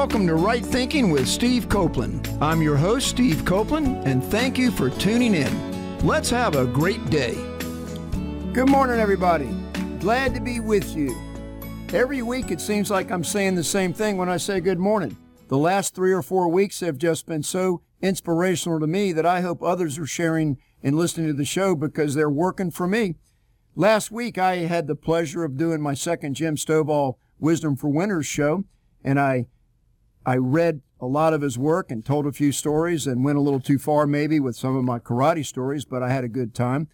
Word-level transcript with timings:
Welcome 0.00 0.26
to 0.28 0.34
Right 0.34 0.64
Thinking 0.64 1.10
with 1.10 1.28
Steve 1.28 1.68
Copeland. 1.68 2.26
I'm 2.40 2.62
your 2.62 2.78
host, 2.78 3.06
Steve 3.08 3.44
Copeland, 3.44 4.08
and 4.08 4.24
thank 4.24 4.56
you 4.56 4.70
for 4.70 4.88
tuning 4.88 5.34
in. 5.34 5.98
Let's 6.06 6.30
have 6.30 6.56
a 6.56 6.64
great 6.64 7.04
day. 7.10 7.34
Good 8.54 8.70
morning, 8.70 8.98
everybody. 8.98 9.50
Glad 9.98 10.32
to 10.34 10.40
be 10.40 10.58
with 10.58 10.96
you. 10.96 11.14
Every 11.92 12.22
week 12.22 12.50
it 12.50 12.62
seems 12.62 12.90
like 12.90 13.10
I'm 13.10 13.22
saying 13.22 13.56
the 13.56 13.62
same 13.62 13.92
thing 13.92 14.16
when 14.16 14.30
I 14.30 14.38
say 14.38 14.60
good 14.60 14.78
morning. 14.78 15.18
The 15.48 15.58
last 15.58 15.94
three 15.94 16.14
or 16.14 16.22
four 16.22 16.48
weeks 16.48 16.80
have 16.80 16.96
just 16.96 17.26
been 17.26 17.42
so 17.42 17.82
inspirational 18.00 18.80
to 18.80 18.86
me 18.86 19.12
that 19.12 19.26
I 19.26 19.42
hope 19.42 19.62
others 19.62 19.98
are 19.98 20.06
sharing 20.06 20.56
and 20.82 20.96
listening 20.96 21.26
to 21.26 21.34
the 21.34 21.44
show 21.44 21.76
because 21.76 22.14
they're 22.14 22.30
working 22.30 22.70
for 22.70 22.86
me. 22.86 23.16
Last 23.76 24.10
week 24.10 24.38
I 24.38 24.60
had 24.60 24.86
the 24.86 24.96
pleasure 24.96 25.44
of 25.44 25.58
doing 25.58 25.82
my 25.82 25.92
second 25.92 26.36
Jim 26.36 26.56
Stovall 26.56 27.16
Wisdom 27.38 27.76
for 27.76 27.88
Winners 27.88 28.24
show, 28.24 28.64
and 29.04 29.20
I 29.20 29.44
I 30.24 30.36
read 30.36 30.82
a 31.00 31.06
lot 31.06 31.32
of 31.32 31.40
his 31.40 31.58
work 31.58 31.90
and 31.90 32.04
told 32.04 32.26
a 32.26 32.32
few 32.32 32.52
stories 32.52 33.06
and 33.06 33.24
went 33.24 33.38
a 33.38 33.40
little 33.40 33.60
too 33.60 33.78
far 33.78 34.06
maybe 34.06 34.38
with 34.38 34.56
some 34.56 34.76
of 34.76 34.84
my 34.84 34.98
karate 34.98 35.44
stories, 35.44 35.84
but 35.84 36.02
I 36.02 36.10
had 36.10 36.24
a 36.24 36.28
good 36.28 36.54
time. 36.54 36.88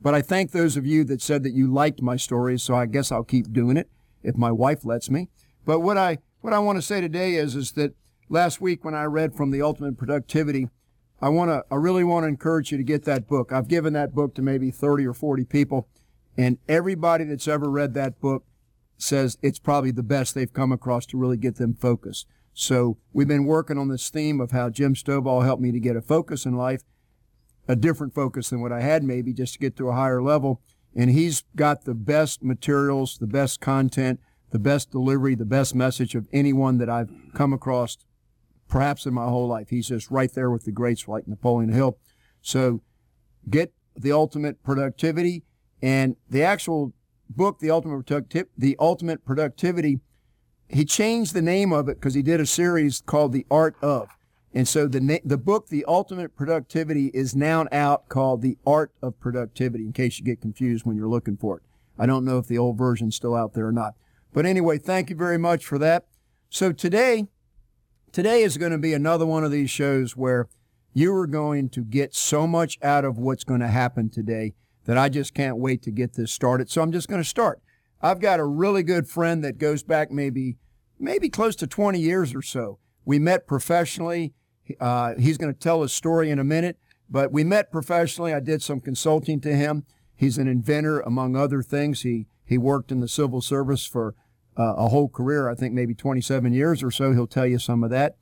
But 0.00 0.14
I 0.14 0.22
thank 0.22 0.50
those 0.50 0.76
of 0.76 0.84
you 0.84 1.04
that 1.04 1.22
said 1.22 1.44
that 1.44 1.54
you 1.54 1.72
liked 1.72 2.02
my 2.02 2.16
stories, 2.16 2.62
so 2.62 2.74
I 2.74 2.86
guess 2.86 3.12
I'll 3.12 3.24
keep 3.24 3.52
doing 3.52 3.76
it 3.76 3.88
if 4.22 4.36
my 4.36 4.50
wife 4.50 4.84
lets 4.84 5.08
me. 5.08 5.28
But 5.64 5.80
what 5.80 5.96
I 5.96 6.18
what 6.40 6.52
I 6.52 6.58
want 6.58 6.76
to 6.76 6.82
say 6.82 7.00
today 7.00 7.36
is 7.36 7.56
is 7.56 7.72
that 7.72 7.94
last 8.28 8.60
week 8.60 8.84
when 8.84 8.94
I 8.94 9.04
read 9.04 9.34
from 9.34 9.50
the 9.50 9.62
Ultimate 9.62 9.96
Productivity, 9.96 10.68
I 11.22 11.28
want 11.28 11.50
to 11.50 11.64
I 11.70 11.76
really 11.76 12.04
want 12.04 12.24
to 12.24 12.28
encourage 12.28 12.70
you 12.70 12.76
to 12.76 12.84
get 12.84 13.04
that 13.04 13.28
book. 13.28 13.52
I've 13.52 13.68
given 13.68 13.92
that 13.94 14.14
book 14.14 14.34
to 14.34 14.42
maybe 14.42 14.70
30 14.70 15.06
or 15.06 15.14
40 15.14 15.44
people, 15.44 15.88
and 16.36 16.58
everybody 16.68 17.24
that's 17.24 17.48
ever 17.48 17.70
read 17.70 17.94
that 17.94 18.20
book 18.20 18.44
says 18.98 19.38
it's 19.42 19.58
probably 19.58 19.90
the 19.90 20.02
best 20.02 20.34
they've 20.34 20.52
come 20.52 20.72
across 20.72 21.06
to 21.06 21.16
really 21.16 21.36
get 21.36 21.56
them 21.56 21.74
focused. 21.74 22.26
So 22.54 22.96
we've 23.12 23.28
been 23.28 23.44
working 23.44 23.76
on 23.76 23.88
this 23.88 24.08
theme 24.08 24.40
of 24.40 24.52
how 24.52 24.70
Jim 24.70 24.94
Stovall 24.94 25.44
helped 25.44 25.62
me 25.62 25.72
to 25.72 25.80
get 25.80 25.96
a 25.96 26.00
focus 26.00 26.46
in 26.46 26.56
life, 26.56 26.82
a 27.68 27.76
different 27.76 28.14
focus 28.14 28.50
than 28.50 28.60
what 28.60 28.72
I 28.72 28.80
had 28.80 29.02
maybe 29.02 29.32
just 29.32 29.54
to 29.54 29.58
get 29.58 29.76
to 29.76 29.88
a 29.88 29.94
higher 29.94 30.22
level 30.22 30.62
and 30.94 31.10
he's 31.10 31.44
got 31.56 31.84
the 31.84 31.94
best 31.94 32.42
materials, 32.42 33.18
the 33.18 33.26
best 33.26 33.60
content, 33.60 34.20
the 34.50 34.58
best 34.58 34.90
delivery, 34.90 35.34
the 35.34 35.44
best 35.44 35.74
message 35.74 36.14
of 36.14 36.28
anyone 36.32 36.78
that 36.78 36.88
I've 36.88 37.10
come 37.34 37.52
across, 37.52 37.98
perhaps 38.68 39.04
in 39.04 39.14
my 39.14 39.24
whole 39.24 39.48
life. 39.48 39.70
He's 39.70 39.88
just 39.88 40.10
right 40.10 40.32
there 40.32 40.50
with 40.50 40.64
the 40.64 40.72
greats 40.72 41.08
like 41.08 41.26
Napoleon 41.26 41.72
Hill. 41.72 41.98
So 42.40 42.82
get 43.50 43.72
the 43.96 44.12
ultimate 44.12 44.62
productivity 44.62 45.42
and 45.82 46.16
the 46.30 46.42
actual 46.42 46.92
book, 47.28 47.58
the 47.58 47.70
ultimate 47.70 48.06
the 48.56 48.76
ultimate 48.78 49.24
productivity. 49.24 50.00
He 50.74 50.84
changed 50.84 51.34
the 51.34 51.40
name 51.40 51.72
of 51.72 51.88
it 51.88 52.00
because 52.00 52.14
he 52.14 52.22
did 52.22 52.40
a 52.40 52.46
series 52.46 53.00
called 53.00 53.32
The 53.32 53.46
Art 53.48 53.76
of. 53.80 54.08
And 54.52 54.66
so 54.66 54.88
the 54.88 55.00
na- 55.00 55.18
the 55.24 55.38
book, 55.38 55.68
The 55.68 55.84
Ultimate 55.86 56.34
Productivity, 56.34 57.12
is 57.14 57.36
now 57.36 57.66
out 57.70 58.08
called 58.08 58.42
The 58.42 58.58
Art 58.66 58.90
of 59.00 59.20
Productivity. 59.20 59.86
In 59.86 59.92
case 59.92 60.18
you 60.18 60.24
get 60.24 60.40
confused 60.40 60.84
when 60.84 60.96
you're 60.96 61.08
looking 61.08 61.36
for 61.36 61.58
it, 61.58 61.62
I 61.96 62.06
don't 62.06 62.24
know 62.24 62.38
if 62.38 62.48
the 62.48 62.58
old 62.58 62.76
version's 62.76 63.14
still 63.14 63.36
out 63.36 63.54
there 63.54 63.68
or 63.68 63.72
not. 63.72 63.94
But 64.32 64.46
anyway, 64.46 64.78
thank 64.78 65.10
you 65.10 65.16
very 65.16 65.38
much 65.38 65.64
for 65.64 65.78
that. 65.78 66.06
So 66.50 66.72
today, 66.72 67.28
today 68.10 68.42
is 68.42 68.58
going 68.58 68.72
to 68.72 68.78
be 68.78 68.94
another 68.94 69.26
one 69.26 69.44
of 69.44 69.52
these 69.52 69.70
shows 69.70 70.16
where 70.16 70.48
you 70.92 71.14
are 71.14 71.28
going 71.28 71.68
to 71.68 71.84
get 71.84 72.16
so 72.16 72.48
much 72.48 72.80
out 72.82 73.04
of 73.04 73.16
what's 73.16 73.44
going 73.44 73.60
to 73.60 73.68
happen 73.68 74.10
today 74.10 74.54
that 74.86 74.98
I 74.98 75.08
just 75.08 75.34
can't 75.34 75.58
wait 75.58 75.82
to 75.82 75.92
get 75.92 76.14
this 76.14 76.32
started. 76.32 76.68
So 76.68 76.82
I'm 76.82 76.90
just 76.90 77.06
going 77.06 77.22
to 77.22 77.28
start. 77.28 77.60
I've 78.02 78.20
got 78.20 78.40
a 78.40 78.44
really 78.44 78.82
good 78.82 79.08
friend 79.08 79.44
that 79.44 79.58
goes 79.58 79.84
back 79.84 80.10
maybe 80.10 80.56
maybe 81.04 81.28
close 81.28 81.54
to 81.56 81.66
20 81.66 82.00
years 82.00 82.34
or 82.34 82.42
so. 82.42 82.78
We 83.04 83.18
met 83.18 83.46
professionally 83.46 84.34
uh, 84.80 85.14
he's 85.18 85.38
going 85.38 85.52
to 85.52 85.58
tell 85.58 85.82
his 85.82 85.92
story 85.92 86.30
in 86.30 86.38
a 86.38 86.44
minute, 86.44 86.78
but 87.08 87.32
we 87.32 87.44
met 87.44 87.70
professionally. 87.70 88.32
I 88.32 88.40
did 88.40 88.62
some 88.62 88.80
consulting 88.80 89.40
to 89.42 89.54
him. 89.54 89.84
He's 90.16 90.38
an 90.38 90.48
inventor, 90.48 91.00
among 91.00 91.36
other 91.36 91.62
things. 91.62 92.02
He 92.02 92.26
he 92.46 92.58
worked 92.58 92.92
in 92.92 93.00
the 93.00 93.08
civil 93.08 93.40
service 93.40 93.86
for 93.86 94.14
uh, 94.58 94.74
a 94.76 94.88
whole 94.88 95.08
career. 95.08 95.48
I 95.48 95.54
think 95.54 95.72
maybe 95.72 95.94
27 95.94 96.52
years 96.52 96.82
or 96.82 96.90
so. 96.90 97.12
He'll 97.12 97.26
tell 97.26 97.46
you 97.46 97.58
some 97.58 97.82
of 97.82 97.90
that. 97.90 98.16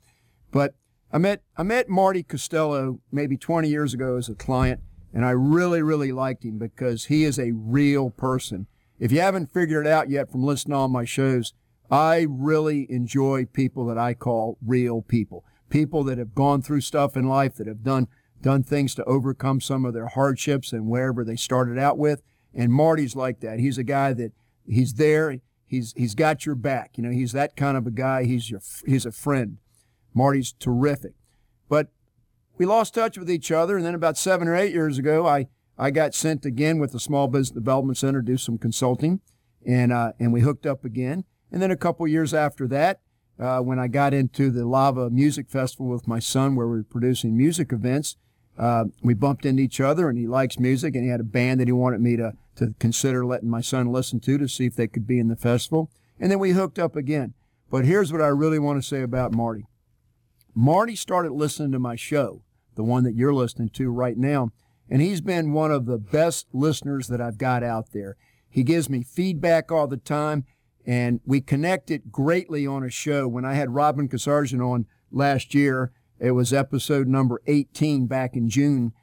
But 0.51 0.75
I 1.11 1.17
met 1.17 1.43
I 1.57 1.63
met 1.63 1.89
Marty 1.89 2.23
Costello 2.23 2.99
maybe 3.11 3.37
20 3.37 3.69
years 3.69 3.93
ago 3.93 4.17
as 4.17 4.27
a 4.27 4.35
client, 4.35 4.81
and 5.13 5.25
I 5.25 5.31
really 5.31 5.81
really 5.81 6.11
liked 6.11 6.43
him 6.43 6.57
because 6.57 7.05
he 7.05 7.23
is 7.23 7.39
a 7.39 7.51
real 7.53 8.09
person. 8.09 8.67
If 8.99 9.11
you 9.11 9.21
haven't 9.21 9.53
figured 9.53 9.85
it 9.85 9.89
out 9.91 10.09
yet 10.09 10.31
from 10.31 10.43
listening 10.43 10.73
to 10.73 10.77
all 10.77 10.87
my 10.87 11.05
shows, 11.05 11.53
I 11.91 12.25
really 12.29 12.87
enjoy 12.89 13.45
people 13.45 13.85
that 13.87 13.97
I 13.97 14.13
call 14.13 14.57
real 14.65 15.01
people 15.01 15.45
people 15.73 16.03
that 16.03 16.19
have 16.19 16.35
gone 16.35 16.61
through 16.61 16.81
stuff 16.81 17.17
in 17.17 17.27
life, 17.27 17.55
that 17.55 17.65
have 17.65 17.83
done 17.83 18.07
done 18.43 18.61
things 18.61 18.93
to 18.93 19.03
overcome 19.05 19.59
some 19.59 19.85
of 19.85 19.93
their 19.93 20.05
hardships 20.05 20.71
and 20.71 20.85
wherever 20.85 21.23
they 21.23 21.35
started 21.35 21.79
out 21.79 21.97
with. 21.97 22.21
And 22.53 22.71
Marty's 22.71 23.15
like 23.15 23.39
that. 23.39 23.57
He's 23.57 23.79
a 23.79 23.83
guy 23.83 24.13
that 24.13 24.33
he's 24.67 24.93
there. 24.93 25.39
He's 25.65 25.91
he's 25.97 26.13
got 26.13 26.45
your 26.45 26.53
back. 26.53 26.91
You 26.95 27.03
know, 27.03 27.09
he's 27.09 27.31
that 27.31 27.55
kind 27.55 27.75
of 27.75 27.87
a 27.87 27.91
guy. 27.91 28.25
He's 28.25 28.51
your 28.51 28.61
he's 28.85 29.07
a 29.07 29.11
friend. 29.11 29.57
Marty's 30.13 30.53
terrific. 30.53 31.13
But 31.67 31.87
we 32.59 32.67
lost 32.67 32.93
touch 32.93 33.17
with 33.17 33.31
each 33.31 33.51
other, 33.51 33.75
and 33.75 33.83
then 33.83 33.95
about 33.95 34.15
seven 34.15 34.47
or 34.47 34.55
eight 34.55 34.73
years 34.73 34.99
ago, 34.99 35.25
I 35.25 35.47
I 35.75 35.89
got 35.89 36.13
sent 36.13 36.45
again 36.45 36.77
with 36.77 36.91
the 36.91 36.99
Small 36.99 37.27
Business 37.27 37.49
Development 37.49 37.97
Center 37.97 38.21
to 38.21 38.25
do 38.25 38.37
some 38.37 38.59
consulting, 38.59 39.21
and 39.65 39.91
uh, 39.91 40.11
and 40.19 40.31
we 40.31 40.41
hooked 40.41 40.67
up 40.67 40.85
again. 40.85 41.25
And 41.53 41.61
then 41.61 41.71
a 41.71 41.77
couple 41.77 42.05
years 42.07 42.33
after 42.33 42.67
that, 42.67 42.99
uh, 43.39 43.59
when 43.59 43.79
I 43.79 43.87
got 43.87 44.13
into 44.13 44.49
the 44.49 44.65
Lava 44.65 45.09
Music 45.09 45.49
Festival 45.49 45.87
with 45.87 46.07
my 46.07 46.19
son, 46.19 46.55
where 46.55 46.67
we 46.67 46.77
were 46.77 46.83
producing 46.83 47.37
music 47.37 47.71
events. 47.71 48.17
Uh, 48.57 48.85
we 49.01 49.13
bumped 49.13 49.45
into 49.45 49.63
each 49.63 49.79
other, 49.79 50.09
and 50.09 50.17
he 50.17 50.27
likes 50.27 50.59
music, 50.59 50.95
and 50.95 51.03
he 51.03 51.09
had 51.09 51.19
a 51.19 51.23
band 51.23 51.59
that 51.59 51.67
he 51.67 51.71
wanted 51.71 52.01
me 52.01 52.17
to 52.17 52.33
to 52.55 52.75
consider 52.79 53.25
letting 53.25 53.49
my 53.49 53.61
son 53.61 53.91
listen 53.91 54.19
to 54.19 54.37
to 54.37 54.47
see 54.47 54.65
if 54.65 54.75
they 54.75 54.87
could 54.87 55.07
be 55.07 55.17
in 55.17 55.27
the 55.27 55.35
festival. 55.35 55.89
And 56.19 56.31
then 56.31 56.37
we 56.37 56.51
hooked 56.51 56.77
up 56.77 56.95
again. 56.95 57.33
But 57.71 57.85
here's 57.85 58.11
what 58.11 58.21
I 58.21 58.27
really 58.27 58.59
want 58.59 58.81
to 58.81 58.87
say 58.87 59.01
about 59.01 59.33
Marty. 59.33 59.65
Marty 60.53 60.95
started 60.95 61.31
listening 61.31 61.71
to 61.71 61.79
my 61.79 61.95
show, 61.95 62.43
the 62.75 62.83
one 62.83 63.03
that 63.05 63.15
you're 63.15 63.33
listening 63.33 63.69
to 63.69 63.89
right 63.89 64.17
now, 64.17 64.51
and 64.87 65.01
he's 65.01 65.21
been 65.21 65.53
one 65.53 65.71
of 65.71 65.87
the 65.87 65.97
best 65.97 66.45
listeners 66.53 67.07
that 67.07 67.21
I've 67.21 67.39
got 67.39 67.63
out 67.63 67.91
there. 67.91 68.17
He 68.47 68.61
gives 68.61 68.87
me 68.87 69.01
feedback 69.01 69.71
all 69.71 69.87
the 69.87 69.97
time. 69.97 70.45
And 70.85 71.21
we 71.25 71.41
connected 71.41 72.11
greatly 72.11 72.67
on 72.67 72.83
a 72.83 72.89
show. 72.89 73.27
When 73.27 73.45
I 73.45 73.53
had 73.53 73.73
Robin 73.73 74.09
Casarjian 74.09 74.65
on 74.65 74.85
last 75.11 75.53
year, 75.53 75.91
it 76.19 76.31
was 76.31 76.53
episode 76.53 77.07
number 77.07 77.41
18 77.47 78.07
back 78.07 78.35
in 78.35 78.49
June. 78.49 78.93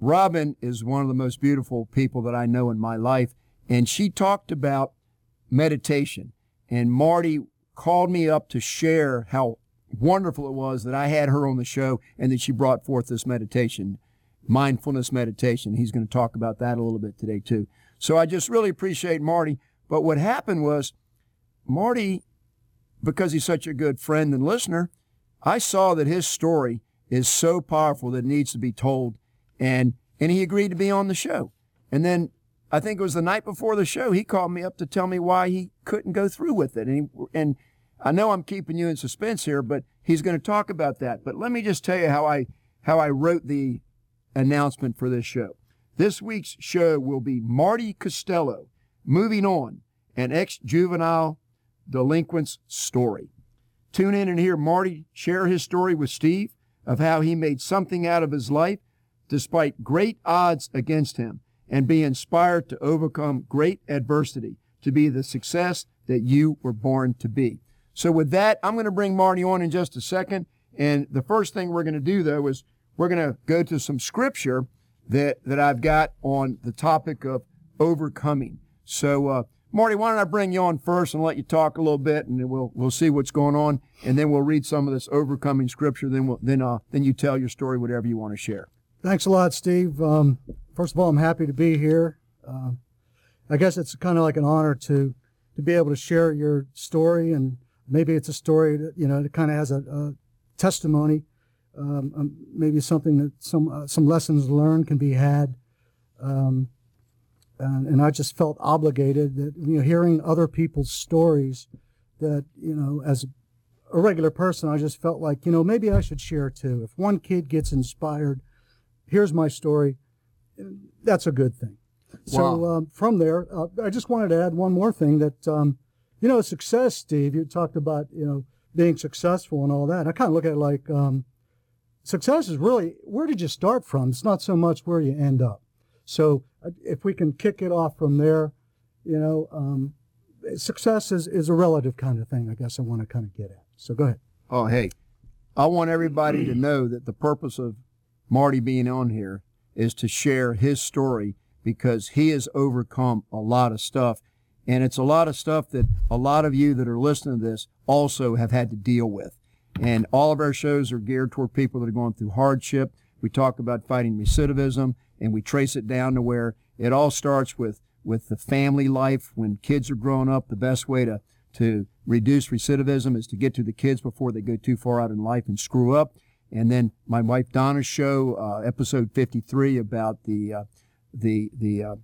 Robin 0.00 0.56
is 0.60 0.84
one 0.84 1.02
of 1.02 1.08
the 1.08 1.14
most 1.14 1.40
beautiful 1.40 1.86
people 1.86 2.22
that 2.22 2.34
I 2.34 2.46
know 2.46 2.70
in 2.70 2.78
my 2.78 2.96
life. 2.96 3.34
And 3.68 3.88
she 3.88 4.10
talked 4.10 4.52
about 4.52 4.92
meditation. 5.50 6.32
And 6.70 6.92
Marty 6.92 7.40
called 7.74 8.10
me 8.10 8.28
up 8.28 8.48
to 8.50 8.60
share 8.60 9.26
how 9.30 9.58
wonderful 9.98 10.46
it 10.46 10.52
was 10.52 10.84
that 10.84 10.94
I 10.94 11.08
had 11.08 11.28
her 11.28 11.46
on 11.46 11.56
the 11.56 11.64
show 11.64 12.00
and 12.18 12.30
that 12.30 12.40
she 12.40 12.52
brought 12.52 12.84
forth 12.84 13.08
this 13.08 13.26
meditation, 13.26 13.98
mindfulness 14.46 15.12
meditation. 15.12 15.76
He's 15.76 15.90
going 15.90 16.06
to 16.06 16.12
talk 16.12 16.36
about 16.36 16.58
that 16.58 16.78
a 16.78 16.82
little 16.82 16.98
bit 16.98 17.18
today, 17.18 17.40
too. 17.40 17.66
So 17.98 18.16
I 18.16 18.26
just 18.26 18.48
really 18.48 18.68
appreciate 18.68 19.20
Marty. 19.20 19.58
But 19.88 20.02
what 20.02 20.18
happened 20.18 20.62
was 20.62 20.92
Marty, 21.68 22.22
because 23.02 23.32
he's 23.32 23.44
such 23.44 23.66
a 23.66 23.74
good 23.74 24.00
friend 24.00 24.32
and 24.32 24.42
listener, 24.42 24.90
I 25.42 25.58
saw 25.58 25.94
that 25.94 26.06
his 26.06 26.26
story 26.26 26.82
is 27.08 27.28
so 27.28 27.60
powerful 27.60 28.10
that 28.10 28.18
it 28.18 28.24
needs 28.24 28.52
to 28.52 28.58
be 28.58 28.72
told. 28.72 29.16
And, 29.60 29.94
and 30.20 30.30
he 30.30 30.42
agreed 30.42 30.70
to 30.70 30.76
be 30.76 30.90
on 30.90 31.08
the 31.08 31.14
show. 31.14 31.52
And 31.90 32.04
then 32.04 32.30
I 32.70 32.80
think 32.80 33.00
it 33.00 33.02
was 33.02 33.14
the 33.14 33.22
night 33.22 33.44
before 33.44 33.76
the 33.76 33.84
show, 33.84 34.12
he 34.12 34.24
called 34.24 34.52
me 34.52 34.62
up 34.62 34.76
to 34.78 34.86
tell 34.86 35.06
me 35.06 35.18
why 35.18 35.48
he 35.48 35.70
couldn't 35.84 36.12
go 36.12 36.28
through 36.28 36.54
with 36.54 36.76
it. 36.76 36.86
And, 36.86 37.10
he, 37.12 37.26
and 37.32 37.56
I 38.00 38.12
know 38.12 38.30
I'm 38.30 38.42
keeping 38.42 38.76
you 38.76 38.88
in 38.88 38.96
suspense 38.96 39.44
here, 39.44 39.62
but 39.62 39.84
he's 40.02 40.22
going 40.22 40.36
to 40.36 40.42
talk 40.42 40.70
about 40.70 40.98
that. 41.00 41.24
But 41.24 41.36
let 41.36 41.50
me 41.50 41.62
just 41.62 41.84
tell 41.84 41.98
you 41.98 42.08
how 42.08 42.26
I, 42.26 42.46
how 42.82 42.98
I 42.98 43.10
wrote 43.10 43.46
the 43.46 43.80
announcement 44.34 44.98
for 44.98 45.08
this 45.08 45.24
show. 45.24 45.56
This 45.96 46.20
week's 46.22 46.56
show 46.60 46.98
will 46.98 47.20
be 47.20 47.40
Marty 47.40 47.92
Costello, 47.94 48.66
moving 49.04 49.46
on, 49.46 49.80
an 50.16 50.30
ex-juvenile 50.30 51.38
delinquent's 51.88 52.58
story. 52.66 53.30
Tune 53.92 54.14
in 54.14 54.28
and 54.28 54.38
hear 54.38 54.56
Marty 54.56 55.06
share 55.12 55.46
his 55.46 55.62
story 55.62 55.94
with 55.94 56.10
Steve 56.10 56.50
of 56.86 56.98
how 56.98 57.20
he 57.20 57.34
made 57.34 57.60
something 57.60 58.06
out 58.06 58.22
of 58.22 58.32
his 58.32 58.50
life 58.50 58.78
despite 59.28 59.84
great 59.84 60.18
odds 60.24 60.70
against 60.72 61.16
him 61.16 61.40
and 61.68 61.86
be 61.86 62.02
inspired 62.02 62.68
to 62.68 62.78
overcome 62.78 63.44
great 63.48 63.80
adversity 63.88 64.56
to 64.82 64.90
be 64.90 65.08
the 65.08 65.22
success 65.22 65.86
that 66.06 66.20
you 66.20 66.56
were 66.62 66.72
born 66.72 67.14
to 67.18 67.28
be. 67.28 67.60
So 67.92 68.10
with 68.10 68.30
that, 68.30 68.58
I'm 68.62 68.74
going 68.74 68.86
to 68.86 68.90
bring 68.90 69.16
Marty 69.16 69.44
on 69.44 69.60
in 69.60 69.70
just 69.70 69.96
a 69.96 70.00
second. 70.00 70.46
And 70.78 71.06
the 71.10 71.22
first 71.22 71.52
thing 71.52 71.70
we're 71.70 71.82
going 71.82 71.94
to 71.94 72.00
do 72.00 72.22
though 72.22 72.46
is 72.46 72.64
we're 72.96 73.08
going 73.08 73.32
to 73.32 73.36
go 73.46 73.62
to 73.62 73.78
some 73.78 73.98
scripture 73.98 74.66
that, 75.08 75.38
that 75.44 75.58
I've 75.58 75.80
got 75.80 76.12
on 76.22 76.58
the 76.62 76.72
topic 76.72 77.24
of 77.24 77.42
overcoming. 77.80 78.58
So, 78.84 79.28
uh, 79.28 79.42
Marty, 79.70 79.94
why 79.94 80.10
don't 80.10 80.18
I 80.18 80.24
bring 80.24 80.52
you 80.52 80.62
on 80.62 80.78
first 80.78 81.14
and 81.14 81.22
let 81.22 81.36
you 81.36 81.42
talk 81.42 81.76
a 81.76 81.82
little 81.82 81.98
bit, 81.98 82.26
and 82.26 82.48
we'll 82.48 82.72
we'll 82.74 82.90
see 82.90 83.10
what's 83.10 83.30
going 83.30 83.54
on, 83.54 83.80
and 84.04 84.18
then 84.18 84.30
we'll 84.30 84.42
read 84.42 84.64
some 84.64 84.88
of 84.88 84.94
this 84.94 85.08
overcoming 85.12 85.68
scripture. 85.68 86.08
Then 86.08 86.26
we'll 86.26 86.38
then 86.42 86.62
uh 86.62 86.78
then 86.90 87.02
you 87.02 87.12
tell 87.12 87.36
your 87.36 87.48
story, 87.48 87.76
whatever 87.76 88.06
you 88.06 88.16
want 88.16 88.32
to 88.32 88.38
share. 88.38 88.68
Thanks 89.02 89.26
a 89.26 89.30
lot, 89.30 89.52
Steve. 89.52 90.00
Um, 90.02 90.38
first 90.74 90.94
of 90.94 90.98
all, 90.98 91.08
I'm 91.08 91.18
happy 91.18 91.46
to 91.46 91.52
be 91.52 91.76
here. 91.78 92.18
Uh, 92.46 92.72
I 93.50 93.56
guess 93.56 93.76
it's 93.76 93.94
kind 93.94 94.18
of 94.18 94.24
like 94.24 94.36
an 94.36 94.44
honor 94.44 94.74
to 94.74 95.14
to 95.56 95.62
be 95.62 95.74
able 95.74 95.90
to 95.90 95.96
share 95.96 96.32
your 96.32 96.66
story, 96.72 97.32
and 97.32 97.58
maybe 97.86 98.14
it's 98.14 98.28
a 98.28 98.32
story 98.32 98.76
that 98.78 98.94
you 98.96 99.06
know 99.06 99.22
that 99.22 99.32
kind 99.32 99.50
of 99.50 99.56
has 99.56 99.70
a, 99.70 99.82
a 99.90 100.14
testimony, 100.56 101.24
um, 101.76 102.12
um, 102.16 102.36
maybe 102.54 102.80
something 102.80 103.18
that 103.18 103.32
some 103.38 103.68
uh, 103.68 103.86
some 103.86 104.06
lessons 104.06 104.48
learned 104.48 104.86
can 104.86 104.98
be 104.98 105.12
had. 105.12 105.54
Um, 106.22 106.68
and, 107.58 107.86
and 107.86 108.02
I 108.02 108.10
just 108.10 108.36
felt 108.36 108.56
obligated 108.60 109.36
that 109.36 109.54
you 109.56 109.76
know 109.78 109.82
hearing 109.82 110.20
other 110.22 110.48
people's 110.48 110.90
stories 110.90 111.66
that 112.20 112.44
you 112.60 112.74
know 112.74 113.02
as 113.04 113.24
a 113.92 113.98
regular 114.00 114.30
person 114.30 114.68
I 114.68 114.76
just 114.78 115.00
felt 115.00 115.20
like 115.20 115.44
you 115.46 115.52
know 115.52 115.64
maybe 115.64 115.90
I 115.90 116.00
should 116.00 116.20
share 116.20 116.50
too. 116.50 116.82
If 116.84 116.90
one 116.96 117.18
kid 117.18 117.48
gets 117.48 117.72
inspired 117.72 118.40
here's 119.06 119.32
my 119.32 119.48
story 119.48 119.96
that's 121.04 121.26
a 121.26 121.32
good 121.32 121.54
thing. 121.54 121.76
So 122.24 122.56
Wow. 122.56 122.64
um, 122.76 122.86
from 122.92 123.18
there 123.18 123.46
uh, 123.54 123.66
I 123.82 123.90
just 123.90 124.08
wanted 124.08 124.28
to 124.30 124.42
add 124.42 124.54
one 124.54 124.72
more 124.72 124.92
thing 124.92 125.18
that 125.18 125.46
um, 125.48 125.78
you 126.20 126.28
know 126.28 126.40
success 126.40 126.96
Steve 126.96 127.34
you 127.34 127.44
talked 127.44 127.76
about 127.76 128.06
you 128.12 128.26
know 128.26 128.44
being 128.76 128.96
successful 128.96 129.62
and 129.64 129.72
all 129.72 129.86
that. 129.86 130.06
I 130.06 130.12
kind 130.12 130.28
of 130.28 130.34
look 130.34 130.44
at 130.44 130.52
it 130.52 130.56
like 130.56 130.88
um, 130.90 131.24
success 132.02 132.48
is 132.48 132.56
really 132.58 132.96
where 133.02 133.26
did 133.26 133.40
you 133.40 133.48
start 133.48 133.84
from? 133.84 134.10
It's 134.10 134.24
not 134.24 134.42
so 134.42 134.56
much 134.56 134.80
where 134.86 135.00
you 135.00 135.12
end 135.18 135.40
up 135.42 135.62
so 136.08 136.42
uh, 136.64 136.70
if 136.82 137.04
we 137.04 137.12
can 137.12 137.34
kick 137.34 137.60
it 137.60 137.70
off 137.70 137.98
from 137.98 138.16
there, 138.16 138.52
you 139.04 139.18
know, 139.18 139.46
um, 139.52 139.92
success 140.56 141.12
is, 141.12 141.26
is 141.26 141.50
a 141.50 141.52
relative 141.52 141.98
kind 141.98 142.18
of 142.18 142.28
thing, 142.28 142.48
I 142.48 142.54
guess 142.54 142.78
I 142.78 142.82
want 142.82 143.02
to 143.02 143.06
kind 143.06 143.26
of 143.26 143.36
get 143.36 143.50
at. 143.50 143.64
So 143.76 143.92
go 143.92 144.04
ahead. 144.04 144.20
Oh, 144.48 144.64
hey, 144.64 144.88
I 145.54 145.66
want 145.66 145.90
everybody 145.90 146.46
to 146.46 146.54
know 146.54 146.88
that 146.88 147.04
the 147.04 147.12
purpose 147.12 147.58
of 147.58 147.76
Marty 148.30 148.58
being 148.58 148.88
on 148.88 149.10
here 149.10 149.42
is 149.76 149.92
to 149.96 150.08
share 150.08 150.54
his 150.54 150.80
story 150.80 151.34
because 151.62 152.08
he 152.08 152.30
has 152.30 152.48
overcome 152.54 153.24
a 153.30 153.36
lot 153.36 153.70
of 153.70 153.78
stuff. 153.78 154.20
And 154.66 154.82
it's 154.82 154.96
a 154.96 155.02
lot 155.02 155.28
of 155.28 155.36
stuff 155.36 155.68
that 155.72 155.84
a 156.10 156.16
lot 156.16 156.46
of 156.46 156.54
you 156.54 156.72
that 156.72 156.88
are 156.88 156.98
listening 156.98 157.40
to 157.40 157.44
this 157.44 157.68
also 157.86 158.36
have 158.36 158.50
had 158.50 158.70
to 158.70 158.76
deal 158.76 159.10
with. 159.10 159.36
And 159.78 160.06
all 160.10 160.32
of 160.32 160.40
our 160.40 160.54
shows 160.54 160.90
are 160.90 160.98
geared 160.98 161.32
toward 161.32 161.52
people 161.52 161.80
that 161.80 161.88
are 161.90 161.92
going 161.92 162.14
through 162.14 162.30
hardship. 162.30 162.94
We 163.20 163.28
talk 163.28 163.58
about 163.58 163.86
fighting 163.86 164.16
recidivism 164.16 164.94
and 165.20 165.32
we 165.32 165.42
trace 165.42 165.76
it 165.76 165.86
down 165.86 166.14
to 166.14 166.22
where 166.22 166.54
it 166.78 166.92
all 166.92 167.10
starts 167.10 167.58
with, 167.58 167.80
with 168.04 168.28
the 168.28 168.36
family 168.36 168.88
life. 168.88 169.32
When 169.34 169.58
kids 169.62 169.90
are 169.90 169.96
growing 169.96 170.28
up, 170.28 170.48
the 170.48 170.56
best 170.56 170.88
way 170.88 171.04
to, 171.04 171.20
to 171.54 171.86
reduce 172.06 172.48
recidivism 172.48 173.16
is 173.16 173.26
to 173.28 173.36
get 173.36 173.54
to 173.54 173.62
the 173.62 173.72
kids 173.72 174.00
before 174.00 174.32
they 174.32 174.40
go 174.40 174.56
too 174.56 174.76
far 174.76 175.00
out 175.00 175.10
in 175.10 175.22
life 175.22 175.44
and 175.48 175.58
screw 175.58 175.96
up. 175.96 176.12
And 176.50 176.70
then 176.70 176.92
my 177.06 177.20
wife 177.20 177.50
Donna's 177.52 177.86
show, 177.86 178.34
uh, 178.34 178.66
episode 178.66 179.12
53 179.12 179.78
about 179.78 180.24
the, 180.24 180.54
uh, 180.54 180.64
the, 181.12 181.50
the, 181.56 181.82
uh, 181.82 181.96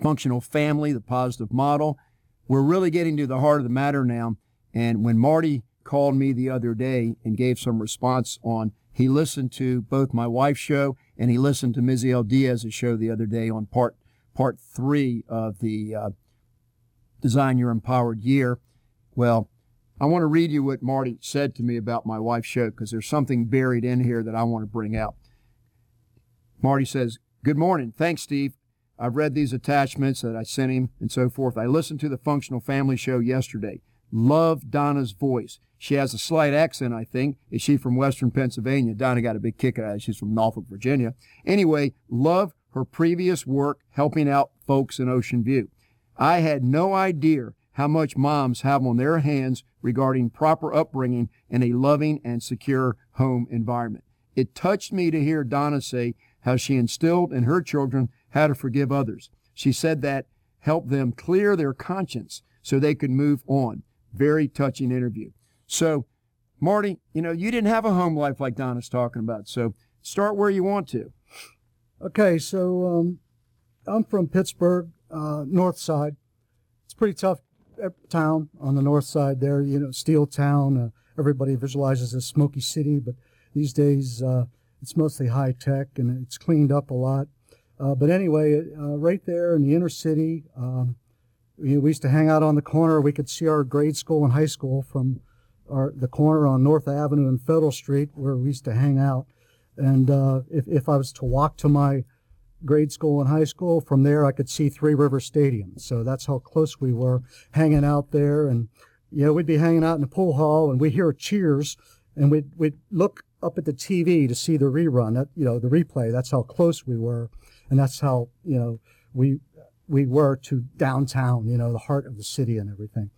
functional 0.00 0.40
family, 0.40 0.92
the 0.92 1.00
positive 1.00 1.52
model. 1.52 1.98
We're 2.46 2.62
really 2.62 2.90
getting 2.90 3.16
to 3.18 3.26
the 3.26 3.40
heart 3.40 3.60
of 3.60 3.64
the 3.64 3.70
matter 3.70 4.04
now. 4.04 4.36
And 4.72 5.04
when 5.04 5.18
Marty 5.18 5.64
called 5.84 6.14
me 6.14 6.32
the 6.32 6.50
other 6.50 6.74
day 6.74 7.16
and 7.24 7.36
gave 7.36 7.58
some 7.58 7.80
response 7.80 8.38
on, 8.42 8.72
he 8.98 9.08
listened 9.08 9.52
to 9.52 9.80
both 9.82 10.12
my 10.12 10.26
wife's 10.26 10.58
show 10.58 10.96
and 11.16 11.30
he 11.30 11.38
listened 11.38 11.72
to 11.74 11.80
Miziel 11.80 12.26
Diaz's 12.26 12.74
show 12.74 12.96
the 12.96 13.10
other 13.10 13.26
day 13.26 13.48
on 13.48 13.66
part 13.66 13.96
part 14.34 14.58
three 14.58 15.22
of 15.28 15.60
the 15.60 15.94
uh, 15.94 16.10
Design 17.20 17.58
Your 17.58 17.70
Empowered 17.70 18.24
Year. 18.24 18.58
Well, 19.14 19.48
I 20.00 20.06
want 20.06 20.22
to 20.22 20.26
read 20.26 20.50
you 20.50 20.64
what 20.64 20.82
Marty 20.82 21.16
said 21.20 21.54
to 21.54 21.62
me 21.62 21.76
about 21.76 22.06
my 22.06 22.18
wife's 22.18 22.48
show 22.48 22.70
because 22.70 22.90
there's 22.90 23.06
something 23.06 23.44
buried 23.44 23.84
in 23.84 24.02
here 24.02 24.24
that 24.24 24.34
I 24.34 24.42
want 24.42 24.64
to 24.64 24.66
bring 24.66 24.96
out. 24.96 25.14
Marty 26.60 26.84
says, 26.84 27.18
Good 27.44 27.56
morning. 27.56 27.94
Thanks, 27.96 28.22
Steve. 28.22 28.54
I've 28.98 29.14
read 29.14 29.36
these 29.36 29.52
attachments 29.52 30.22
that 30.22 30.34
I 30.34 30.42
sent 30.42 30.72
him 30.72 30.90
and 30.98 31.12
so 31.12 31.30
forth. 31.30 31.56
I 31.56 31.66
listened 31.66 32.00
to 32.00 32.08
the 32.08 32.18
Functional 32.18 32.60
Family 32.60 32.96
Show 32.96 33.20
yesterday. 33.20 33.80
Love 34.10 34.70
Donna's 34.70 35.12
voice. 35.12 35.58
She 35.76 35.94
has 35.94 36.12
a 36.12 36.18
slight 36.18 36.52
accent, 36.52 36.92
I 36.92 37.04
think. 37.04 37.36
Is 37.50 37.62
she 37.62 37.76
from 37.76 37.96
Western 37.96 38.30
Pennsylvania? 38.30 38.94
Donna 38.94 39.22
got 39.22 39.36
a 39.36 39.40
big 39.40 39.58
kick 39.58 39.78
out 39.78 39.90
of 39.90 39.96
it. 39.96 40.02
She's 40.02 40.18
from 40.18 40.34
Norfolk, 40.34 40.64
Virginia. 40.68 41.14
Anyway, 41.46 41.94
love 42.10 42.52
her 42.72 42.84
previous 42.84 43.46
work 43.46 43.78
helping 43.90 44.28
out 44.28 44.50
folks 44.66 44.98
in 44.98 45.08
Ocean 45.08 45.44
View. 45.44 45.68
I 46.16 46.38
had 46.38 46.64
no 46.64 46.94
idea 46.94 47.50
how 47.72 47.86
much 47.86 48.16
moms 48.16 48.62
have 48.62 48.84
on 48.84 48.96
their 48.96 49.20
hands 49.20 49.62
regarding 49.82 50.30
proper 50.30 50.74
upbringing 50.74 51.28
in 51.48 51.62
a 51.62 51.72
loving 51.72 52.20
and 52.24 52.42
secure 52.42 52.96
home 53.12 53.46
environment. 53.50 54.04
It 54.34 54.54
touched 54.54 54.92
me 54.92 55.12
to 55.12 55.22
hear 55.22 55.44
Donna 55.44 55.80
say 55.80 56.14
how 56.40 56.56
she 56.56 56.76
instilled 56.76 57.32
in 57.32 57.44
her 57.44 57.62
children 57.62 58.08
how 58.30 58.48
to 58.48 58.54
forgive 58.54 58.90
others. 58.90 59.30
She 59.54 59.72
said 59.72 60.02
that 60.02 60.26
helped 60.60 60.88
them 60.90 61.12
clear 61.12 61.54
their 61.54 61.72
conscience 61.72 62.42
so 62.62 62.78
they 62.78 62.94
could 62.94 63.10
move 63.10 63.42
on. 63.46 63.84
Very 64.12 64.48
touching 64.48 64.90
interview. 64.90 65.30
So, 65.66 66.06
Marty, 66.60 66.98
you 67.12 67.22
know, 67.22 67.32
you 67.32 67.50
didn't 67.50 67.68
have 67.68 67.84
a 67.84 67.92
home 67.94 68.16
life 68.16 68.40
like 68.40 68.56
Donna's 68.56 68.88
talking 68.88 69.20
about. 69.20 69.48
So, 69.48 69.74
start 70.02 70.36
where 70.36 70.50
you 70.50 70.64
want 70.64 70.88
to. 70.88 71.12
Okay, 72.00 72.38
so 72.38 72.86
um, 72.86 73.18
I'm 73.86 74.04
from 74.04 74.28
Pittsburgh, 74.28 74.90
uh, 75.10 75.44
north 75.46 75.78
side. 75.78 76.16
It's 76.84 76.94
pretty 76.94 77.14
tough 77.14 77.40
uh, 77.82 77.90
town 78.08 78.48
on 78.60 78.74
the 78.74 78.82
north 78.82 79.04
side 79.04 79.40
there. 79.40 79.62
You 79.62 79.80
know, 79.80 79.90
steel 79.90 80.26
town. 80.26 80.78
Uh, 80.78 80.88
everybody 81.18 81.56
visualizes 81.56 82.14
a 82.14 82.20
smoky 82.20 82.60
city, 82.60 83.00
but 83.00 83.14
these 83.54 83.72
days 83.72 84.22
uh, 84.22 84.44
it's 84.80 84.96
mostly 84.96 85.28
high 85.28 85.52
tech 85.52 85.88
and 85.96 86.24
it's 86.24 86.38
cleaned 86.38 86.72
up 86.72 86.90
a 86.90 86.94
lot. 86.94 87.26
Uh, 87.80 87.94
but 87.94 88.10
anyway, 88.10 88.62
uh, 88.78 88.96
right 88.96 89.24
there 89.26 89.54
in 89.54 89.62
the 89.62 89.74
inner 89.74 89.88
city, 89.88 90.44
um, 90.56 90.96
we 91.60 91.70
used 91.72 92.02
to 92.02 92.08
hang 92.08 92.28
out 92.28 92.42
on 92.42 92.54
the 92.54 92.62
corner. 92.62 93.00
We 93.00 93.12
could 93.12 93.28
see 93.28 93.48
our 93.48 93.64
grade 93.64 93.96
school 93.96 94.24
and 94.24 94.32
high 94.32 94.46
school 94.46 94.82
from 94.82 95.20
our, 95.70 95.92
the 95.94 96.08
corner 96.08 96.46
on 96.46 96.62
North 96.62 96.88
Avenue 96.88 97.28
and 97.28 97.40
Federal 97.40 97.72
Street 97.72 98.10
where 98.14 98.36
we 98.36 98.48
used 98.48 98.64
to 98.64 98.74
hang 98.74 98.98
out. 98.98 99.26
And 99.76 100.10
uh, 100.10 100.42
if, 100.50 100.66
if 100.66 100.88
I 100.88 100.96
was 100.96 101.12
to 101.14 101.24
walk 101.24 101.56
to 101.58 101.68
my 101.68 102.04
grade 102.64 102.90
school 102.90 103.20
and 103.20 103.28
high 103.28 103.44
school, 103.44 103.80
from 103.80 104.02
there 104.02 104.24
I 104.24 104.32
could 104.32 104.48
see 104.48 104.68
Three 104.68 104.94
River 104.94 105.20
Stadium. 105.20 105.74
So 105.76 106.02
that's 106.02 106.26
how 106.26 106.38
close 106.38 106.80
we 106.80 106.92
were 106.92 107.22
hanging 107.52 107.84
out 107.84 108.10
there. 108.10 108.48
And, 108.48 108.68
you 109.10 109.24
know, 109.24 109.32
we'd 109.32 109.46
be 109.46 109.58
hanging 109.58 109.84
out 109.84 109.94
in 109.94 110.00
the 110.00 110.06
pool 110.06 110.34
hall 110.34 110.70
and 110.70 110.80
we'd 110.80 110.92
hear 110.92 111.12
cheers 111.12 111.76
and 112.16 112.30
we'd, 112.30 112.50
we'd 112.56 112.78
look 112.90 113.22
up 113.42 113.56
at 113.56 113.64
the 113.64 113.72
TV 113.72 114.26
to 114.26 114.34
see 114.34 114.56
the 114.56 114.66
rerun, 114.66 115.14
that, 115.14 115.28
you 115.36 115.44
know, 115.44 115.58
the 115.58 115.68
replay. 115.68 116.10
That's 116.10 116.30
how 116.30 116.42
close 116.42 116.86
we 116.86 116.96
were. 116.96 117.30
And 117.70 117.78
that's 117.78 118.00
how, 118.00 118.28
you 118.44 118.58
know, 118.58 118.80
we, 119.14 119.38
we 119.88 120.06
were 120.06 120.36
to 120.36 120.64
downtown, 120.76 121.48
you 121.48 121.56
know, 121.56 121.72
the 121.72 121.78
heart 121.78 122.06
of 122.06 122.16
the 122.16 122.22
city 122.22 122.58
and 122.58 122.70
everything. 122.70 123.10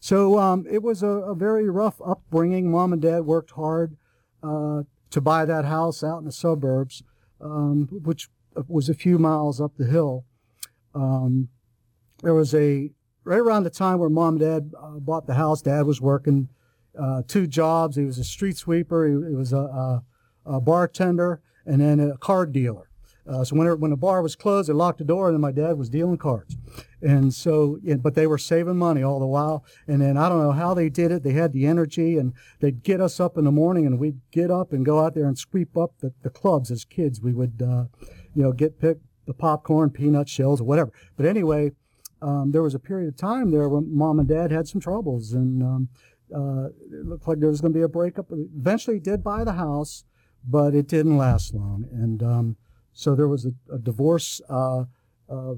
So 0.00 0.38
um, 0.38 0.66
it 0.70 0.82
was 0.82 1.02
a, 1.02 1.08
a, 1.08 1.34
very 1.34 1.68
rough 1.68 2.00
upbringing. 2.04 2.70
Mom 2.70 2.92
and 2.92 3.02
dad 3.02 3.20
worked 3.20 3.50
hard 3.52 3.96
uh, 4.42 4.82
to 5.10 5.20
buy 5.20 5.44
that 5.44 5.64
house 5.64 6.04
out 6.04 6.18
in 6.18 6.24
the 6.24 6.32
suburbs, 6.32 7.02
um, 7.40 7.88
which 7.90 8.28
was 8.68 8.88
a 8.88 8.94
few 8.94 9.18
miles 9.18 9.60
up 9.60 9.76
the 9.76 9.86
hill. 9.86 10.24
Um, 10.94 11.48
there 12.22 12.34
was 12.34 12.54
a 12.54 12.90
right 13.24 13.38
around 13.38 13.64
the 13.64 13.70
time 13.70 13.98
where 13.98 14.08
mom 14.08 14.34
and 14.34 14.40
dad 14.40 14.72
uh, 14.80 14.98
bought 14.98 15.26
the 15.26 15.34
house. 15.34 15.62
Dad 15.62 15.86
was 15.86 16.00
working 16.00 16.48
uh, 16.98 17.22
two 17.26 17.46
jobs. 17.46 17.96
He 17.96 18.04
was 18.04 18.18
a 18.18 18.24
street 18.24 18.56
sweeper. 18.56 19.06
He, 19.06 19.12
he 19.30 19.36
was 19.36 19.52
a, 19.52 19.58
a, 19.58 20.02
a, 20.46 20.60
bartender 20.60 21.40
and 21.66 21.80
then 21.80 22.00
a 22.00 22.16
card 22.16 22.52
dealer. 22.52 22.87
Uh, 23.28 23.44
so 23.44 23.54
when, 23.56 23.68
when 23.80 23.90
the 23.90 23.96
bar 23.96 24.22
was 24.22 24.34
closed, 24.34 24.68
they 24.68 24.72
locked 24.72 24.98
the 24.98 25.04
door, 25.04 25.28
and 25.28 25.34
then 25.34 25.40
my 25.40 25.52
dad 25.52 25.76
was 25.76 25.90
dealing 25.90 26.16
cards. 26.16 26.56
And 27.02 27.32
so, 27.34 27.78
yeah, 27.82 27.96
but 27.96 28.14
they 28.14 28.26
were 28.26 28.38
saving 28.38 28.76
money 28.76 29.02
all 29.02 29.20
the 29.20 29.26
while. 29.26 29.64
And 29.86 30.00
then 30.00 30.16
I 30.16 30.28
don't 30.28 30.42
know 30.42 30.52
how 30.52 30.72
they 30.72 30.88
did 30.88 31.12
it. 31.12 31.22
They 31.22 31.32
had 31.32 31.52
the 31.52 31.66
energy, 31.66 32.16
and 32.16 32.32
they'd 32.60 32.82
get 32.82 33.00
us 33.00 33.20
up 33.20 33.36
in 33.36 33.44
the 33.44 33.52
morning, 33.52 33.86
and 33.86 33.98
we'd 33.98 34.20
get 34.30 34.50
up 34.50 34.72
and 34.72 34.84
go 34.84 35.00
out 35.04 35.14
there 35.14 35.26
and 35.26 35.38
sweep 35.38 35.76
up 35.76 35.92
the, 36.00 36.12
the 36.22 36.30
clubs 36.30 36.70
as 36.70 36.84
kids. 36.84 37.20
We 37.20 37.34
would, 37.34 37.60
uh, 37.62 37.84
you 38.34 38.42
know, 38.42 38.52
get 38.52 38.80
pick 38.80 38.98
the 39.26 39.34
popcorn, 39.34 39.90
peanut 39.90 40.28
shells, 40.28 40.60
or 40.60 40.64
whatever. 40.64 40.90
But 41.16 41.26
anyway, 41.26 41.72
um, 42.22 42.52
there 42.52 42.62
was 42.62 42.74
a 42.74 42.80
period 42.80 43.08
of 43.08 43.16
time 43.16 43.50
there 43.50 43.68
when 43.68 43.94
mom 43.94 44.18
and 44.18 44.28
dad 44.28 44.50
had 44.50 44.66
some 44.66 44.80
troubles, 44.80 45.32
and 45.32 45.62
um, 45.62 45.88
uh, 46.34 46.68
it 46.68 47.06
looked 47.06 47.28
like 47.28 47.38
there 47.38 47.50
was 47.50 47.60
going 47.60 47.72
to 47.72 47.78
be 47.78 47.84
a 47.84 47.88
breakup. 47.88 48.26
Eventually, 48.30 48.98
did 48.98 49.22
buy 49.22 49.44
the 49.44 49.52
house, 49.52 50.04
but 50.42 50.74
it 50.74 50.88
didn't 50.88 51.18
last 51.18 51.54
long, 51.54 51.86
and 51.92 52.22
um, 52.22 52.56
so 52.98 53.14
there 53.14 53.28
was 53.28 53.46
a, 53.46 53.52
a 53.72 53.78
divorce 53.78 54.40
uh, 54.50 54.82
uh, 55.28 55.54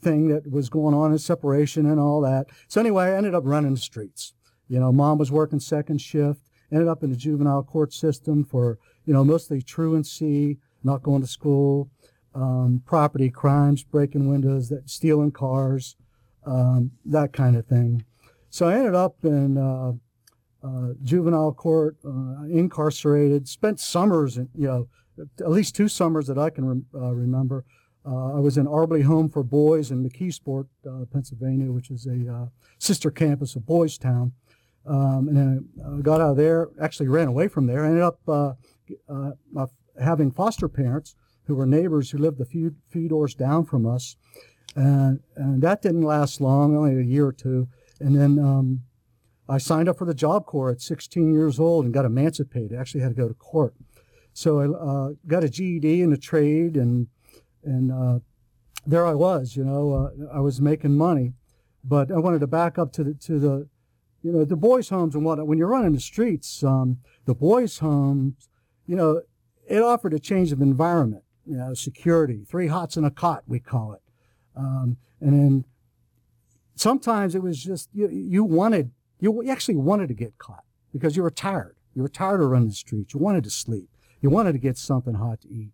thing 0.00 0.28
that 0.28 0.48
was 0.48 0.68
going 0.68 0.94
on, 0.94 1.12
a 1.12 1.18
separation 1.18 1.86
and 1.86 1.98
all 1.98 2.20
that. 2.20 2.46
So 2.68 2.80
anyway, 2.80 3.06
I 3.06 3.16
ended 3.16 3.34
up 3.34 3.42
running 3.44 3.74
the 3.74 3.80
streets. 3.80 4.34
You 4.68 4.78
know, 4.78 4.92
mom 4.92 5.18
was 5.18 5.32
working 5.32 5.58
second 5.58 6.00
shift, 6.00 6.48
ended 6.70 6.86
up 6.86 7.02
in 7.02 7.10
the 7.10 7.16
juvenile 7.16 7.64
court 7.64 7.92
system 7.92 8.44
for, 8.44 8.78
you 9.04 9.12
know, 9.12 9.24
mostly 9.24 9.60
truancy, 9.60 10.60
not 10.84 11.02
going 11.02 11.20
to 11.20 11.26
school, 11.26 11.90
um, 12.32 12.80
property 12.86 13.28
crimes, 13.28 13.82
breaking 13.82 14.28
windows, 14.28 14.68
that 14.68 14.88
stealing 14.88 15.32
cars, 15.32 15.96
um, 16.46 16.92
that 17.04 17.32
kind 17.32 17.56
of 17.56 17.66
thing. 17.66 18.04
So 18.50 18.68
I 18.68 18.76
ended 18.76 18.94
up 18.94 19.16
in 19.24 19.58
uh, 19.58 19.94
uh, 20.64 20.92
juvenile 21.02 21.54
court, 21.54 21.96
uh, 22.06 22.44
incarcerated, 22.44 23.48
spent 23.48 23.80
summers, 23.80 24.38
in, 24.38 24.48
you 24.54 24.68
know, 24.68 24.86
at 25.18 25.50
least 25.50 25.76
two 25.76 25.88
summers 25.88 26.26
that 26.26 26.38
I 26.38 26.50
can 26.50 26.84
uh, 26.94 27.12
remember. 27.12 27.64
Uh, 28.04 28.36
I 28.36 28.40
was 28.40 28.58
in 28.58 28.66
Auberle 28.66 29.04
Home 29.04 29.28
for 29.28 29.42
Boys 29.44 29.90
in 29.90 30.08
McKeesport, 30.08 30.66
uh, 30.88 31.04
Pennsylvania, 31.12 31.70
which 31.70 31.90
is 31.90 32.06
a 32.06 32.50
sister 32.78 33.10
campus 33.10 33.54
of 33.54 33.64
Boys 33.64 33.96
Town. 33.96 34.32
Um, 34.84 35.28
and 35.28 35.68
I 35.86 36.00
got 36.02 36.20
out 36.20 36.30
of 36.30 36.36
there, 36.36 36.68
actually 36.80 37.08
ran 37.08 37.28
away 37.28 37.46
from 37.46 37.66
there, 37.66 37.84
ended 37.84 38.02
up 38.02 38.18
having 40.00 40.32
foster 40.32 40.68
parents 40.68 41.14
who 41.46 41.54
were 41.54 41.66
neighbors 41.66 42.10
who 42.10 42.18
lived 42.18 42.40
a 42.40 42.44
few 42.44 42.74
few 42.88 43.08
doors 43.08 43.34
down 43.34 43.64
from 43.64 43.86
us, 43.86 44.16
and 44.74 45.20
and 45.36 45.62
that 45.62 45.82
didn't 45.82 46.02
last 46.02 46.40
long, 46.40 46.76
only 46.76 46.98
a 46.98 47.02
year 47.02 47.26
or 47.26 47.32
two, 47.32 47.68
and 48.00 48.16
then 48.16 48.38
um, 48.38 48.82
I 49.48 49.58
signed 49.58 49.88
up 49.88 49.98
for 49.98 50.04
the 50.04 50.14
Job 50.14 50.46
Corps 50.46 50.70
at 50.70 50.80
16 50.80 51.32
years 51.32 51.58
old 51.58 51.84
and 51.84 51.92
got 51.92 52.04
emancipated. 52.04 52.78
Actually, 52.78 53.02
had 53.02 53.14
to 53.16 53.22
go 53.22 53.28
to 53.28 53.34
court, 53.34 53.74
so 54.32 54.60
I 54.60 54.66
uh, 54.66 55.12
got 55.26 55.44
a 55.44 55.48
GED 55.48 56.02
and 56.02 56.12
a 56.12 56.16
trade, 56.16 56.76
and 56.76 57.08
and 57.64 57.92
uh, 57.92 58.18
there 58.86 59.06
I 59.06 59.14
was. 59.14 59.56
You 59.56 59.64
know, 59.64 59.92
uh, 59.92 60.36
I 60.36 60.40
was 60.40 60.60
making 60.60 60.96
money, 60.96 61.34
but 61.84 62.10
I 62.10 62.18
wanted 62.18 62.40
to 62.40 62.46
back 62.46 62.78
up 62.78 62.92
to 62.92 63.04
the 63.04 63.14
to 63.14 63.38
the 63.38 63.68
you 64.22 64.32
know 64.32 64.44
the 64.44 64.56
boys' 64.56 64.88
homes 64.88 65.14
and 65.14 65.24
whatnot. 65.24 65.46
When 65.46 65.58
you're 65.58 65.68
running 65.68 65.92
the 65.92 66.00
streets, 66.00 66.62
um, 66.62 66.98
the 67.24 67.34
boys' 67.34 67.78
homes, 67.78 68.48
you 68.86 68.96
know, 68.96 69.22
it 69.68 69.82
offered 69.82 70.14
a 70.14 70.18
change 70.18 70.52
of 70.52 70.60
environment 70.60 71.24
you 71.46 71.56
know, 71.56 71.74
security, 71.74 72.44
three 72.48 72.68
hots 72.68 72.96
and 72.96 73.06
a 73.06 73.10
cot, 73.10 73.42
we 73.46 73.58
call 73.58 73.92
it. 73.92 74.02
Um, 74.56 74.96
and 75.20 75.32
then 75.32 75.64
sometimes 76.74 77.34
it 77.34 77.42
was 77.42 77.62
just, 77.62 77.88
you, 77.92 78.08
you 78.08 78.44
wanted, 78.44 78.90
you 79.18 79.48
actually 79.50 79.76
wanted 79.76 80.08
to 80.08 80.14
get 80.14 80.38
caught 80.38 80.64
because 80.92 81.16
you 81.16 81.22
were 81.22 81.30
tired. 81.30 81.76
You 81.94 82.02
were 82.02 82.08
tired 82.08 82.40
of 82.40 82.50
running 82.50 82.68
the 82.68 82.74
streets. 82.74 83.14
You 83.14 83.20
wanted 83.20 83.44
to 83.44 83.50
sleep. 83.50 83.88
You 84.22 84.30
wanted 84.30 84.52
to 84.52 84.58
get 84.58 84.78
something 84.78 85.14
hot 85.14 85.42
to 85.42 85.48
eat. 85.48 85.72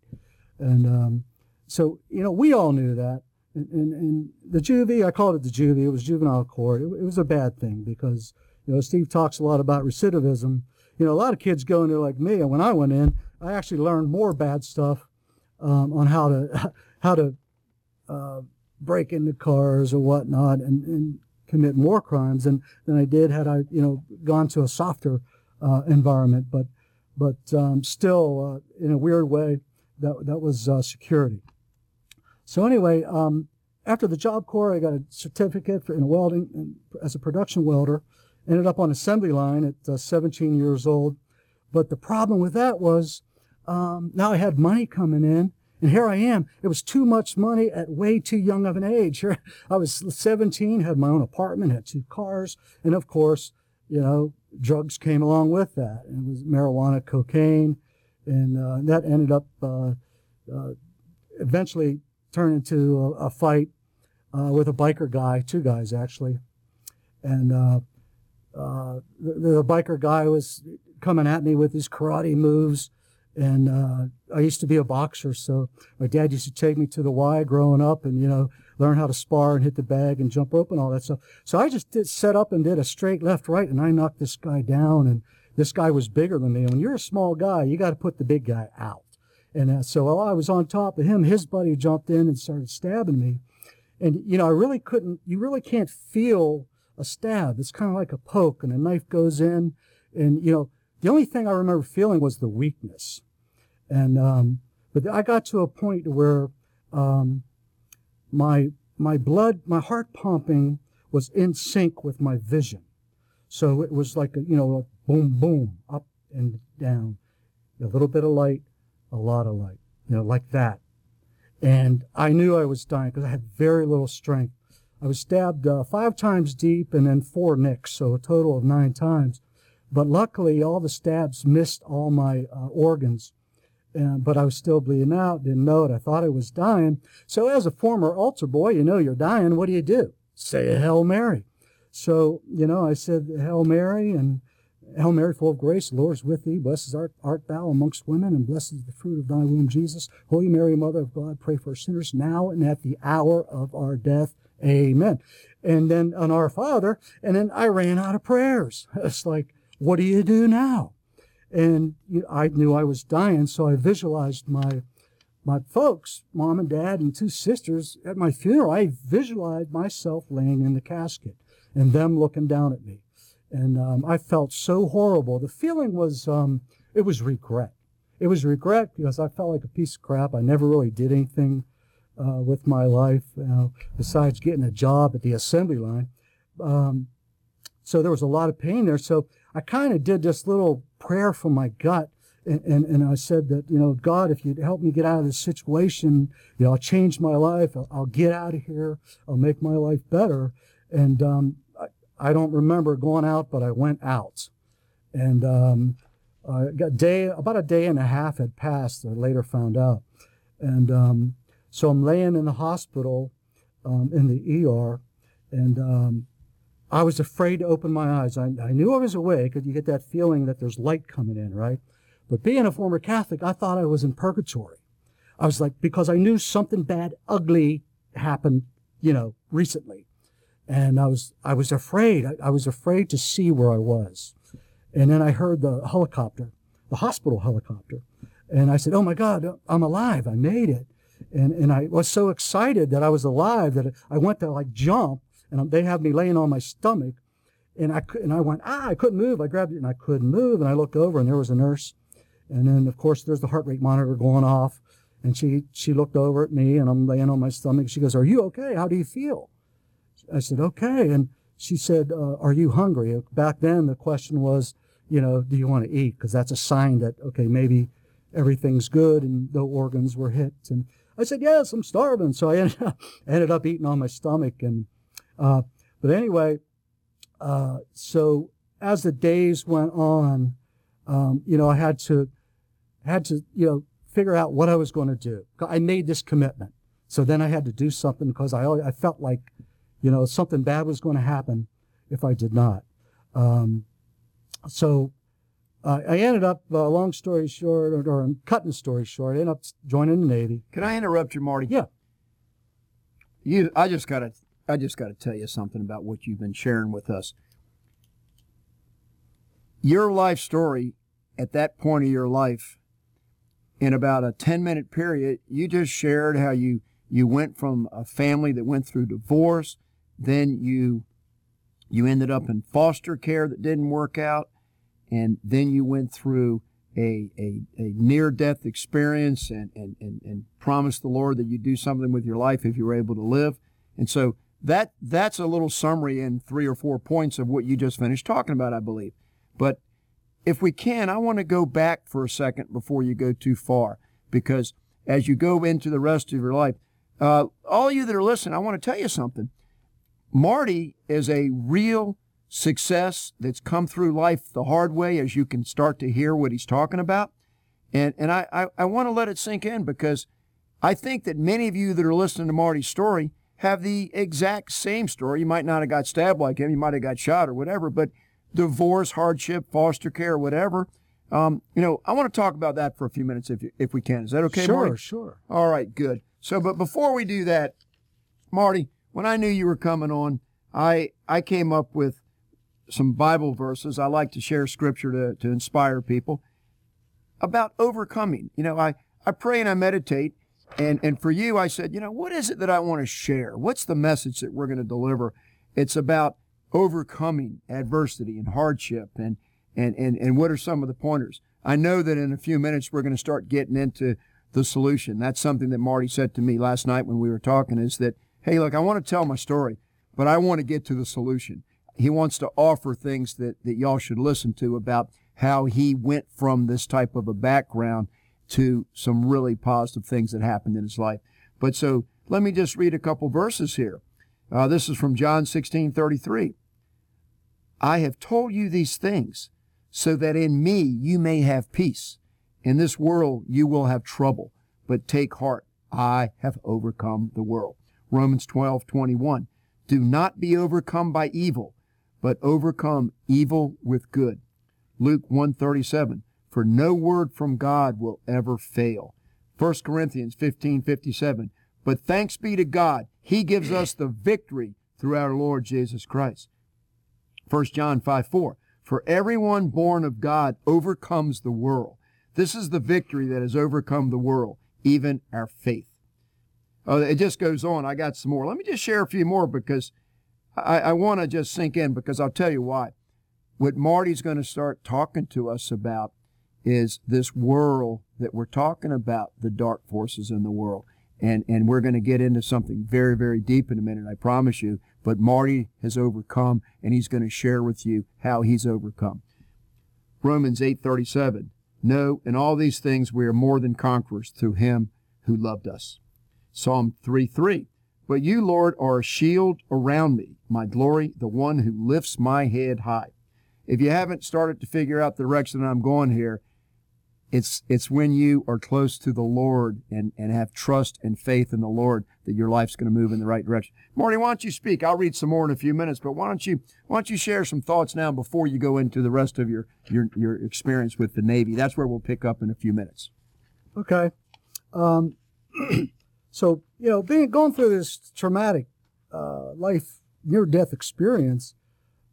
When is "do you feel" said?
258.89-259.51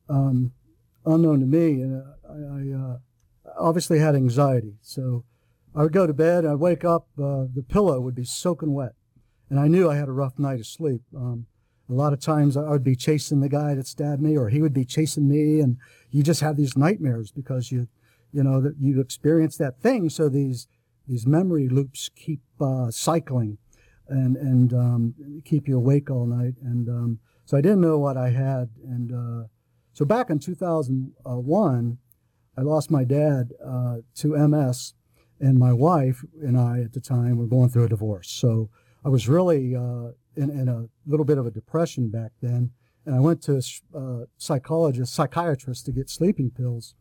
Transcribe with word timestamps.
um, 0.09 0.51
unknown 1.05 1.39
to 1.39 1.45
me, 1.45 1.81
and 1.81 2.01
uh, 2.01 2.05
I, 2.29 2.33
I 2.33 2.91
uh, 2.93 2.97
obviously 3.57 3.99
had 3.99 4.15
anxiety. 4.15 4.75
So 4.81 5.23
I 5.75 5.83
would 5.83 5.93
go 5.93 6.07
to 6.07 6.13
bed, 6.13 6.45
I'd 6.45 6.55
wake 6.55 6.85
up, 6.85 7.07
uh, 7.17 7.45
the 7.53 7.65
pillow 7.67 7.99
would 7.99 8.15
be 8.15 8.25
soaking 8.25 8.73
wet. 8.73 8.93
And 9.49 9.59
I 9.59 9.67
knew 9.67 9.89
I 9.89 9.95
had 9.95 10.07
a 10.07 10.13
rough 10.13 10.39
night 10.39 10.59
of 10.59 10.65
sleep. 10.65 11.01
Um, 11.15 11.47
a 11.89 11.93
lot 11.93 12.13
of 12.13 12.19
times 12.19 12.57
I 12.57 12.69
would 12.69 12.83
be 12.83 12.95
chasing 12.95 13.41
the 13.41 13.49
guy 13.49 13.75
that 13.75 13.87
stabbed 13.87 14.21
me, 14.21 14.37
or 14.37 14.49
he 14.49 14.61
would 14.61 14.73
be 14.73 14.85
chasing 14.85 15.27
me, 15.27 15.59
and 15.59 15.77
you 16.09 16.23
just 16.23 16.41
have 16.41 16.57
these 16.57 16.75
nightmares 16.75 17.31
because 17.31 17.71
you, 17.71 17.87
you 18.31 18.43
know, 18.43 18.59
that 18.61 18.75
you 18.79 18.99
experience 18.99 19.57
that 19.57 19.79
thing. 19.81 20.09
So 20.09 20.27
these 20.27 20.67
these 21.07 21.27
memory 21.27 21.69
loops 21.69 22.09
keep 22.15 22.41
uh, 22.59 22.89
cycling, 22.89 23.59
and 24.07 24.35
and 24.35 24.73
um, 24.73 25.41
keep 25.45 25.67
you 25.67 25.77
awake 25.77 26.09
all 26.09 26.25
night. 26.25 26.55
And 26.63 26.89
um, 26.89 27.19
so 27.45 27.55
I 27.55 27.61
didn't 27.61 27.81
know 27.81 27.99
what 27.99 28.17
I 28.17 28.31
had, 28.31 28.69
and 28.83 29.11
uh, 29.11 29.47
so 29.93 30.05
back 30.05 30.31
in 30.31 30.39
2001, 30.39 31.97
I 32.57 32.61
lost 32.61 32.89
my 32.89 33.03
dad 33.03 33.51
uh, 33.63 33.97
to 34.15 34.47
MS, 34.47 34.93
and 35.39 35.57
my 35.59 35.73
wife 35.73 36.23
and 36.41 36.57
I 36.57 36.79
at 36.79 36.93
the 36.93 37.01
time 37.01 37.37
were 37.37 37.47
going 37.47 37.69
through 37.69 37.85
a 37.85 37.89
divorce. 37.89 38.29
So 38.29 38.69
I 39.03 39.09
was 39.09 39.27
really 39.27 39.75
uh, 39.75 40.11
in, 40.35 40.49
in, 40.49 40.67
a 40.69 40.87
little 41.05 41.25
bit 41.25 41.37
of 41.37 41.45
a 41.45 41.51
depression 41.51 42.09
back 42.09 42.31
then, 42.41 42.71
and 43.05 43.15
I 43.15 43.19
went 43.19 43.41
to 43.43 43.61
a 43.93 43.97
uh, 43.97 44.25
psychologist, 44.37 45.13
psychiatrist 45.13 45.85
to 45.85 45.91
get 45.91 46.09
sleeping 46.09 46.49
pills, 46.49 46.95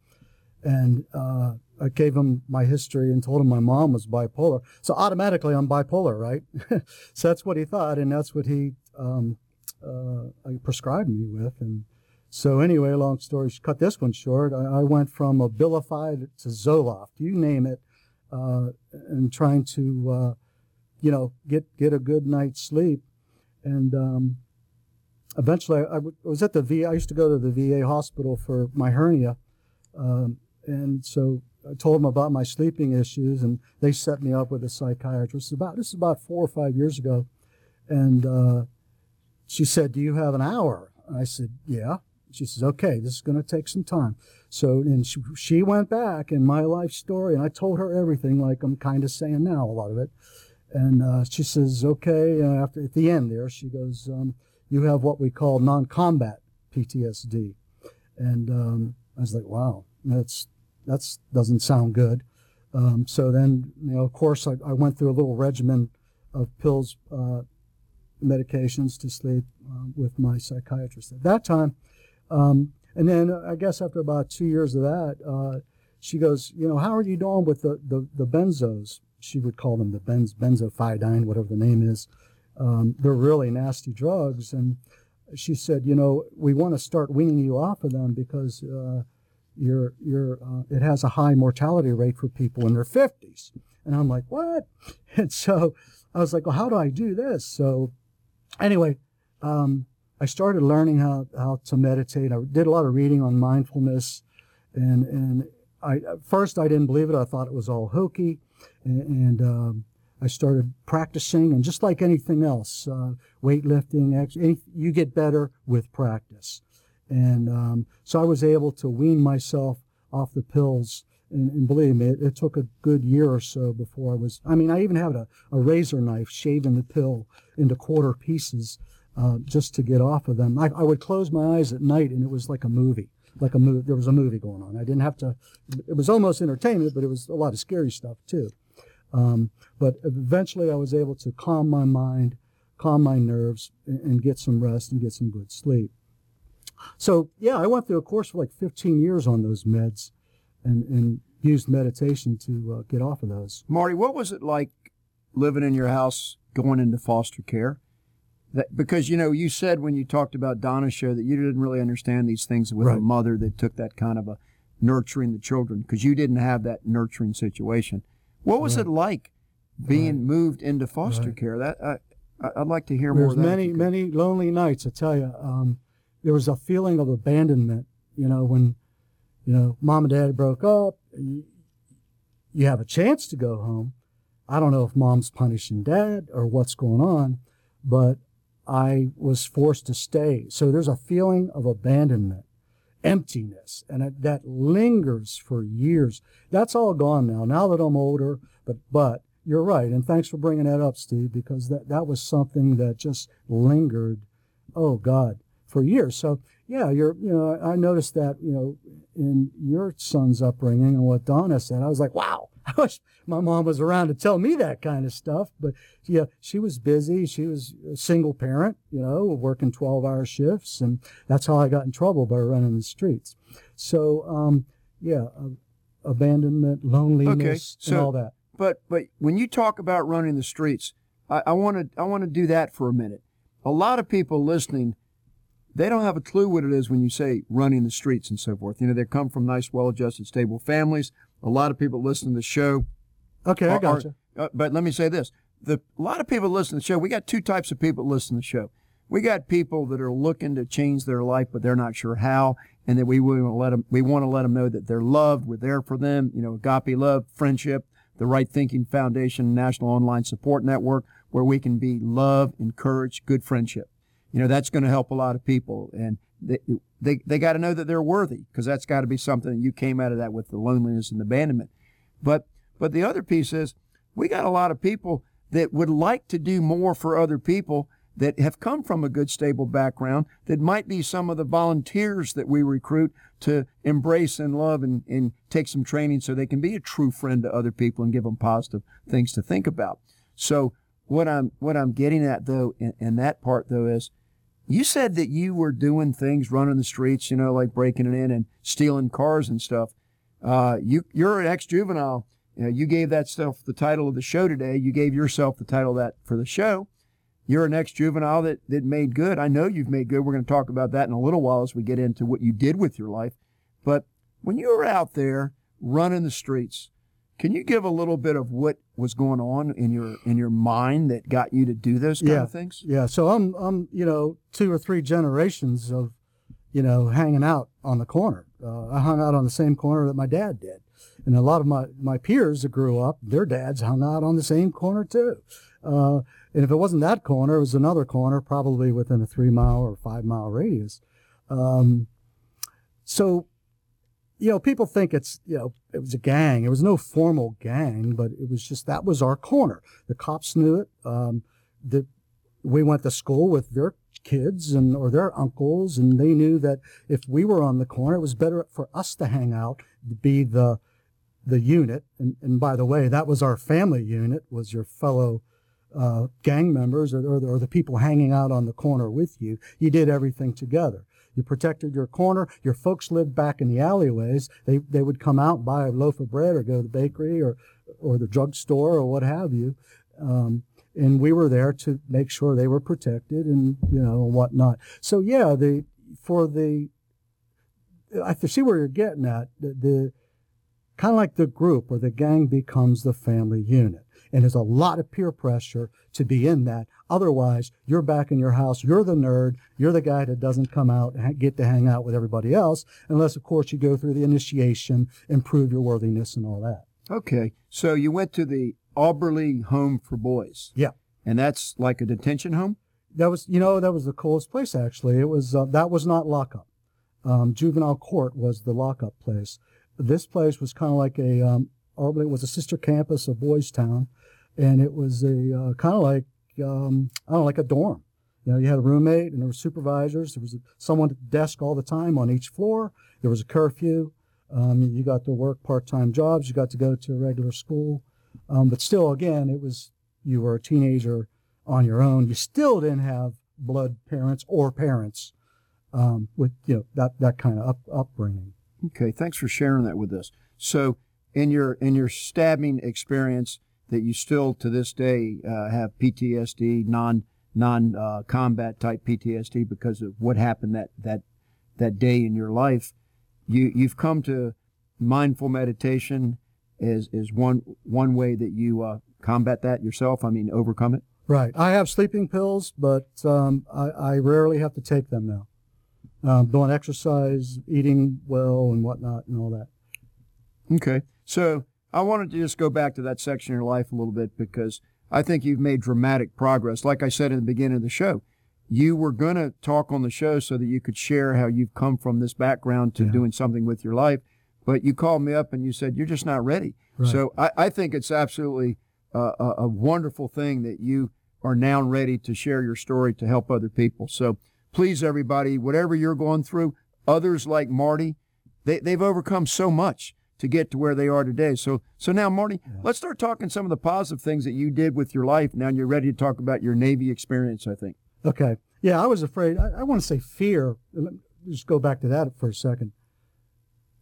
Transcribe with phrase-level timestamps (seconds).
[0.63, 4.61] and uh, I gave him my history and told him my mom was bipolar.
[4.83, 6.43] So automatically I'm bipolar, right?
[7.15, 9.39] so that's what he thought, and that's what he um,
[9.87, 11.85] uh, prescribed me with, and
[12.37, 14.53] so anyway, long story, cut this one short.
[14.53, 17.81] I, I went from Abilify to Zoloft, you name it,
[18.33, 20.35] uh, and trying to, uh,
[21.01, 23.03] you know, get get a good night's sleep.
[23.63, 24.39] And um,
[25.39, 26.89] eventually, I was at the VA.
[26.89, 29.37] I used to go to the VA hospital for my hernia,
[29.97, 34.51] um, and so I told them about my sleeping issues, and they set me up
[34.51, 35.53] with a psychiatrist.
[35.53, 37.29] About this is about four or five years ago,
[37.89, 38.65] and uh,
[39.47, 41.99] she said, "Do you have an hour?" I said, "Yeah."
[42.35, 44.17] She says, okay, this is going to take some time.
[44.49, 48.41] So, and she, she went back in my life story, and I told her everything,
[48.41, 50.11] like I'm kind of saying now, a lot of it.
[50.73, 54.35] And uh, she says, okay, uh, after, at the end there, she goes, um,
[54.69, 56.41] you have what we call non-combat
[56.75, 57.55] PTSD.
[58.19, 60.49] And um, I was like, wow, that's
[60.87, 62.23] that's doesn't sound good.
[62.75, 65.91] Um, so then, you know, of course, I, I, went through a little regimen
[66.35, 67.43] of pills, uh,
[68.23, 71.13] medications to sleep uh, with my psychiatrist.
[71.13, 71.77] At that time,
[72.35, 75.61] um, and then I guess after about two years of that, uh,
[76.01, 79.01] she goes, you know, how are you doing with the, the, the benzos?
[79.21, 82.09] She would call them the benz, benzophiridine, whatever the name is.
[82.59, 84.53] Um, they're really nasty drugs.
[84.53, 84.77] And
[85.35, 89.03] she said, you know, we want to start weaning you off of them because uh,
[89.57, 93.53] you're, you're, uh, it has a high mortality rate for people in their 50s.
[93.85, 94.67] And I'm like, what?
[95.17, 95.75] And so
[96.13, 97.45] I was like, well, how do I do this?
[97.45, 97.93] So
[98.59, 98.97] anyway,
[99.43, 99.87] um,
[100.25, 102.33] I started learning how, how to meditate.
[102.33, 104.23] I did a lot of reading on mindfulness,
[104.73, 105.45] and and
[105.83, 107.15] I first I didn't believe it.
[107.15, 108.39] I thought it was all hokey,
[108.85, 109.85] and, and um,
[110.23, 111.53] I started practicing.
[111.53, 116.63] And just like anything else, uh, weightlifting, any, you get better with practice.
[117.11, 119.77] And um, so I was able to wean myself
[120.11, 121.05] off the pills.
[121.31, 124.41] And, and believe me, it, it, took a good year or so before I was.
[124.47, 127.27] I mean, I even had a, a razor knife shaving the pill
[127.59, 128.79] into quarter pieces
[129.17, 130.59] uh, just to get off of them.
[130.59, 133.55] I, I, would close my eyes at night and it was like a movie, like
[133.55, 133.83] a movie.
[133.87, 134.77] There was a movie going on.
[134.77, 135.37] I didn't have to.
[135.87, 138.51] It was almost entertainment, but it was a lot of scary stuff too.
[139.13, 142.37] Um, but eventually, I was able to calm my mind,
[142.79, 145.93] calm my nerves, and, and, get some rest and get some good sleep.
[146.99, 150.11] So yeah, I went through a course for like 15 years on those meds,
[150.65, 153.65] and and used meditation to uh, get off of those.
[153.69, 154.71] Marty, what was it like
[155.35, 157.79] living in your house, going into foster care?
[158.55, 161.61] That, because you know you said when you talked about Donna's show that you didn't
[161.61, 162.99] really understand these things with right.
[162.99, 164.39] a mother that took that kind of a
[164.81, 168.05] nurturing the children because you didn't have that nurturing situation.
[168.45, 168.87] What was right.
[168.87, 169.33] it like
[169.85, 170.37] being right.
[170.37, 171.59] moved into foster care?
[171.59, 173.45] That I, I'd like to hear There's more.
[173.45, 174.87] Many many lonely nights.
[174.87, 175.79] I tell you, um,
[176.23, 177.87] there was a feeling of abandonment.
[178.17, 178.77] You know when
[179.45, 180.97] you know mom and dad broke up.
[181.13, 181.45] You,
[182.53, 183.95] you have a chance to go home.
[184.49, 187.39] I don't know if mom's punishing dad or what's going on,
[187.83, 188.19] but
[188.67, 190.47] I was forced to stay.
[190.49, 192.45] So there's a feeling of abandonment,
[193.03, 196.23] emptiness, and that lingers for years.
[196.51, 197.45] That's all gone now.
[197.45, 201.33] Now that I'm older, but but you're right, and thanks for bringing that up, Steve,
[201.33, 204.23] because that that was something that just lingered.
[204.75, 206.17] Oh God, for years.
[206.17, 208.79] So yeah, you're you know I noticed that you know
[209.15, 211.83] in your son's upbringing and what Donna said.
[211.83, 212.49] I was like, wow.
[212.67, 215.51] I wish my mom was around to tell me that kind of stuff.
[215.61, 215.75] But
[216.05, 217.27] yeah, she was busy.
[217.27, 220.81] She was a single parent, you know, working 12 hour shifts.
[220.81, 223.37] And that's how I got in trouble by running the streets.
[223.77, 224.65] So, um,
[225.01, 225.49] yeah, uh,
[226.05, 228.33] abandonment, loneliness, so- and all that.
[228.57, 230.95] But but when you talk about running the streets,
[231.29, 233.23] I want to I want to do that for a minute.
[233.65, 234.95] A lot of people listening,
[235.75, 238.39] they don't have a clue what it is when you say running the streets and
[238.39, 238.81] so forth.
[238.81, 241.11] You know, they come from nice, well-adjusted, stable families.
[241.45, 242.87] A lot of people listen to the show.
[243.47, 244.15] Okay, I got you.
[244.37, 245.31] Uh, but let me say this:
[245.63, 246.99] the a lot of people listen to the show.
[246.99, 248.71] We got two types of people listen to the show.
[249.09, 252.57] We got people that are looking to change their life, but they're not sure how,
[252.87, 253.85] and that we want to let them.
[253.91, 255.47] We want to let them know that they're loved.
[255.47, 256.31] We're there for them.
[256.35, 257.85] You know, agape love, friendship,
[258.17, 263.45] the Right Thinking Foundation, National Online Support Network, where we can be love, encourage, good
[263.45, 263.91] friendship.
[264.35, 266.59] You know, that's going to help a lot of people, and they
[267.01, 269.71] they, they got to know that they're worthy because that's got to be something you
[269.71, 271.71] came out of that with the loneliness and abandonment.
[272.21, 272.49] But
[272.81, 273.77] but the other piece is
[274.17, 277.89] we got a lot of people that would like to do more for other people
[278.17, 282.33] that have come from a good stable background that might be some of the volunteers
[282.33, 286.61] that we recruit to embrace and love and, and take some training so they can
[286.61, 290.01] be a true friend to other people and give them positive things to think about
[290.35, 290.73] so
[291.07, 294.11] what i'm what i'm getting at though in, in that part though is
[294.67, 298.17] you said that you were doing things running the streets you know like breaking it
[298.17, 299.91] in and stealing cars and stuff
[300.43, 304.23] uh, you you're an ex-juvenile you, know, you gave that stuff the title of the
[304.23, 304.77] show today.
[304.77, 306.89] You gave yourself the title that for the show.
[307.47, 309.39] You're an ex-juvenile that, that made good.
[309.39, 310.21] I know you've made good.
[310.21, 312.41] We're going to talk about that in a little while as we get into what
[312.41, 313.35] you did with your life.
[313.85, 314.07] But
[314.41, 316.91] when you were out there running the streets,
[317.39, 320.51] can you give a little bit of what was going on in your in your
[320.51, 322.43] mind that got you to do those kind Yeah.
[322.45, 322.83] of things?
[322.87, 326.13] Yeah, so I'm I'm you know two or three generations of
[326.73, 328.47] you know hanging out on the corner.
[328.63, 330.81] Uh, I hung out on the same corner that my dad did,
[331.27, 334.37] and a lot of my my peers that grew up, their dads hung out on
[334.37, 335.37] the same corner too.
[335.83, 336.21] Uh,
[336.55, 339.83] and if it wasn't that corner, it was another corner, probably within a three mile
[339.83, 341.03] or five mile radius.
[341.51, 342.07] Um,
[343.05, 343.47] so,
[344.45, 346.65] you know, people think it's you know it was a gang.
[346.65, 349.83] It was no formal gang, but it was just that was our corner.
[350.07, 350.89] The cops knew it.
[351.03, 351.45] Um,
[351.83, 352.07] the
[352.63, 356.81] we went to school with their kids and or their uncles and they knew that
[357.09, 360.15] if we were on the corner it was better for us to hang out to
[360.15, 360.79] be the
[361.45, 365.43] the unit and, and by the way that was our family unit was your fellow
[365.95, 369.59] uh, gang members or, or, or the people hanging out on the corner with you
[369.79, 371.05] you did everything together
[371.35, 375.39] you protected your corner your folks lived back in the alleyways they, they would come
[375.39, 377.57] out and buy a loaf of bread or go to the bakery or
[377.99, 379.75] or the drugstore or what have you
[380.21, 380.63] um,
[380.97, 384.79] and we were there to make sure they were protected and you know whatnot.
[385.01, 385.85] So yeah, the
[386.23, 386.89] for the
[388.25, 389.49] I see where you're getting at.
[389.59, 390.13] The, the
[390.97, 394.04] kind of like the group or the gang becomes the family unit,
[394.35, 396.89] and there's a lot of peer pressure to be in that.
[397.09, 398.83] Otherwise, you're back in your house.
[398.83, 399.55] You're the nerd.
[399.79, 402.85] You're the guy that doesn't come out and get to hang out with everybody else,
[403.09, 406.85] unless of course you go through the initiation, improve your worthiness, and all that.
[407.15, 410.73] Okay, so you went to the Auberle Home for Boys.
[410.75, 410.91] Yeah.
[411.25, 412.77] And that's like a detention home?
[413.15, 415.21] That was, you know, that was the coolest place actually.
[415.21, 416.67] It was uh, that was not lockup.
[417.25, 419.61] Um, juvenile court was the lockup place.
[419.97, 424.09] This place was kind of like a um, was a sister campus of Boys Town,
[424.57, 426.25] and it was a uh, kind of like
[426.63, 428.03] um, I don't know, like a dorm.
[428.45, 430.35] You know, you had a roommate and there were supervisors.
[430.35, 432.93] There was someone at the desk all the time on each floor.
[433.23, 434.13] There was a curfew.
[434.55, 436.49] Um, you got to work part-time jobs.
[436.49, 438.03] You got to go to a regular school,
[438.49, 439.91] um, but still, again, it was
[440.25, 441.29] you were a teenager
[441.67, 442.29] on your own.
[442.29, 445.33] You still didn't have blood parents or parents
[445.93, 448.53] um, with you know that that kind of up, upbringing.
[448.87, 450.31] Okay, thanks for sharing that with us.
[450.59, 450.99] So,
[451.33, 453.59] in your in your stabbing experience,
[453.91, 459.69] that you still to this day uh, have PTSD, non non uh, combat type PTSD
[459.69, 461.23] because of what happened that that
[461.77, 462.93] that day in your life.
[463.47, 464.55] You you've come to
[464.99, 466.39] mindful meditation
[466.79, 470.25] is is one one way that you uh, combat that yourself.
[470.25, 471.03] I mean, overcome it.
[471.27, 471.53] Right.
[471.57, 475.47] I have sleeping pills, but um, I, I rarely have to take them now.
[476.29, 479.69] Um, doing exercise, eating well, and whatnot, and all that.
[480.75, 481.03] Okay.
[481.25, 484.13] So I wanted to just go back to that section of your life a little
[484.13, 484.81] bit because
[485.11, 486.85] I think you've made dramatic progress.
[486.85, 488.23] Like I said in the beginning of the show,
[488.69, 491.75] you were going to talk on the show so that you could share how you've
[491.75, 493.13] come from this background to Yeah.
[493.13, 494.21] doing something with your life.
[494.67, 496.75] But you called me up and you said, you're just not ready.
[496.99, 497.13] Right.
[497.13, 498.79] So I, I think it's absolutely
[499.15, 501.13] uh, a, a wonderful thing that you
[501.45, 504.09] are now ready to share your story to help other people.
[504.09, 504.39] So
[504.73, 506.75] please, everybody, whatever you're going through,
[507.07, 508.17] others like Marty,
[508.65, 511.55] they, they've overcome so much to get to where they are today.
[511.55, 514.95] So, so now, Marty, let's start talking some of the positive things that you did
[514.95, 515.55] with your life.
[515.55, 517.97] Now you're ready to talk about your Navy experience, I think.
[518.25, 518.57] Okay.
[518.83, 519.57] Yeah, I was afraid.
[519.59, 520.77] I, I want to say fear.
[520.93, 521.19] Let me
[521.49, 522.93] just go back to that for a second.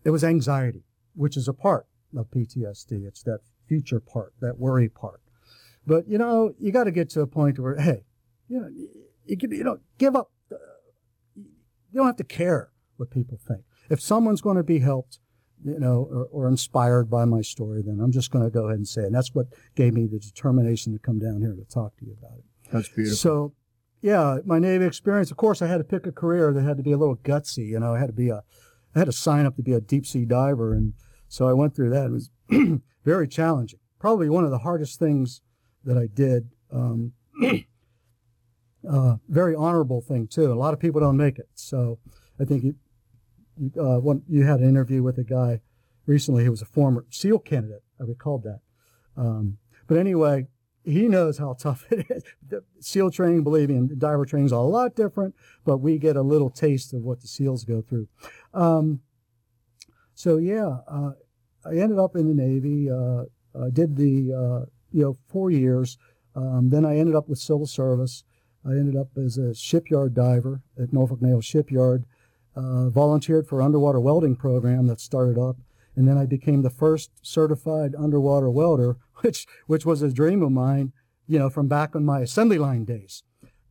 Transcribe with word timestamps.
It 0.05 0.11
was 0.11 0.25
anxiety, 0.25 0.85
which 1.15 1.37
is 1.37 1.49
a 1.49 1.53
part 1.53 1.87
of 2.17 2.31
PTSD. 2.31 3.07
It's 3.07 3.23
that 3.23 3.41
future 3.69 4.01
part, 4.01 4.33
that 4.41 4.59
worry 4.59 4.89
part. 4.89 5.21
But 5.87 6.09
you 6.09 6.19
know, 6.19 6.55
you 6.59 6.73
got 6.73 6.85
to 6.85 6.91
get 6.91 7.11
to 7.11 7.21
a 7.21 7.27
point 7.27 7.59
where, 7.59 7.77
hey, 7.77 8.05
you 8.49 8.61
know, 8.61 8.69
you, 8.69 8.89
you 9.27 9.65
know, 9.65 9.79
give 9.99 10.17
up. 10.17 10.31
You 10.51 11.99
don't 11.99 12.07
have 12.07 12.17
to 12.17 12.25
care 12.25 12.73
what 12.97 13.11
people 13.11 13.39
think. 13.47 13.63
If 13.91 14.01
someone's 14.01 14.41
going 14.41 14.57
to 14.57 14.63
be 14.63 14.79
helped, 14.79 15.19
you 15.65 15.79
know, 15.79 16.09
or, 16.11 16.45
or 16.45 16.49
inspired 16.49 17.11
by 17.11 17.25
my 17.25 17.41
story, 17.41 17.83
then 17.83 18.01
I'm 18.01 18.13
just 18.13 18.31
going 18.31 18.45
to 18.45 18.51
go 18.51 18.67
ahead 18.67 18.79
and 18.79 18.89
say 18.89 19.03
it. 19.03 19.07
And 19.07 19.15
that's 19.15 19.35
what 19.35 19.47
gave 19.75 19.95
me 19.95 20.07
the 20.07 20.19
determination 20.19 20.93
to 20.93 20.99
come 20.99 21.19
down 21.19 21.41
here 21.41 21.55
to 21.55 21.65
talk 21.65 21.97
to 21.99 22.05
you 22.05 22.17
about 22.19 22.39
it. 22.39 22.45
That's 22.73 22.89
beautiful. 22.89 23.17
So, 23.17 23.53
yeah, 24.01 24.39
my 24.45 24.59
Navy 24.59 24.85
experience. 24.85 25.31
Of 25.31 25.37
course, 25.37 25.63
I 25.63 25.67
had 25.67 25.79
to 25.79 25.85
pick 25.85 26.07
a 26.07 26.13
career 26.13 26.53
that 26.53 26.63
had 26.63 26.77
to 26.77 26.83
be 26.83 26.93
a 26.93 26.99
little 26.99 27.17
gutsy. 27.17 27.69
You 27.69 27.81
know, 27.81 27.95
I 27.95 28.01
had 28.01 28.09
to 28.09 28.13
be 28.13 28.31
a, 28.31 28.43
I 28.95 28.99
had 28.99 29.05
to 29.07 29.13
sign 29.13 29.47
up 29.47 29.57
to 29.57 29.63
be 29.63 29.73
a 29.73 29.81
deep 29.81 30.07
sea 30.07 30.25
diver, 30.25 30.75
and 30.75 30.95
so 31.29 31.49
I 31.49 31.53
went 31.53 31.75
through 31.75 31.91
that. 31.91 32.07
It 32.07 32.11
was 32.11 32.31
very 33.05 33.29
challenging. 33.29 33.79
Probably 33.99 34.29
one 34.29 34.45
of 34.45 34.51
the 34.51 34.59
hardest 34.59 34.99
things 34.99 35.41
that 35.85 35.97
I 35.97 36.09
did. 36.13 36.51
Um, 36.73 37.13
uh, 38.89 39.17
very 39.29 39.55
honorable 39.55 40.01
thing 40.01 40.27
too. 40.27 40.53
A 40.53 40.55
lot 40.55 40.75
of 40.75 40.81
people 40.81 41.01
don't 41.01 41.17
make 41.17 41.39
it. 41.39 41.49
So 41.55 41.99
I 42.41 42.45
think 42.45 42.75
you, 43.63 43.71
uh, 43.81 44.15
you 44.29 44.45
had 44.45 44.61
an 44.61 44.69
interview 44.69 45.03
with 45.03 45.19
a 45.19 45.25
guy 45.25 45.61
recently 46.07 46.45
who 46.45 46.51
was 46.51 46.63
a 46.63 46.67
former 46.67 47.05
SEAL 47.11 47.41
candidate. 47.41 47.83
I 48.01 48.05
recalled 48.05 48.43
that. 48.45 48.61
Um, 49.17 49.59
but 49.87 49.97
anyway, 49.97 50.49
he 50.85 51.07
knows 51.07 51.39
how 51.39 51.55
tough 51.55 51.87
it 51.91 52.07
is. 52.11 52.25
The 52.49 52.65
SEAL 52.81 53.13
training, 53.13 53.45
believe 53.45 53.69
me, 53.69 53.77
and 53.77 53.99
diver 53.99 54.25
training 54.25 54.47
is 54.47 54.53
a 54.53 54.59
lot 54.59 54.97
different, 54.97 55.35
but 55.65 55.79
we 55.79 55.99
get 55.99 56.17
a 56.17 56.23
little 56.23 56.51
taste 56.51 56.93
of 56.93 57.03
what 57.03 57.21
the 57.21 57.29
SEALs 57.29 57.65
go 57.65 57.83
through. 57.83 58.09
Um, 58.53 59.01
so 60.15 60.39
yeah, 60.39 60.79
uh, 60.89 61.13
I 61.65 61.77
ended 61.77 61.99
up 61.99 62.17
in 62.17 62.29
the 62.29 62.35
Navy. 62.35 62.91
Uh, 62.91 63.25
I 63.61 63.71
did 63.71 63.97
the 63.97 64.33
uh, 64.33 64.67
you 64.91 65.03
know 65.03 65.17
four 65.29 65.51
years. 65.51 65.99
Um, 66.35 66.71
then 66.71 66.85
I 66.85 66.97
ended 66.97 67.15
up 67.15 67.29
with 67.29 67.39
civil 67.39 67.67
service. 67.67 68.25
I 68.65 68.71
ended 68.71 68.97
up 68.97 69.09
as 69.17 69.39
a 69.39 69.55
shipyard 69.55 70.15
diver 70.15 70.63
at 70.81 70.93
Norfolk 70.93 71.21
Naval 71.21 71.41
Shipyard. 71.41 72.05
Uh, 72.55 72.91
volunteered 72.91 73.47
for 73.47 73.63
underwater 73.63 73.99
welding 73.99 74.37
program 74.37 74.87
that 74.87 75.01
started 75.01 75.39
up, 75.41 75.57
and 75.97 76.07
then 76.07 76.19
I 76.19 76.27
became 76.27 76.61
the 76.61 76.69
first 76.71 77.11
certified 77.23 77.95
underwater 77.99 78.51
welder, 78.51 78.99
which 79.23 79.47
which 79.67 79.87
was 79.87 80.03
a 80.03 80.13
dream 80.13 80.43
of 80.43 80.53
mine, 80.53 80.93
you 81.27 81.39
know, 81.39 81.49
from 81.49 81.67
back 81.67 81.95
in 81.95 82.05
my 82.05 82.21
assembly 82.21 82.59
line 82.59 82.85
days, 82.85 83.23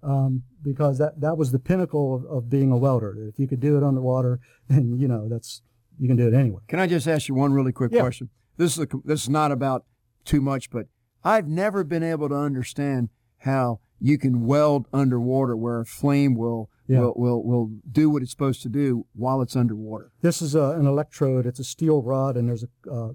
um, 0.02 0.42
because 0.64 0.98
that 0.98 1.22
that 1.22 1.38
was 1.38 1.52
the 1.52 1.60
pinnacle 1.60 2.16
of, 2.16 2.26
of 2.26 2.50
being 2.50 2.72
a 2.72 2.78
welder. 2.78 3.16
If 3.30 3.38
you 3.38 3.48
could 3.48 3.60
do 3.60 3.78
it 3.78 3.84
underwater, 3.84 4.40
then 4.68 4.98
you 4.98 5.08
know 5.08 5.30
that's 5.30 5.62
you 6.00 6.08
can 6.08 6.18
do 6.18 6.28
it 6.28 6.34
anyway. 6.34 6.62
Can 6.68 6.80
I 6.80 6.88
just 6.88 7.08
ask 7.08 7.28
you 7.28 7.36
one 7.36 7.54
really 7.54 7.72
quick 7.72 7.92
Yeah. 7.92 8.02
question? 8.02 8.30
This 8.58 8.78
is 8.80 8.84
a, 8.84 8.88
this 9.06 9.22
is 9.22 9.30
not 9.30 9.52
about 9.52 9.86
too 10.26 10.42
much, 10.42 10.72
but 10.72 10.88
I've 11.24 11.48
never 11.48 11.84
been 11.84 12.02
able 12.02 12.30
to 12.30 12.36
understand 12.36 13.10
how 13.40 13.80
you 14.00 14.18
can 14.18 14.48
weld 14.48 14.88
underwater 14.92 15.56
where 15.56 15.82
a 15.82 15.86
flame 15.86 16.34
will 16.34 16.71
Yeah. 16.88 17.00
will, 17.00 17.14
will 17.16 17.44
will 17.44 17.72
do 17.90 18.10
what 18.10 18.22
it's 18.22 18.32
supposed 18.32 18.62
to 18.64 18.70
do 18.70 19.06
while 19.14 19.42
it's 19.42 19.56
underwater. 19.56 20.12
This 20.22 20.42
is 20.42 20.56
a, 20.56 20.72
an 20.72 20.86
electrode. 20.86 21.46
It's 21.46 21.60
a 21.60 21.64
steel 21.64 22.02
rod, 22.02 22.36
and 22.36 22.50
there's 22.50 22.64
a 22.64 22.92
uh, 22.92 23.10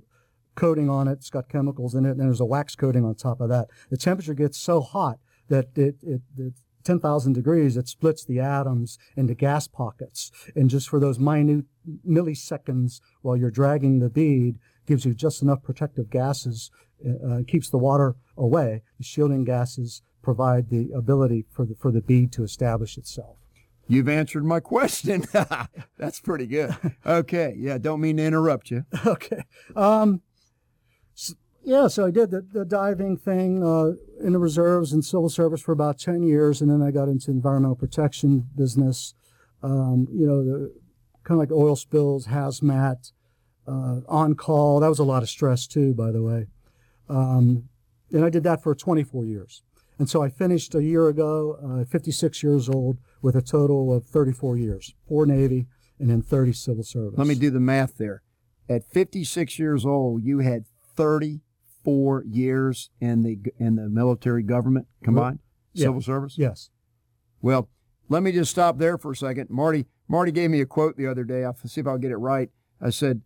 coating 0.55 0.89
on 0.89 1.09
it. 1.09 1.13
It's 1.13 1.31
got 1.31 1.49
chemicals 1.49 1.95
in 1.95 2.05
it, 2.05 2.13
and 2.13 2.21
there's 2.21 2.41
a 2.41 2.47
wax 2.47 2.75
coating 2.75 3.05
on 3.05 3.15
top 3.15 3.41
of 3.41 3.49
that. 3.51 3.69
The 3.91 3.97
temperature 3.97 4.35
gets 4.35 4.59
so 4.59 4.81
hot 4.81 5.19
that 5.49 5.67
it, 5.77 5.97
it, 6.03 6.23
it 6.37 6.55
10,000 6.87 7.33
degrees, 7.33 7.77
it 7.77 7.89
splits 7.89 8.25
the 8.25 8.39
atoms 8.39 8.97
into 9.17 9.35
gas 9.35 9.67
pockets. 9.67 10.31
And 10.55 10.71
just 10.71 10.89
for 10.89 11.01
those 11.01 11.19
minute 11.19 11.65
milliseconds 12.09 13.01
while 13.23 13.37
you're 13.37 13.51
dragging 13.51 13.99
the 13.99 14.09
bead, 14.09 14.59
gives 14.87 15.05
you 15.05 15.13
just 15.13 15.43
enough 15.43 15.65
protective 15.65 16.09
gases, 16.09 16.71
uh, 17.05 17.41
keeps 17.47 17.69
the 17.69 17.79
water 17.79 18.15
away. 18.37 18.83
The 18.99 19.05
shielding 19.05 19.45
gases 19.45 20.03
provide 20.23 20.71
the 20.71 20.93
ability 20.93 21.45
for 21.51 21.67
the, 21.67 21.75
for 21.75 21.91
the 21.91 22.01
bead 22.01 22.33
to 22.33 22.45
establish 22.45 22.97
itself. 22.97 23.37
You've 23.89 24.09
answered 24.09 24.45
my 24.45 24.61
question. 24.61 25.25
That's 25.99 26.21
pretty 26.21 26.47
good. 26.47 26.75
Okay, 27.05 27.55
yeah, 27.57 27.79
don't 27.79 28.01
mean 28.01 28.17
to 28.17 28.25
interrupt 28.25 28.71
you. 28.71 28.85
okay. 29.07 29.43
Um, 29.77 30.23
s- 31.17 31.35
yeah, 31.63 31.87
so 31.89 32.07
I 32.07 32.11
did 32.11 32.31
the, 32.31 32.41
the 32.53 32.65
diving 32.65 33.17
thing 33.17 33.63
uh, 33.63 33.93
in 34.25 34.33
the 34.33 34.39
reserves 34.39 34.93
and 34.93 35.05
civil 35.05 35.29
service 35.29 35.61
for 35.61 35.73
about 35.73 35.99
10 35.99 36.23
years, 36.23 36.61
and 36.61 36.71
then 36.71 36.83
I 36.83 36.91
got 36.91 37.09
into 37.09 37.31
environmental 37.31 37.77
protection 37.77 38.49
business. 38.57 39.15
Um, 39.63 40.09
you 40.13 40.27
know, 40.27 40.45
the 40.45 40.73
kind 41.25 41.41
of 41.41 41.49
like 41.49 41.53
oil 41.53 41.77
spills, 41.77 42.27
hazmat, 42.27 43.13
uh, 43.67 44.01
on 44.09 44.35
call. 44.35 44.81
That 44.81 44.89
was 44.89 44.99
a 45.01 45.05
lot 45.05 45.23
of 45.23 45.29
stress 45.29 45.67
too, 45.67 45.95
by 45.95 46.13
the 46.13 46.23
way. 46.23 46.47
Um, 47.09 47.69
and 48.13 48.25
I 48.25 48.31
did 48.31 48.45
that 48.45 48.63
for 48.63 48.75
24 48.75 49.25
years. 49.25 49.63
And 49.99 50.09
so 50.11 50.23
I 50.23 50.29
finished 50.29 50.75
a 50.75 50.83
year 50.83 51.09
ago, 51.09 51.57
uh, 51.81 51.85
56 51.85 52.43
years 52.43 52.69
old, 52.69 52.99
with 53.23 53.35
a 53.35 53.43
total 53.43 53.93
of 53.95 54.05
34 54.05 54.57
years, 54.59 54.95
four 55.09 55.25
Navy 55.27 55.67
and 55.99 56.11
then 56.11 56.21
30 56.23 56.53
civil 56.53 56.85
service. 56.85 57.19
Let 57.19 57.27
me 57.27 57.35
do 57.35 57.51
the 57.51 57.61
math 57.61 57.97
there. 57.97 58.23
At 58.69 58.85
56 58.93 59.59
years 59.59 59.87
old, 59.87 60.23
you 60.23 60.41
had 60.41 60.65
34 60.95 62.25
years 62.27 62.91
in 63.01 63.23
the 63.23 63.39
in 63.59 63.77
the 63.77 63.89
military 63.89 64.43
government 64.43 64.87
combined, 65.03 65.39
Yeah. 65.73 65.85
civil 65.87 66.03
service. 66.03 66.37
Yes. 66.37 66.71
Well, 67.41 67.71
let 68.09 68.23
me 68.23 68.33
just 68.33 68.51
stop 68.51 68.79
there 68.79 68.99
for 68.99 69.13
a 69.13 69.17
second. 69.17 69.49
Marty 69.51 69.87
Marty 70.09 70.33
gave 70.33 70.51
me 70.51 70.61
a 70.61 70.67
quote 70.67 70.97
the 70.97 71.07
other 71.07 71.25
day. 71.25 71.45
I'll 71.45 71.57
see 71.65 71.81
if 71.81 71.87
I'll 71.87 71.99
get 71.99 72.11
it 72.13 72.17
right. 72.17 72.51
I 72.81 72.91
said, 72.91 73.23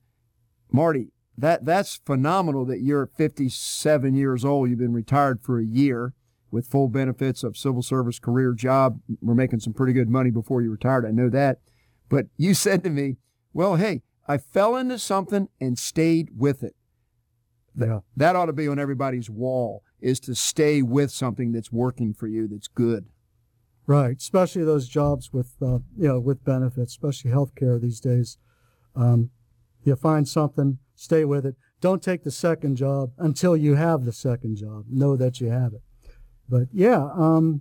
Marty, 0.70 1.12
that 1.36 1.64
that's 1.64 1.96
phenomenal 2.04 2.64
that 2.66 2.80
you're 2.80 3.06
57 3.06 4.14
years 4.14 4.44
old. 4.44 4.70
You've 4.70 4.78
been 4.78 4.92
retired 4.92 5.40
for 5.42 5.58
a 5.58 5.64
year 5.64 6.14
with 6.50 6.66
full 6.66 6.88
benefits 6.88 7.42
of 7.44 7.56
civil 7.56 7.82
service 7.82 8.18
career 8.18 8.52
job. 8.52 9.00
We're 9.20 9.34
making 9.34 9.60
some 9.60 9.72
pretty 9.72 9.92
good 9.92 10.08
money 10.08 10.30
before 10.30 10.62
you 10.62 10.70
retired. 10.70 11.06
I 11.06 11.10
know 11.10 11.28
that. 11.30 11.58
But 12.08 12.26
you 12.36 12.54
said 12.54 12.82
to 12.84 12.90
me, 12.90 13.16
well, 13.52 13.76
hey, 13.76 14.02
I 14.26 14.38
fell 14.38 14.76
into 14.76 14.98
something 14.98 15.48
and 15.60 15.78
stayed 15.78 16.30
with 16.36 16.62
it. 16.62 16.74
Yeah. 17.76 18.00
That 18.16 18.36
ought 18.36 18.46
to 18.46 18.52
be 18.52 18.68
on 18.68 18.78
everybody's 18.78 19.30
wall 19.30 19.82
is 20.00 20.20
to 20.20 20.34
stay 20.34 20.82
with 20.82 21.10
something 21.10 21.52
that's 21.52 21.72
working 21.72 22.14
for 22.14 22.26
you, 22.26 22.48
that's 22.48 22.68
good. 22.68 23.06
Right. 23.86 24.16
Especially 24.16 24.64
those 24.64 24.88
jobs 24.88 25.32
with, 25.32 25.54
uh, 25.60 25.78
you 25.96 26.08
know, 26.08 26.20
with 26.20 26.44
benefits, 26.44 26.92
especially 26.92 27.30
healthcare 27.30 27.80
these 27.80 28.00
days. 28.00 28.38
Um, 28.94 29.30
you 29.82 29.96
find 29.96 30.28
something, 30.28 30.78
stay 30.94 31.24
with 31.24 31.46
it. 31.46 31.56
Don't 31.80 32.02
take 32.02 32.22
the 32.22 32.30
second 32.30 32.76
job 32.76 33.12
until 33.18 33.56
you 33.56 33.74
have 33.74 34.04
the 34.04 34.12
second 34.12 34.56
job. 34.56 34.84
Know 34.88 35.16
that 35.16 35.40
you 35.40 35.48
have 35.48 35.72
it. 35.72 35.82
But 36.50 36.68
yeah, 36.72 37.08
um, 37.14 37.60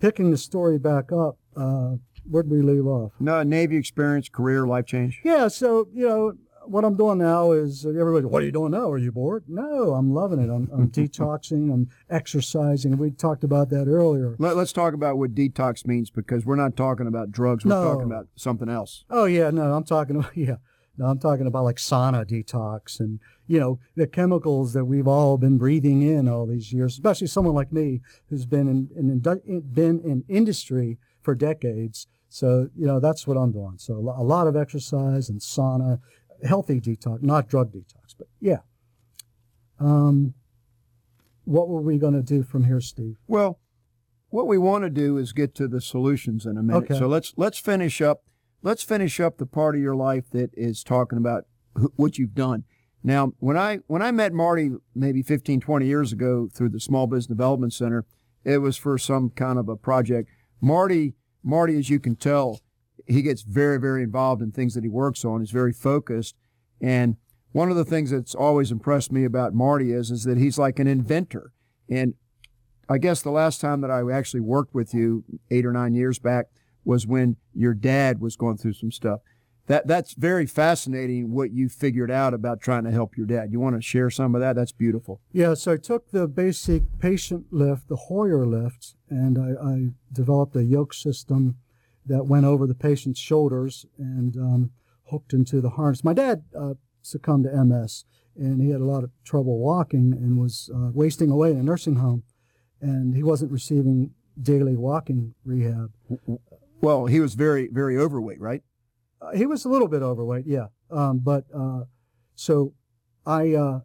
picking 0.00 0.30
the 0.30 0.36
story 0.38 0.78
back 0.78 1.12
up, 1.12 1.38
uh, 1.56 1.94
where'd 2.28 2.48
we 2.50 2.62
leave 2.62 2.86
off? 2.86 3.12
No, 3.20 3.42
Navy 3.42 3.76
experience, 3.76 4.28
career, 4.28 4.66
life 4.66 4.86
change. 4.86 5.20
Yeah, 5.24 5.48
so 5.48 5.88
you 5.92 6.06
know 6.08 6.32
what 6.66 6.84
I'm 6.84 6.96
doing 6.96 7.18
now 7.18 7.52
is 7.52 7.84
everybody. 7.84 8.24
What 8.24 8.42
are 8.42 8.46
you 8.46 8.52
doing 8.52 8.70
now? 8.70 8.90
Are 8.90 8.96
you 8.98 9.12
bored? 9.12 9.44
No, 9.48 9.92
I'm 9.94 10.14
loving 10.14 10.38
it. 10.38 10.48
I'm, 10.50 10.70
I'm 10.72 10.88
detoxing. 10.90 11.72
I'm 11.72 11.90
exercising. 12.08 12.96
We 12.96 13.10
talked 13.10 13.44
about 13.44 13.68
that 13.70 13.86
earlier. 13.86 14.36
Let, 14.38 14.56
us 14.56 14.72
talk 14.72 14.94
about 14.94 15.18
what 15.18 15.34
detox 15.34 15.86
means 15.86 16.10
because 16.10 16.46
we're 16.46 16.56
not 16.56 16.76
talking 16.76 17.06
about 17.06 17.30
drugs. 17.30 17.64
We're 17.64 17.70
No. 17.70 17.84
talking 17.84 18.06
about 18.06 18.28
something 18.36 18.68
else. 18.68 19.04
Oh 19.10 19.26
yeah, 19.26 19.50
no, 19.50 19.72
I'm 19.74 19.84
talking 19.84 20.16
about 20.16 20.36
yeah. 20.36 20.56
No, 20.96 21.06
I'm 21.06 21.18
talking 21.18 21.46
about 21.48 21.64
like 21.64 21.76
sauna 21.76 22.24
detox 22.24 23.00
and 23.00 23.18
you 23.46 23.60
know 23.60 23.78
the 23.94 24.06
chemicals 24.06 24.72
that 24.72 24.84
we've 24.84 25.08
all 25.08 25.36
been 25.36 25.58
breathing 25.58 26.02
in 26.02 26.28
all 26.28 26.46
these 26.46 26.72
years, 26.72 26.94
especially 26.94 27.26
someone 27.26 27.54
like 27.54 27.72
me 27.72 28.00
who's 28.28 28.46
been 28.46 28.68
in, 28.68 28.88
in, 28.96 29.10
in 29.46 29.60
been 29.60 30.00
in 30.00 30.24
industry 30.28 30.98
for 31.22 31.34
decades. 31.34 32.06
So 32.28 32.68
you 32.76 32.86
know 32.86 33.00
that's 33.00 33.26
what 33.26 33.36
I'm 33.36 33.52
doing. 33.52 33.76
So 33.78 33.94
a 33.94 34.24
lot 34.24 34.46
of 34.46 34.56
exercise 34.56 35.28
and 35.28 35.40
sauna, 35.40 36.00
healthy 36.42 36.80
detox, 36.80 37.22
not 37.22 37.48
drug 37.48 37.72
detox, 37.72 38.14
but 38.18 38.28
yeah. 38.40 38.60
Um, 39.78 40.34
what 41.44 41.68
were 41.68 41.82
we 41.82 41.98
going 41.98 42.14
to 42.14 42.22
do 42.22 42.42
from 42.42 42.64
here, 42.64 42.80
Steve? 42.80 43.16
Well, 43.26 43.58
what 44.30 44.46
we 44.46 44.58
want 44.58 44.84
to 44.84 44.90
do 44.90 45.18
is 45.18 45.32
get 45.32 45.54
to 45.56 45.68
the 45.68 45.80
solutions 45.80 46.46
in 46.46 46.56
a 46.56 46.62
minute. 46.62 46.84
Okay. 46.84 46.98
So 46.98 47.06
let's 47.06 47.32
let's 47.36 47.58
finish 47.58 48.00
up. 48.00 48.22
Let's 48.62 48.82
finish 48.82 49.20
up 49.20 49.36
the 49.36 49.46
part 49.46 49.74
of 49.74 49.82
your 49.82 49.94
life 49.94 50.30
that 50.30 50.50
is 50.54 50.82
talking 50.82 51.18
about 51.18 51.44
what 51.96 52.18
you've 52.18 52.34
done. 52.34 52.64
Now, 53.06 53.32
when 53.38 53.58
I 53.58 53.80
when 53.86 54.00
I 54.00 54.10
met 54.10 54.32
Marty 54.32 54.70
maybe 54.94 55.22
15, 55.22 55.60
20 55.60 55.86
years 55.86 56.10
ago 56.10 56.48
through 56.52 56.70
the 56.70 56.80
Small 56.80 57.06
Business 57.06 57.26
Development 57.26 57.72
Center, 57.72 58.06
it 58.44 58.58
was 58.58 58.78
for 58.78 58.96
some 58.96 59.28
kind 59.30 59.58
of 59.58 59.68
a 59.68 59.76
project. 59.76 60.30
Marty, 60.60 61.12
Marty, 61.42 61.78
as 61.78 61.90
you 61.90 62.00
can 62.00 62.16
tell, 62.16 62.60
he 63.06 63.20
gets 63.20 63.42
very, 63.42 63.78
very 63.78 64.02
involved 64.02 64.40
in 64.40 64.50
things 64.50 64.74
that 64.74 64.84
he 64.84 64.88
works 64.88 65.22
on. 65.22 65.40
He's 65.40 65.50
very 65.50 65.72
focused. 65.72 66.34
And 66.80 67.16
one 67.52 67.70
of 67.70 67.76
the 67.76 67.84
things 67.84 68.10
that's 68.10 68.34
always 68.34 68.72
impressed 68.72 69.12
me 69.12 69.24
about 69.24 69.52
Marty 69.52 69.92
is, 69.92 70.10
is 70.10 70.24
that 70.24 70.38
he's 70.38 70.58
like 70.58 70.78
an 70.78 70.86
inventor. 70.86 71.52
And 71.90 72.14
I 72.88 72.96
guess 72.96 73.20
the 73.20 73.30
last 73.30 73.60
time 73.60 73.82
that 73.82 73.90
I 73.90 74.00
actually 74.10 74.40
worked 74.40 74.74
with 74.74 74.94
you 74.94 75.24
eight 75.50 75.66
or 75.66 75.72
nine 75.72 75.94
years 75.94 76.18
back 76.18 76.46
was 76.84 77.06
when 77.06 77.36
your 77.52 77.74
dad 77.74 78.20
was 78.20 78.36
going 78.36 78.56
through 78.56 78.74
some 78.74 78.90
stuff. 78.90 79.20
That 79.66 79.86
that's 79.86 80.14
very 80.14 80.46
fascinating 80.46 81.32
what 81.32 81.50
you 81.52 81.68
figured 81.68 82.10
out 82.10 82.34
about 82.34 82.60
trying 82.60 82.84
to 82.84 82.90
help 82.90 83.16
your 83.16 83.26
dad. 83.26 83.50
You 83.50 83.60
want 83.60 83.76
to 83.76 83.82
share 83.82 84.10
some 84.10 84.34
of 84.34 84.40
that? 84.40 84.56
That's 84.56 84.72
beautiful. 84.72 85.20
Yeah, 85.32 85.54
so 85.54 85.72
I 85.72 85.76
took 85.76 86.10
the 86.10 86.28
basic 86.28 86.98
patient 86.98 87.46
lift, 87.50 87.88
the 87.88 87.96
Hoyer 87.96 88.46
lift, 88.46 88.94
and 89.08 89.38
I, 89.38 89.62
I 89.62 89.88
developed 90.12 90.54
a 90.56 90.64
yoke 90.64 90.92
system 90.92 91.56
that 92.06 92.26
went 92.26 92.44
over 92.44 92.66
the 92.66 92.74
patient's 92.74 93.20
shoulders 93.20 93.86
and 93.96 94.36
um, 94.36 94.70
hooked 95.10 95.32
into 95.32 95.60
the 95.60 95.70
harness. 95.70 96.04
My 96.04 96.12
dad 96.12 96.44
uh, 96.58 96.74
succumbed 97.00 97.44
to 97.44 97.64
MS, 97.64 98.04
and 98.36 98.60
he 98.60 98.70
had 98.70 98.80
a 98.80 98.84
lot 98.84 99.04
of 99.04 99.10
trouble 99.24 99.58
walking 99.58 100.12
and 100.12 100.38
was 100.38 100.70
uh, 100.74 100.90
wasting 100.92 101.30
away 101.30 101.50
in 101.50 101.56
a 101.58 101.62
nursing 101.62 101.96
home, 101.96 102.24
and 102.80 103.14
he 103.14 103.22
wasn't 103.22 103.50
receiving 103.50 104.10
daily 104.40 104.76
walking 104.76 105.34
rehab. 105.44 105.92
Well, 106.80 107.06
he 107.06 107.20
was 107.20 107.34
very, 107.34 107.68
very 107.68 107.96
overweight, 107.96 108.40
right? 108.40 108.62
Uh, 109.24 109.36
he 109.36 109.46
was 109.46 109.64
a 109.64 109.68
little 109.68 109.88
bit 109.88 110.02
overweight, 110.02 110.46
yeah. 110.46 110.66
Um, 110.90 111.18
but 111.18 111.44
uh, 111.54 111.84
so 112.34 112.74
I 113.26 113.54
uh, 113.54 113.80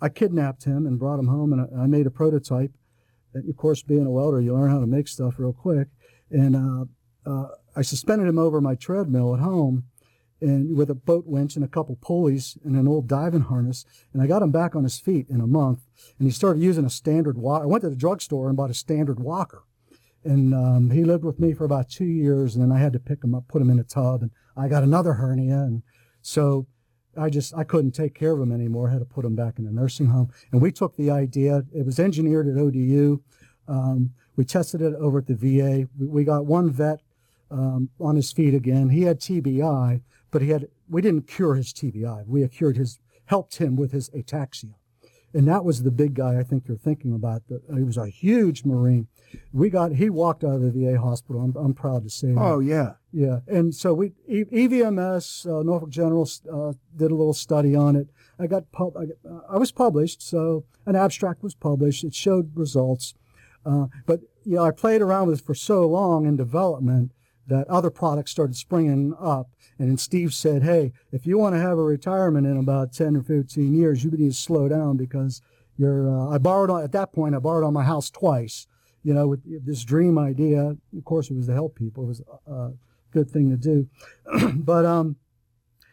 I 0.00 0.08
kidnapped 0.08 0.64
him 0.64 0.86
and 0.86 0.98
brought 0.98 1.18
him 1.18 1.28
home, 1.28 1.52
and 1.52 1.62
I, 1.62 1.84
I, 1.84 1.86
made 1.86 2.06
a 2.06 2.10
prototype. 2.10 2.72
And 3.32 3.48
of 3.48 3.56
course, 3.56 3.82
being 3.82 4.06
a 4.06 4.10
welder, 4.10 4.40
you 4.40 4.54
learn 4.54 4.70
how 4.70 4.80
to 4.80 4.86
make 4.86 5.08
stuff 5.08 5.38
real 5.38 5.52
quick. 5.52 5.88
And 6.30 6.56
uh, 6.56 7.30
uh, 7.30 7.48
I 7.74 7.82
suspended 7.82 8.28
him 8.28 8.38
over 8.38 8.60
my 8.60 8.74
treadmill 8.74 9.34
at 9.34 9.40
home, 9.40 9.84
and 10.40 10.76
with 10.76 10.90
a 10.90 10.94
boat 10.94 11.26
winch 11.26 11.56
and 11.56 11.64
a 11.64 11.68
couple 11.68 11.96
pulleys 11.96 12.58
and 12.64 12.76
an 12.76 12.86
old 12.86 13.08
diving 13.08 13.42
harness. 13.42 13.84
And 14.12 14.22
I 14.22 14.26
got 14.26 14.42
him 14.42 14.50
back 14.50 14.76
on 14.76 14.84
his 14.84 14.98
feet 14.98 15.28
in 15.28 15.40
a 15.40 15.46
month, 15.46 15.80
and 16.18 16.26
he 16.26 16.32
started 16.32 16.62
using 16.62 16.84
a 16.84 16.90
standard 16.90 17.38
walker. 17.38 17.64
I 17.64 17.68
went 17.68 17.82
to 17.82 17.90
the 17.90 17.96
drugstore 17.96 18.48
and 18.48 18.56
bought 18.56 18.70
a 18.70 18.74
standard 18.74 19.18
walker. 19.18 19.64
And 20.24 20.54
um, 20.54 20.90
he 20.90 21.04
lived 21.04 21.24
with 21.24 21.38
me 21.38 21.52
for 21.52 21.64
about 21.64 21.90
two 21.90 22.06
years, 22.06 22.54
and 22.54 22.64
then 22.64 22.72
I 22.76 22.80
had 22.80 22.92
to 22.94 22.98
pick 22.98 23.22
him 23.22 23.34
up, 23.34 23.46
put 23.48 23.60
him 23.60 23.70
in 23.70 23.78
a 23.78 23.84
tub, 23.84 24.22
and 24.22 24.30
I 24.56 24.68
got 24.68 24.82
another 24.82 25.14
hernia, 25.14 25.58
and 25.58 25.82
so 26.22 26.66
I 27.16 27.28
just 27.30 27.54
I 27.54 27.64
couldn't 27.64 27.92
take 27.92 28.14
care 28.14 28.32
of 28.32 28.40
him 28.40 28.52
anymore. 28.52 28.88
I 28.88 28.92
had 28.92 29.00
to 29.00 29.04
put 29.04 29.24
him 29.24 29.36
back 29.36 29.58
in 29.58 29.66
a 29.66 29.70
nursing 29.70 30.06
home, 30.06 30.30
and 30.50 30.62
we 30.62 30.72
took 30.72 30.96
the 30.96 31.10
idea. 31.10 31.64
It 31.74 31.84
was 31.84 31.98
engineered 31.98 32.48
at 32.48 32.56
ODU. 32.56 33.22
Um, 33.68 34.12
we 34.36 34.44
tested 34.44 34.80
it 34.80 34.94
over 34.94 35.18
at 35.18 35.26
the 35.26 35.34
VA. 35.34 35.88
We, 35.98 36.06
we 36.06 36.24
got 36.24 36.46
one 36.46 36.70
vet 36.70 37.00
um, 37.50 37.90
on 38.00 38.16
his 38.16 38.32
feet 38.32 38.54
again. 38.54 38.88
He 38.90 39.02
had 39.02 39.20
TBI, 39.20 40.00
but 40.30 40.42
he 40.42 40.48
had 40.48 40.68
we 40.88 41.02
didn't 41.02 41.28
cure 41.28 41.54
his 41.54 41.72
TBI. 41.72 42.26
We 42.26 42.46
cured 42.48 42.76
his 42.76 42.98
helped 43.26 43.56
him 43.58 43.76
with 43.76 43.92
his 43.92 44.10
ataxia 44.10 44.74
and 45.34 45.48
that 45.48 45.64
was 45.64 45.82
the 45.82 45.90
big 45.90 46.14
guy 46.14 46.38
I 46.38 46.44
think 46.44 46.68
you're 46.68 46.76
thinking 46.76 47.12
about. 47.12 47.42
He 47.74 47.82
was 47.82 47.96
a 47.96 48.06
huge 48.06 48.64
Marine. 48.64 49.08
We 49.52 49.68
got 49.68 49.92
he 49.92 50.08
walked 50.08 50.44
out 50.44 50.54
of 50.54 50.62
the 50.62 50.70
VA 50.70 50.98
hospital. 50.98 51.42
I'm, 51.42 51.56
I'm 51.56 51.74
proud 51.74 52.04
to 52.04 52.10
say 52.10 52.28
that. 52.28 52.40
Oh 52.40 52.60
yeah, 52.60 52.92
yeah. 53.12 53.40
And 53.48 53.74
so 53.74 53.92
we 53.92 54.12
EVMS 54.30 55.46
uh, 55.46 55.62
Norfolk 55.64 55.90
General 55.90 56.28
uh, 56.50 56.72
did 56.96 57.10
a 57.10 57.14
little 57.16 57.34
study 57.34 57.74
on 57.74 57.96
it. 57.96 58.08
I 58.38 58.46
got, 58.46 58.70
pub, 58.72 58.96
I, 58.96 59.06
got 59.06 59.16
uh, 59.28 59.40
I, 59.50 59.58
was 59.58 59.72
published, 59.72 60.22
so 60.22 60.64
an 60.86 60.96
abstract 60.96 61.42
was 61.42 61.54
published. 61.54 62.04
It 62.04 62.14
showed 62.14 62.56
results, 62.56 63.14
uh, 63.66 63.86
but 64.06 64.20
you 64.44 64.56
know 64.56 64.64
I 64.64 64.70
played 64.70 65.02
around 65.02 65.28
with 65.28 65.40
it 65.40 65.44
for 65.44 65.54
so 65.54 65.86
long 65.86 66.26
in 66.26 66.36
development 66.36 67.10
that 67.46 67.68
other 67.68 67.90
products 67.90 68.30
started 68.30 68.56
springing 68.56 69.14
up. 69.20 69.50
And 69.78 69.88
then 69.88 69.98
Steve 69.98 70.32
said, 70.32 70.62
hey, 70.62 70.92
if 71.12 71.26
you 71.26 71.38
want 71.38 71.54
to 71.54 71.60
have 71.60 71.78
a 71.78 71.82
retirement 71.82 72.46
in 72.46 72.56
about 72.56 72.92
10 72.92 73.16
or 73.16 73.22
15 73.22 73.74
years, 73.74 74.04
you 74.04 74.10
need 74.10 74.18
to 74.18 74.32
slow 74.32 74.68
down 74.68 74.96
because 74.96 75.42
you're, 75.76 76.08
uh, 76.08 76.28
I 76.28 76.38
borrowed 76.38 76.70
on, 76.70 76.82
at 76.82 76.92
that 76.92 77.12
point, 77.12 77.34
I 77.34 77.38
borrowed 77.38 77.64
on 77.64 77.72
my 77.72 77.82
house 77.82 78.10
twice, 78.10 78.66
you 79.02 79.12
know, 79.12 79.26
with 79.26 79.40
this 79.66 79.84
dream 79.84 80.18
idea. 80.18 80.76
Of 80.96 81.04
course, 81.04 81.30
it 81.30 81.34
was 81.34 81.46
to 81.46 81.54
help 81.54 81.74
people. 81.76 82.04
It 82.04 82.08
was 82.08 82.22
a 82.46 82.70
good 83.10 83.30
thing 83.30 83.50
to 83.50 83.56
do. 83.56 83.88
but, 84.54 84.86
um, 84.86 85.16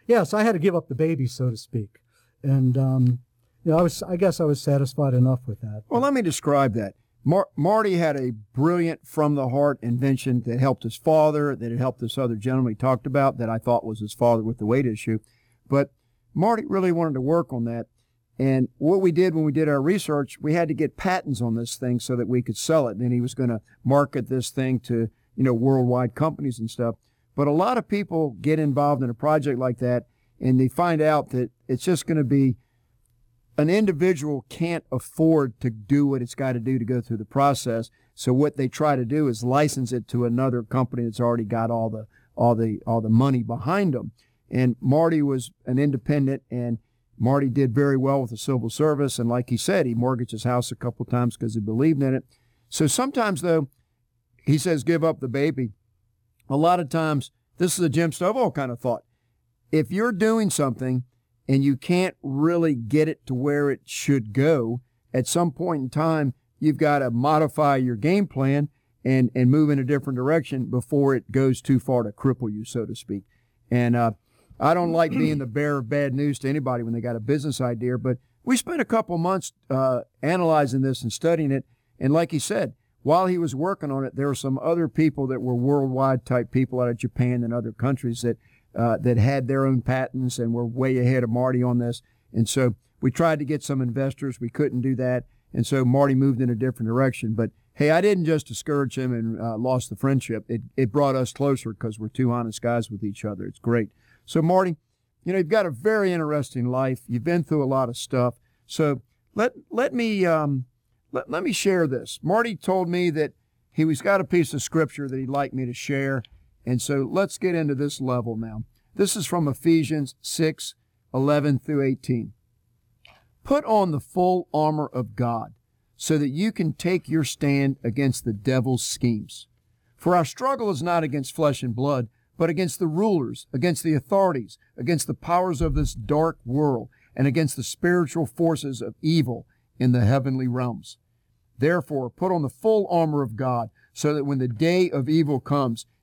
yeah, 0.07 0.23
so 0.23 0.37
I 0.37 0.43
had 0.43 0.53
to 0.53 0.59
give 0.59 0.75
up 0.75 0.87
the 0.87 0.95
baby, 0.95 1.25
so 1.27 1.49
to 1.49 1.57
speak. 1.57 1.99
And, 2.43 2.77
um, 2.77 3.19
you 3.63 3.71
know, 3.71 3.79
I 3.79 3.81
was, 3.81 4.01
I 4.03 4.15
guess 4.15 4.39
I 4.39 4.45
was 4.45 4.61
satisfied 4.61 5.13
enough 5.13 5.41
with 5.47 5.61
that. 5.61 5.83
Well, 5.89 6.01
let 6.01 6.13
me 6.13 6.21
describe 6.21 6.73
that. 6.75 6.93
Mar- 7.23 7.49
Marty 7.55 7.95
had 7.95 8.15
a 8.15 8.31
brilliant 8.53 9.07
from 9.07 9.35
the 9.35 9.49
heart 9.49 9.79
invention 9.81 10.41
that 10.45 10.59
helped 10.59 10.83
his 10.83 10.95
father, 10.95 11.55
that 11.55 11.71
had 11.71 11.79
helped 11.79 11.99
this 12.01 12.17
other 12.17 12.35
gentleman 12.35 12.71
he 12.71 12.75
talked 12.75 13.05
about, 13.05 13.37
that 13.37 13.49
I 13.49 13.57
thought 13.57 13.85
was 13.85 13.99
his 13.99 14.13
father 14.13 14.43
with 14.43 14.57
the 14.57 14.65
weight 14.65 14.85
issue. 14.85 15.19
But 15.67 15.91
Marty 16.33 16.63
really 16.65 16.91
wanted 16.91 17.13
to 17.15 17.21
work 17.21 17.53
on 17.53 17.65
that. 17.65 17.87
And 18.39 18.69
what 18.77 19.01
we 19.01 19.11
did 19.11 19.35
when 19.35 19.43
we 19.43 19.51
did 19.51 19.69
our 19.69 19.81
research, 19.81 20.37
we 20.41 20.53
had 20.53 20.67
to 20.69 20.73
get 20.73 20.97
patents 20.97 21.41
on 21.41 21.55
this 21.55 21.75
thing 21.75 21.99
so 21.99 22.15
that 22.15 22.27
we 22.27 22.41
could 22.41 22.57
sell 22.57 22.87
it. 22.87 22.97
And 22.97 23.13
he 23.13 23.21
was 23.21 23.35
going 23.35 23.49
to 23.49 23.61
market 23.83 24.29
this 24.29 24.49
thing 24.49 24.79
to, 24.81 25.09
you 25.35 25.43
know, 25.43 25.53
worldwide 25.53 26.15
companies 26.15 26.57
and 26.57 26.69
stuff. 26.69 26.95
But 27.35 27.47
a 27.47 27.51
lot 27.51 27.77
of 27.77 27.87
people 27.87 28.35
get 28.41 28.57
involved 28.57 29.03
in 29.03 29.09
a 29.09 29.13
project 29.13 29.59
like 29.59 29.77
that 29.77 30.05
and 30.39 30.59
they 30.59 30.67
find 30.67 31.01
out 31.01 31.29
that 31.29 31.51
it's 31.67 31.83
just 31.83 32.07
going 32.07 32.17
to 32.17 32.23
be 32.23 32.55
an 33.57 33.69
individual 33.69 34.45
can't 34.49 34.83
afford 34.91 35.59
to 35.59 35.69
do 35.69 36.05
what 36.05 36.21
it's 36.21 36.35
got 36.35 36.53
to 36.53 36.59
do 36.59 36.79
to 36.79 36.85
go 36.85 37.01
through 37.01 37.17
the 37.17 37.25
process. 37.25 37.89
So 38.15 38.33
what 38.33 38.57
they 38.57 38.67
try 38.67 38.95
to 38.95 39.05
do 39.05 39.27
is 39.27 39.43
license 39.43 39.91
it 39.91 40.07
to 40.09 40.25
another 40.25 40.63
company 40.63 41.03
that's 41.03 41.19
already 41.19 41.43
got 41.43 41.71
all 41.71 41.89
the 41.89 42.07
all 42.35 42.55
the 42.55 42.79
all 42.87 43.01
the 43.01 43.09
money 43.09 43.43
behind 43.43 43.93
them. 43.93 44.11
And 44.49 44.75
Marty 44.81 45.21
was 45.21 45.51
an 45.65 45.79
independent, 45.79 46.43
and 46.49 46.79
Marty 47.17 47.49
did 47.49 47.73
very 47.73 47.97
well 47.97 48.21
with 48.21 48.31
the 48.31 48.37
civil 48.37 48.69
service. 48.69 49.19
And 49.19 49.29
like 49.29 49.49
he 49.49 49.57
said, 49.57 49.85
he 49.85 49.93
mortgaged 49.93 50.31
his 50.31 50.43
house 50.43 50.71
a 50.71 50.75
couple 50.75 51.05
times 51.05 51.37
because 51.37 51.53
he 51.53 51.59
believed 51.59 52.01
in 52.01 52.15
it. 52.15 52.23
So 52.69 52.87
sometimes 52.87 53.41
though, 53.41 53.69
he 54.45 54.57
says 54.57 54.83
give 54.83 55.03
up 55.03 55.19
the 55.19 55.27
baby. 55.27 55.71
A 56.49 56.57
lot 56.57 56.79
of 56.79 56.89
times, 56.89 57.31
this 57.57 57.77
is 57.77 57.85
a 57.85 57.89
Jim 57.89 58.11
Stovall 58.11 58.53
kind 58.53 58.71
of 58.71 58.79
thought. 58.79 59.03
If 59.71 59.91
you're 59.91 60.11
doing 60.11 60.49
something 60.49 61.03
and 61.47 61.63
you 61.63 61.75
can't 61.75 62.15
really 62.21 62.75
get 62.75 63.07
it 63.07 63.25
to 63.25 63.33
where 63.33 63.69
it 63.69 63.81
should 63.85 64.33
go, 64.33 64.81
at 65.13 65.27
some 65.27 65.51
point 65.51 65.81
in 65.81 65.89
time, 65.89 66.33
you've 66.59 66.77
got 66.77 66.99
to 66.99 67.11
modify 67.11 67.75
your 67.75 67.95
game 67.95 68.27
plan 68.27 68.69
and, 69.03 69.31
and 69.35 69.49
move 69.49 69.69
in 69.69 69.79
a 69.79 69.83
different 69.83 70.15
direction 70.15 70.65
before 70.69 71.15
it 71.15 71.31
goes 71.31 71.61
too 71.61 71.79
far 71.79 72.03
to 72.03 72.11
cripple 72.11 72.51
you, 72.51 72.63
so 72.63 72.85
to 72.85 72.95
speak. 72.95 73.23
And 73.69 73.95
uh, 73.95 74.11
I 74.59 74.73
don't 74.73 74.91
like 74.91 75.11
being 75.11 75.39
the 75.39 75.47
bearer 75.47 75.79
of 75.79 75.89
bad 75.89 76.13
news 76.13 76.37
to 76.39 76.49
anybody 76.49 76.83
when 76.83 76.93
they 76.93 77.01
got 77.01 77.15
a 77.15 77.21
business 77.21 77.59
idea, 77.59 77.97
but 77.97 78.17
we 78.43 78.57
spent 78.57 78.81
a 78.81 78.85
couple 78.85 79.17
months 79.17 79.53
uh, 79.69 80.01
analyzing 80.21 80.81
this 80.81 81.01
and 81.01 81.11
studying 81.11 81.51
it. 81.51 81.65
And 81.99 82.13
like 82.13 82.31
he 82.31 82.39
said, 82.39 82.73
while 83.03 83.25
he 83.25 83.37
was 83.37 83.55
working 83.55 83.91
on 83.91 84.05
it, 84.05 84.15
there 84.15 84.27
were 84.27 84.35
some 84.35 84.59
other 84.59 84.87
people 84.87 85.25
that 85.27 85.41
were 85.41 85.55
worldwide 85.55 86.25
type 86.25 86.51
people 86.51 86.79
out 86.79 86.89
of 86.89 86.97
Japan 86.97 87.43
and 87.43 87.53
other 87.53 87.71
countries 87.71 88.21
that 88.21 88.37
uh, 88.77 88.97
that 89.01 89.17
had 89.17 89.47
their 89.47 89.65
own 89.65 89.81
patents 89.81 90.39
and 90.39 90.53
were 90.53 90.65
way 90.65 90.97
ahead 90.97 91.23
of 91.23 91.29
Marty 91.29 91.61
on 91.61 91.79
this. 91.79 92.01
And 92.33 92.47
so 92.47 92.75
we 93.01 93.11
tried 93.11 93.39
to 93.39 93.45
get 93.45 93.63
some 93.63 93.81
investors. 93.81 94.39
We 94.39 94.49
couldn't 94.49 94.81
do 94.81 94.95
that. 94.95 95.25
And 95.53 95.67
so 95.67 95.83
Marty 95.83 96.15
moved 96.15 96.41
in 96.41 96.49
a 96.49 96.55
different 96.55 96.87
direction. 96.87 97.33
But 97.33 97.51
hey, 97.73 97.91
I 97.91 98.01
didn't 98.01 98.25
just 98.25 98.47
discourage 98.47 98.97
him 98.97 99.13
and 99.13 99.41
uh, 99.41 99.57
lost 99.57 99.89
the 99.89 99.95
friendship. 99.95 100.45
It, 100.47 100.61
it 100.77 100.91
brought 100.91 101.15
us 101.15 101.33
closer 101.33 101.73
because 101.73 101.99
we're 101.99 102.07
two 102.09 102.31
honest 102.31 102.61
guys 102.61 102.89
with 102.89 103.03
each 103.03 103.25
other. 103.25 103.45
It's 103.45 103.59
great. 103.59 103.89
So, 104.25 104.41
Marty, 104.41 104.77
you 105.23 105.33
know, 105.33 105.39
you've 105.39 105.49
got 105.49 105.65
a 105.65 105.71
very 105.71 106.13
interesting 106.13 106.67
life. 106.69 107.01
You've 107.07 107.23
been 107.23 107.43
through 107.43 107.63
a 107.63 107.65
lot 107.65 107.89
of 107.89 107.97
stuff. 107.97 108.35
So 108.65 109.01
let, 109.35 109.53
let 109.69 109.93
me, 109.93 110.25
um, 110.25 110.65
let, 111.11 111.29
let 111.29 111.43
me 111.43 111.51
share 111.51 111.87
this. 111.87 112.19
Marty 112.23 112.55
told 112.55 112.87
me 112.87 113.09
that 113.11 113.33
he 113.71 113.85
was 113.85 114.01
got 114.01 114.21
a 114.21 114.25
piece 114.25 114.53
of 114.53 114.61
scripture 114.61 115.07
that 115.07 115.17
he'd 115.17 115.29
like 115.29 115.53
me 115.53 115.65
to 115.65 115.73
share. 115.73 116.23
And 116.65 116.81
so 116.81 117.07
let's 117.09 117.37
get 117.37 117.55
into 117.55 117.75
this 117.75 117.99
level 117.99 118.37
now. 118.37 118.63
This 118.95 119.15
is 119.15 119.25
from 119.25 119.47
Ephesians 119.47 120.15
6 120.21 120.75
11 121.13 121.59
through 121.59 121.83
18. 121.83 122.33
Put 123.43 123.65
on 123.65 123.91
the 123.91 123.99
full 123.99 124.47
armor 124.53 124.89
of 124.93 125.15
God 125.15 125.53
so 125.97 126.17
that 126.17 126.29
you 126.29 126.51
can 126.51 126.73
take 126.73 127.09
your 127.09 127.23
stand 127.23 127.77
against 127.83 128.25
the 128.25 128.33
devil's 128.33 128.83
schemes. 128.83 129.47
For 129.97 130.15
our 130.15 130.25
struggle 130.25 130.69
is 130.69 130.81
not 130.81 131.03
against 131.03 131.35
flesh 131.35 131.61
and 131.61 131.75
blood, 131.75 132.07
but 132.37 132.49
against 132.49 132.79
the 132.79 132.87
rulers, 132.87 133.45
against 133.53 133.83
the 133.83 133.93
authorities, 133.93 134.57
against 134.75 135.05
the 135.05 135.13
powers 135.13 135.61
of 135.61 135.75
this 135.75 135.93
dark 135.93 136.39
world, 136.43 136.89
and 137.15 137.27
against 137.27 137.55
the 137.55 137.63
spiritual 137.63 138.25
forces 138.25 138.81
of 138.81 138.95
evil 139.01 139.45
in 139.79 139.91
the 139.91 140.01
heavenly 140.01 140.47
realms. 140.47 140.97
Therefore, 141.57 142.09
put 142.09 142.31
on 142.31 142.41
the 142.41 142.49
full 142.49 142.87
armor 142.89 143.21
of 143.21 143.35
God 143.35 143.69
so 143.93 144.13
that 144.15 144.23
when 144.23 144.39
the 144.39 144.47
day 144.47 144.89
of 144.89 145.07
evil 145.07 145.39
comes, 145.39 145.85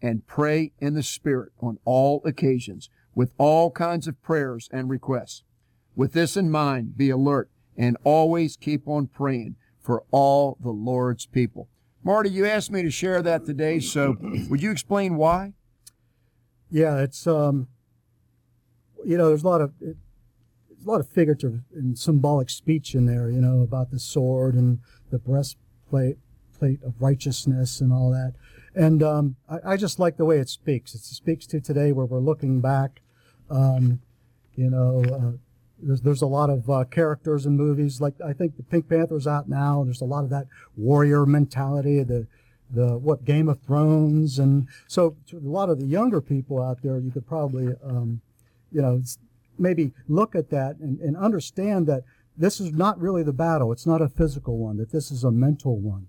and 0.00 0.26
pray 0.26 0.72
in 0.78 0.94
the 0.94 1.02
Spirit 1.02 1.52
on 1.60 1.78
all 1.84 2.22
occasions 2.24 2.88
with 3.14 3.32
all 3.38 3.70
kinds 3.70 4.06
of 4.06 4.22
prayers 4.22 4.68
and 4.72 4.88
requests. 4.88 5.42
With 5.96 6.12
this 6.12 6.36
in 6.36 6.50
mind, 6.50 6.96
be 6.96 7.10
alert 7.10 7.50
and 7.76 7.96
always 8.04 8.56
keep 8.56 8.86
on 8.86 9.08
praying 9.08 9.56
for 9.80 10.04
all 10.10 10.56
the 10.60 10.70
Lord's 10.70 11.26
people. 11.26 11.68
Marty, 12.04 12.30
you 12.30 12.46
asked 12.46 12.70
me 12.70 12.82
to 12.82 12.90
share 12.90 13.22
that 13.22 13.44
today, 13.44 13.80
so 13.80 14.16
would 14.48 14.62
you 14.62 14.70
explain 14.70 15.16
why? 15.16 15.54
Yeah, 16.70 16.98
it's 17.00 17.26
um, 17.26 17.68
you 19.04 19.16
know, 19.16 19.28
there's 19.28 19.42
a 19.42 19.48
lot 19.48 19.60
of 19.60 19.72
it, 19.80 19.96
there's 20.68 20.86
a 20.86 20.90
lot 20.90 21.00
of 21.00 21.08
figurative 21.08 21.60
and 21.74 21.98
symbolic 21.98 22.50
speech 22.50 22.94
in 22.94 23.06
there, 23.06 23.30
you 23.30 23.40
know, 23.40 23.62
about 23.62 23.90
the 23.90 23.98
sword 23.98 24.54
and 24.54 24.78
the 25.10 25.18
breastplate 25.18 26.18
plate 26.58 26.82
of 26.84 27.00
righteousness 27.00 27.80
and 27.80 27.92
all 27.92 28.10
that. 28.10 28.34
And 28.78 29.02
um, 29.02 29.36
I, 29.48 29.72
I, 29.72 29.76
just 29.76 29.98
like 29.98 30.18
the 30.18 30.24
way 30.24 30.38
it 30.38 30.48
speaks. 30.48 30.94
It 30.94 31.00
speaks 31.00 31.46
to 31.48 31.60
today 31.60 31.90
where 31.90 32.06
we're 32.06 32.20
looking 32.20 32.60
back. 32.60 33.00
Um, 33.50 34.00
you 34.54 34.70
know, 34.70 35.02
uh, 35.04 35.36
there's, 35.82 36.00
there's 36.02 36.22
a 36.22 36.26
lot 36.26 36.48
of 36.48 36.70
uh, 36.70 36.84
characters 36.84 37.44
in 37.44 37.56
movies. 37.56 38.00
Like 38.00 38.14
I 38.24 38.32
think 38.32 38.56
the 38.56 38.62
Pink 38.62 38.88
Panther's 38.88 39.26
out 39.26 39.48
now. 39.48 39.82
There's 39.82 40.00
a 40.00 40.04
lot 40.04 40.22
of 40.22 40.30
that 40.30 40.46
warrior 40.76 41.26
mentality. 41.26 42.04
The 42.04 42.28
the 42.70 42.98
what 42.98 43.24
Game 43.24 43.48
of 43.48 43.60
Thrones, 43.62 44.38
and 44.38 44.68
so 44.86 45.16
to 45.28 45.38
a 45.38 45.40
lot 45.40 45.70
of 45.70 45.80
the 45.80 45.86
younger 45.86 46.20
people 46.20 46.62
out 46.62 46.82
there, 46.82 46.98
you 46.98 47.10
could 47.10 47.26
probably, 47.26 47.74
um, 47.82 48.20
you 48.70 48.82
know, 48.82 49.02
maybe 49.58 49.92
look 50.06 50.36
at 50.36 50.50
that 50.50 50.76
and, 50.78 51.00
and 51.00 51.16
understand 51.16 51.86
that 51.88 52.02
this 52.36 52.60
is 52.60 52.72
not 52.72 53.00
really 53.00 53.22
the 53.24 53.32
battle. 53.32 53.72
It's 53.72 53.86
not 53.86 54.02
a 54.02 54.08
physical 54.08 54.58
one. 54.58 54.76
That 54.76 54.92
this 54.92 55.10
is 55.10 55.24
a 55.24 55.32
mental 55.32 55.80
one, 55.80 56.08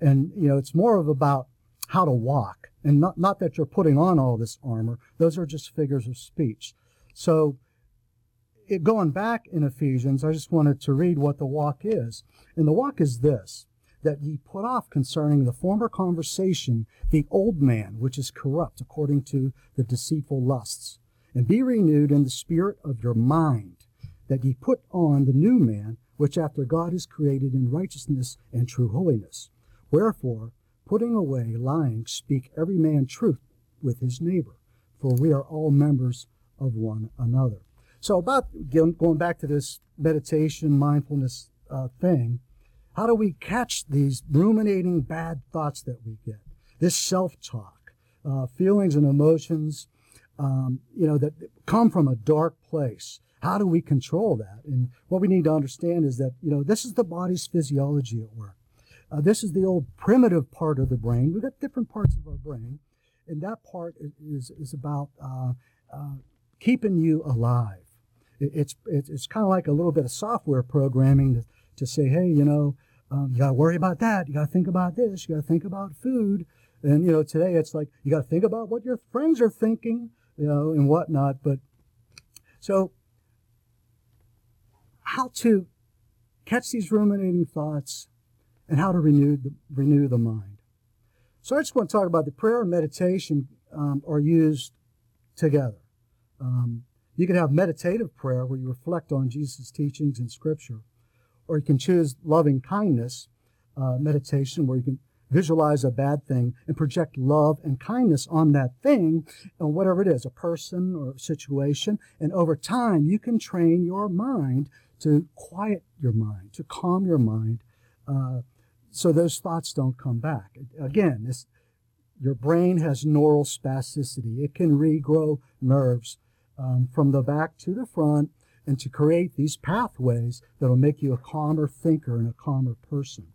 and 0.00 0.30
you 0.36 0.46
know, 0.46 0.58
it's 0.58 0.74
more 0.74 0.96
of 0.96 1.08
about 1.08 1.48
how 1.88 2.04
to 2.04 2.10
walk, 2.10 2.68
and 2.82 3.00
not 3.00 3.18
not 3.18 3.38
that 3.40 3.56
you're 3.56 3.66
putting 3.66 3.98
on 3.98 4.18
all 4.18 4.36
this 4.36 4.58
armor. 4.64 4.98
Those 5.18 5.38
are 5.38 5.46
just 5.46 5.74
figures 5.74 6.06
of 6.06 6.16
speech. 6.16 6.74
So 7.12 7.58
it, 8.66 8.82
going 8.82 9.10
back 9.10 9.46
in 9.52 9.62
Ephesians, 9.62 10.24
I 10.24 10.32
just 10.32 10.52
wanted 10.52 10.80
to 10.82 10.92
read 10.92 11.18
what 11.18 11.38
the 11.38 11.46
walk 11.46 11.80
is. 11.82 12.24
And 12.56 12.66
the 12.66 12.72
walk 12.72 13.00
is 13.00 13.20
this 13.20 13.66
that 14.02 14.22
ye 14.22 14.38
put 14.44 14.66
off 14.66 14.90
concerning 14.90 15.44
the 15.44 15.52
former 15.52 15.88
conversation 15.88 16.86
the 17.10 17.26
old 17.30 17.62
man, 17.62 17.96
which 17.98 18.18
is 18.18 18.30
corrupt 18.30 18.80
according 18.80 19.22
to 19.22 19.52
the 19.76 19.84
deceitful 19.84 20.44
lusts, 20.44 20.98
and 21.34 21.48
be 21.48 21.62
renewed 21.62 22.12
in 22.12 22.22
the 22.22 22.30
spirit 22.30 22.76
of 22.84 23.02
your 23.02 23.14
mind, 23.14 23.86
that 24.28 24.44
ye 24.44 24.54
put 24.60 24.82
on 24.90 25.24
the 25.24 25.32
new 25.32 25.58
man, 25.58 25.96
which 26.18 26.36
after 26.36 26.64
God 26.64 26.92
is 26.92 27.06
created 27.06 27.54
in 27.54 27.70
righteousness 27.70 28.36
and 28.52 28.68
true 28.68 28.88
holiness. 28.88 29.48
Wherefore, 29.90 30.52
putting 30.86 31.14
away 31.14 31.54
lying, 31.56 32.04
speak 32.06 32.50
every 32.56 32.76
man 32.76 33.06
truth 33.06 33.40
with 33.82 34.00
his 34.00 34.20
neighbor, 34.20 34.56
for 35.00 35.14
we 35.14 35.32
are 35.32 35.42
all 35.42 35.70
members 35.70 36.26
of 36.58 36.74
one 36.74 37.10
another. 37.18 37.60
So, 38.00 38.18
about 38.18 38.46
going 38.70 39.16
back 39.16 39.38
to 39.38 39.46
this 39.46 39.80
meditation, 39.96 40.78
mindfulness 40.78 41.50
uh, 41.70 41.88
thing, 42.00 42.40
how 42.94 43.06
do 43.06 43.14
we 43.14 43.32
catch 43.40 43.86
these 43.86 44.22
ruminating 44.30 45.02
bad 45.02 45.42
thoughts 45.52 45.82
that 45.82 45.98
we 46.04 46.18
get? 46.24 46.40
This 46.80 46.96
self 46.96 47.34
talk, 47.40 47.92
uh, 48.24 48.46
feelings 48.46 48.94
and 48.94 49.06
emotions, 49.06 49.88
um, 50.38 50.80
you 50.96 51.06
know, 51.06 51.18
that 51.18 51.32
come 51.66 51.90
from 51.90 52.08
a 52.08 52.16
dark 52.16 52.56
place. 52.62 53.20
How 53.40 53.58
do 53.58 53.66
we 53.66 53.82
control 53.82 54.36
that? 54.36 54.60
And 54.64 54.90
what 55.08 55.20
we 55.20 55.28
need 55.28 55.44
to 55.44 55.52
understand 55.52 56.04
is 56.04 56.16
that, 56.18 56.32
you 56.42 56.50
know, 56.50 56.62
this 56.62 56.84
is 56.84 56.94
the 56.94 57.04
body's 57.04 57.46
physiology 57.46 58.22
at 58.22 58.34
work. 58.34 58.56
Uh, 59.10 59.20
this 59.20 59.44
is 59.44 59.52
the 59.52 59.64
old 59.64 59.86
primitive 59.96 60.50
part 60.50 60.78
of 60.78 60.88
the 60.88 60.96
brain. 60.96 61.32
We've 61.32 61.42
got 61.42 61.60
different 61.60 61.88
parts 61.88 62.16
of 62.16 62.26
our 62.26 62.36
brain, 62.36 62.80
and 63.28 63.40
that 63.42 63.58
part 63.70 63.94
is, 64.20 64.50
is 64.50 64.72
about 64.72 65.10
uh, 65.22 65.52
uh 65.92 66.16
keeping 66.60 66.96
you 66.96 67.22
alive 67.24 67.84
it's 68.40 68.74
it's, 68.86 69.08
it's 69.08 69.26
kind 69.26 69.44
of 69.44 69.50
like 69.50 69.66
a 69.66 69.72
little 69.72 69.92
bit 69.92 70.04
of 70.04 70.10
software 70.10 70.62
programming 70.62 71.34
to, 71.34 71.44
to 71.76 71.86
say, 71.86 72.08
hey, 72.08 72.26
you 72.26 72.44
know, 72.44 72.76
um, 73.10 73.30
you 73.32 73.38
got 73.38 73.48
to 73.48 73.52
worry 73.52 73.76
about 73.76 74.00
that. 74.00 74.28
You 74.28 74.34
got 74.34 74.46
to 74.46 74.52
think 74.52 74.66
about 74.66 74.96
this. 74.96 75.28
You 75.28 75.34
got 75.36 75.42
to 75.42 75.46
think 75.46 75.64
about 75.64 75.94
food. 75.96 76.46
And 76.82 77.04
you 77.04 77.12
know, 77.12 77.22
today 77.22 77.54
it's 77.54 77.74
like 77.74 77.88
you 78.02 78.10
got 78.10 78.22
to 78.22 78.28
think 78.28 78.44
about 78.44 78.68
what 78.68 78.84
your 78.84 78.98
friends 79.10 79.40
are 79.40 79.50
thinking, 79.50 80.10
you 80.36 80.46
know, 80.46 80.70
and 80.70 80.88
whatnot. 80.88 81.36
But 81.42 81.58
so, 82.60 82.92
how 85.02 85.30
to 85.34 85.66
catch 86.44 86.70
these 86.70 86.90
ruminating 86.90 87.46
thoughts, 87.46 88.08
and 88.68 88.78
how 88.78 88.92
to 88.92 88.98
renew 88.98 89.36
the 89.36 89.52
renew 89.72 90.08
the 90.08 90.18
mind. 90.18 90.58
So 91.42 91.56
I 91.56 91.60
just 91.60 91.74
want 91.74 91.90
to 91.90 91.96
talk 91.96 92.06
about 92.06 92.24
the 92.24 92.32
prayer 92.32 92.62
and 92.62 92.70
meditation 92.70 93.48
um, 93.72 94.02
are 94.08 94.20
used 94.20 94.72
together. 95.36 95.82
Um, 96.40 96.84
you 97.16 97.26
can 97.26 97.36
have 97.36 97.52
meditative 97.52 98.16
prayer 98.16 98.46
where 98.46 98.58
you 98.58 98.68
reflect 98.68 99.12
on 99.12 99.28
Jesus' 99.28 99.70
teachings 99.70 100.18
in 100.18 100.28
Scripture, 100.28 100.80
or 101.46 101.58
you 101.58 101.62
can 101.62 101.78
choose 101.78 102.16
loving 102.24 102.60
kindness 102.60 103.28
uh, 103.76 103.96
meditation 104.00 104.66
where 104.66 104.78
you 104.78 104.82
can 104.82 104.98
visualize 105.30 105.84
a 105.84 105.90
bad 105.90 106.24
thing 106.26 106.54
and 106.66 106.76
project 106.76 107.18
love 107.18 107.58
and 107.64 107.80
kindness 107.80 108.26
on 108.30 108.52
that 108.52 108.70
thing, 108.82 109.26
and 109.58 109.74
whatever 109.74 110.02
it 110.02 110.08
is, 110.08 110.24
a 110.24 110.30
person 110.30 110.94
or 110.94 111.12
a 111.12 111.18
situation. 111.18 111.98
And 112.20 112.32
over 112.32 112.56
time, 112.56 113.04
you 113.04 113.18
can 113.18 113.38
train 113.38 113.84
your 113.84 114.08
mind 114.08 114.68
to 115.00 115.26
quiet 115.34 115.82
your 116.00 116.12
mind, 116.12 116.52
to 116.54 116.64
calm 116.64 117.04
your 117.04 117.18
mind, 117.18 117.60
uh, 118.06 118.40
so 118.94 119.10
those 119.10 119.38
thoughts 119.38 119.72
don't 119.72 119.98
come 119.98 120.20
back. 120.20 120.56
Again, 120.80 121.24
this, 121.26 121.46
your 122.20 122.34
brain 122.34 122.78
has 122.78 123.04
neural 123.04 123.46
plasticity. 123.60 124.44
It 124.44 124.54
can 124.54 124.78
regrow 124.78 125.40
nerves 125.60 126.18
um, 126.56 126.88
from 126.94 127.10
the 127.10 127.22
back 127.22 127.58
to 127.58 127.74
the 127.74 127.86
front 127.86 128.30
and 128.66 128.78
to 128.78 128.88
create 128.88 129.34
these 129.34 129.56
pathways 129.56 130.42
that 130.60 130.68
will 130.68 130.76
make 130.76 131.02
you 131.02 131.12
a 131.12 131.18
calmer 131.18 131.66
thinker 131.66 132.18
and 132.18 132.28
a 132.28 132.32
calmer 132.32 132.76
person. 132.88 133.32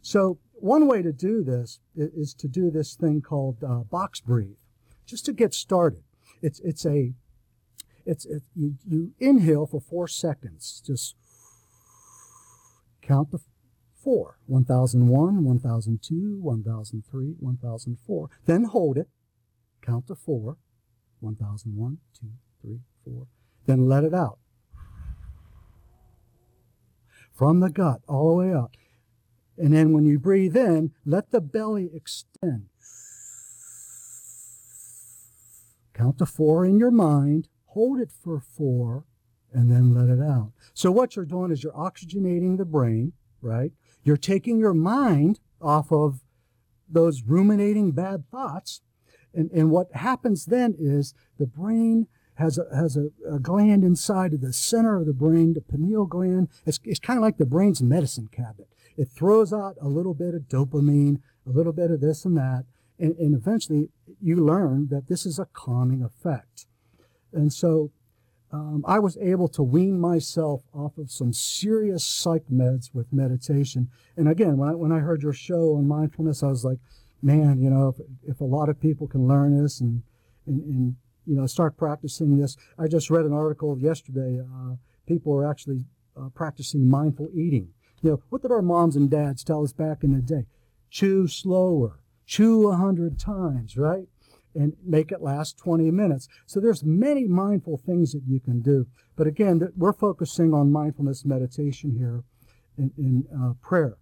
So, 0.00 0.38
one 0.54 0.86
way 0.86 1.02
to 1.02 1.12
do 1.12 1.44
this 1.44 1.80
is 1.94 2.32
to 2.34 2.48
do 2.48 2.70
this 2.70 2.94
thing 2.94 3.20
called 3.20 3.62
uh, 3.62 3.80
box 3.80 4.20
breathe, 4.20 4.56
just 5.06 5.26
to 5.26 5.32
get 5.32 5.52
started. 5.52 6.02
It's 6.40 6.60
it's 6.60 6.86
a 6.86 7.12
it's 8.06 8.24
it, 8.24 8.42
you, 8.56 8.76
you 8.88 9.12
inhale 9.20 9.66
for 9.66 9.80
four 9.80 10.08
seconds. 10.08 10.82
Just 10.84 11.14
count 13.02 13.30
the 13.30 13.40
four 14.08 14.38
1001, 14.46 15.44
1002, 15.44 16.38
1003, 16.40 17.34
1004. 17.38 18.30
Then 18.46 18.64
hold 18.64 18.96
it, 18.96 19.08
count 19.82 20.06
to 20.06 20.14
four, 20.14 20.56
1001, 21.20 21.98
2, 22.18 22.26
3, 22.62 22.80
4. 23.04 23.26
Then 23.66 23.86
let 23.86 24.04
it 24.04 24.14
out. 24.14 24.38
From 27.34 27.60
the 27.60 27.68
gut 27.68 28.00
all 28.08 28.30
the 28.30 28.46
way 28.46 28.54
up. 28.54 28.70
And 29.58 29.74
then 29.74 29.92
when 29.92 30.06
you 30.06 30.18
breathe 30.18 30.56
in, 30.56 30.92
let 31.04 31.30
the 31.30 31.42
belly 31.42 31.90
extend. 31.92 32.70
Count 35.92 36.16
to 36.16 36.24
four 36.24 36.64
in 36.64 36.78
your 36.78 36.90
mind, 36.90 37.48
hold 37.66 38.00
it 38.00 38.10
for 38.10 38.40
four, 38.40 39.04
and 39.52 39.70
then 39.70 39.92
let 39.92 40.08
it 40.08 40.22
out. 40.22 40.52
So 40.72 40.90
what 40.90 41.14
you're 41.14 41.26
doing 41.26 41.50
is 41.50 41.62
you're 41.62 41.72
oxygenating 41.74 42.56
the 42.56 42.64
brain, 42.64 43.12
right? 43.42 43.72
You're 44.08 44.16
taking 44.16 44.58
your 44.58 44.72
mind 44.72 45.38
off 45.60 45.92
of 45.92 46.20
those 46.88 47.22
ruminating 47.24 47.92
bad 47.92 48.24
thoughts 48.30 48.80
and, 49.34 49.50
and 49.50 49.70
what 49.70 49.92
happens 49.92 50.46
then 50.46 50.74
is 50.78 51.12
the 51.38 51.46
brain 51.46 52.06
has 52.36 52.56
a, 52.56 52.64
has 52.74 52.96
a, 52.96 53.10
a, 53.30 53.38
gland 53.38 53.84
inside 53.84 54.32
of 54.32 54.40
the 54.40 54.54
center 54.54 54.96
of 54.96 55.04
the 55.04 55.12
brain, 55.12 55.52
the 55.52 55.60
pineal 55.60 56.06
gland. 56.06 56.48
It's, 56.64 56.80
it's 56.84 56.98
kind 56.98 57.18
of 57.18 57.22
like 57.22 57.36
the 57.36 57.44
brain's 57.44 57.82
medicine 57.82 58.30
cabinet. 58.32 58.68
It 58.96 59.08
throws 59.10 59.52
out 59.52 59.76
a 59.78 59.88
little 59.88 60.14
bit 60.14 60.34
of 60.34 60.48
dopamine, 60.48 61.20
a 61.46 61.50
little 61.50 61.74
bit 61.74 61.90
of 61.90 62.00
this 62.00 62.24
and 62.24 62.34
that, 62.38 62.64
and, 62.98 63.14
and 63.18 63.34
eventually 63.34 63.90
you 64.22 64.36
learn 64.36 64.88
that 64.90 65.08
this 65.08 65.26
is 65.26 65.38
a 65.38 65.48
calming 65.52 66.02
effect. 66.02 66.64
And 67.30 67.52
so 67.52 67.90
um, 68.50 68.84
I 68.86 68.98
was 68.98 69.16
able 69.18 69.48
to 69.48 69.62
wean 69.62 70.00
myself 70.00 70.62
off 70.72 70.96
of 70.96 71.10
some 71.10 71.32
serious 71.32 72.04
psych 72.04 72.44
meds 72.50 72.94
with 72.94 73.12
meditation. 73.12 73.90
And 74.16 74.28
again, 74.28 74.56
when 74.56 74.70
I, 74.70 74.74
when 74.74 74.92
I 74.92 75.00
heard 75.00 75.22
your 75.22 75.34
show 75.34 75.74
on 75.76 75.86
mindfulness, 75.86 76.42
I 76.42 76.48
was 76.48 76.64
like, 76.64 76.78
man, 77.22 77.60
you 77.60 77.68
know, 77.68 77.88
if, 77.88 78.30
if 78.36 78.40
a 78.40 78.44
lot 78.44 78.68
of 78.68 78.80
people 78.80 79.06
can 79.06 79.28
learn 79.28 79.62
this 79.62 79.80
and, 79.80 80.02
and, 80.46 80.62
and, 80.62 80.96
you 81.26 81.36
know, 81.36 81.46
start 81.46 81.76
practicing 81.76 82.38
this. 82.38 82.56
I 82.78 82.88
just 82.88 83.10
read 83.10 83.26
an 83.26 83.34
article 83.34 83.78
yesterday. 83.78 84.40
Uh, 84.40 84.76
people 85.06 85.34
are 85.34 85.48
actually 85.48 85.84
uh, 86.18 86.30
practicing 86.34 86.88
mindful 86.88 87.28
eating. 87.34 87.68
You 88.00 88.10
know, 88.10 88.22
what 88.30 88.40
did 88.40 88.50
our 88.50 88.62
moms 88.62 88.96
and 88.96 89.10
dads 89.10 89.44
tell 89.44 89.62
us 89.62 89.74
back 89.74 90.02
in 90.02 90.14
the 90.14 90.22
day? 90.22 90.46
Chew 90.88 91.28
slower, 91.28 92.00
chew 92.24 92.68
a 92.68 92.76
hundred 92.76 93.18
times, 93.18 93.76
right? 93.76 94.06
And 94.54 94.72
make 94.84 95.12
it 95.12 95.22
last 95.22 95.56
20 95.58 95.90
minutes. 95.90 96.26
So 96.46 96.58
there's 96.58 96.82
many 96.82 97.26
mindful 97.26 97.76
things 97.76 98.12
that 98.12 98.22
you 98.26 98.40
can 98.40 98.60
do. 98.60 98.86
But 99.14 99.26
again, 99.26 99.60
we're 99.76 99.92
focusing 99.92 100.52
on 100.52 100.72
mindfulness 100.72 101.24
meditation 101.24 101.94
here 101.96 102.24
in, 102.76 102.92
in 102.96 103.24
uh, 103.36 103.52
prayer. 103.60 103.98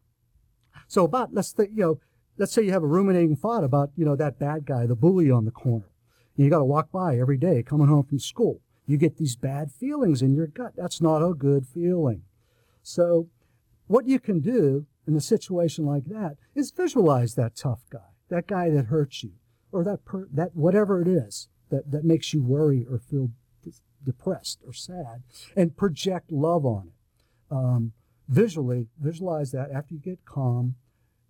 So 0.88 1.04
about, 1.04 1.34
let's 1.34 1.52
think, 1.52 1.70
you 1.74 1.82
know, 1.82 2.00
let's 2.38 2.52
say 2.52 2.62
you 2.62 2.72
have 2.72 2.82
a 2.82 2.86
ruminating 2.86 3.36
thought 3.36 3.64
about, 3.64 3.90
you 3.96 4.04
know, 4.04 4.16
that 4.16 4.38
bad 4.38 4.66
guy, 4.66 4.86
the 4.86 4.94
bully 4.94 5.30
on 5.30 5.44
the 5.44 5.50
corner. 5.50 5.90
You 6.36 6.50
got 6.50 6.58
to 6.58 6.64
walk 6.64 6.92
by 6.92 7.18
every 7.18 7.38
day 7.38 7.62
coming 7.62 7.88
home 7.88 8.04
from 8.04 8.18
school. 8.18 8.60
You 8.86 8.98
get 8.98 9.16
these 9.16 9.36
bad 9.36 9.72
feelings 9.72 10.22
in 10.22 10.34
your 10.34 10.46
gut. 10.46 10.72
That's 10.76 11.00
not 11.00 11.22
a 11.22 11.34
good 11.34 11.66
feeling. 11.66 12.22
So, 12.82 13.28
what 13.88 14.06
you 14.06 14.20
can 14.20 14.40
do 14.40 14.86
in 15.06 15.16
a 15.16 15.20
situation 15.20 15.86
like 15.86 16.04
that 16.06 16.36
is 16.54 16.70
visualize 16.70 17.34
that 17.34 17.56
tough 17.56 17.80
guy, 17.90 18.10
that 18.28 18.46
guy 18.46 18.70
that 18.70 18.86
hurts 18.86 19.22
you, 19.24 19.32
or 19.76 19.84
that 19.84 20.04
per, 20.04 20.26
that 20.32 20.54
whatever 20.54 21.00
it 21.00 21.08
is 21.08 21.48
that, 21.70 21.90
that 21.90 22.04
makes 22.04 22.32
you 22.32 22.42
worry 22.42 22.86
or 22.90 22.98
feel 22.98 23.30
depressed 24.04 24.60
or 24.64 24.72
sad, 24.72 25.22
and 25.56 25.76
project 25.76 26.30
love 26.30 26.64
on 26.64 26.88
it. 26.88 27.54
Um, 27.54 27.92
visually, 28.28 28.88
visualize 29.00 29.52
that 29.52 29.70
after 29.70 29.94
you 29.94 30.00
get 30.00 30.24
calm. 30.24 30.76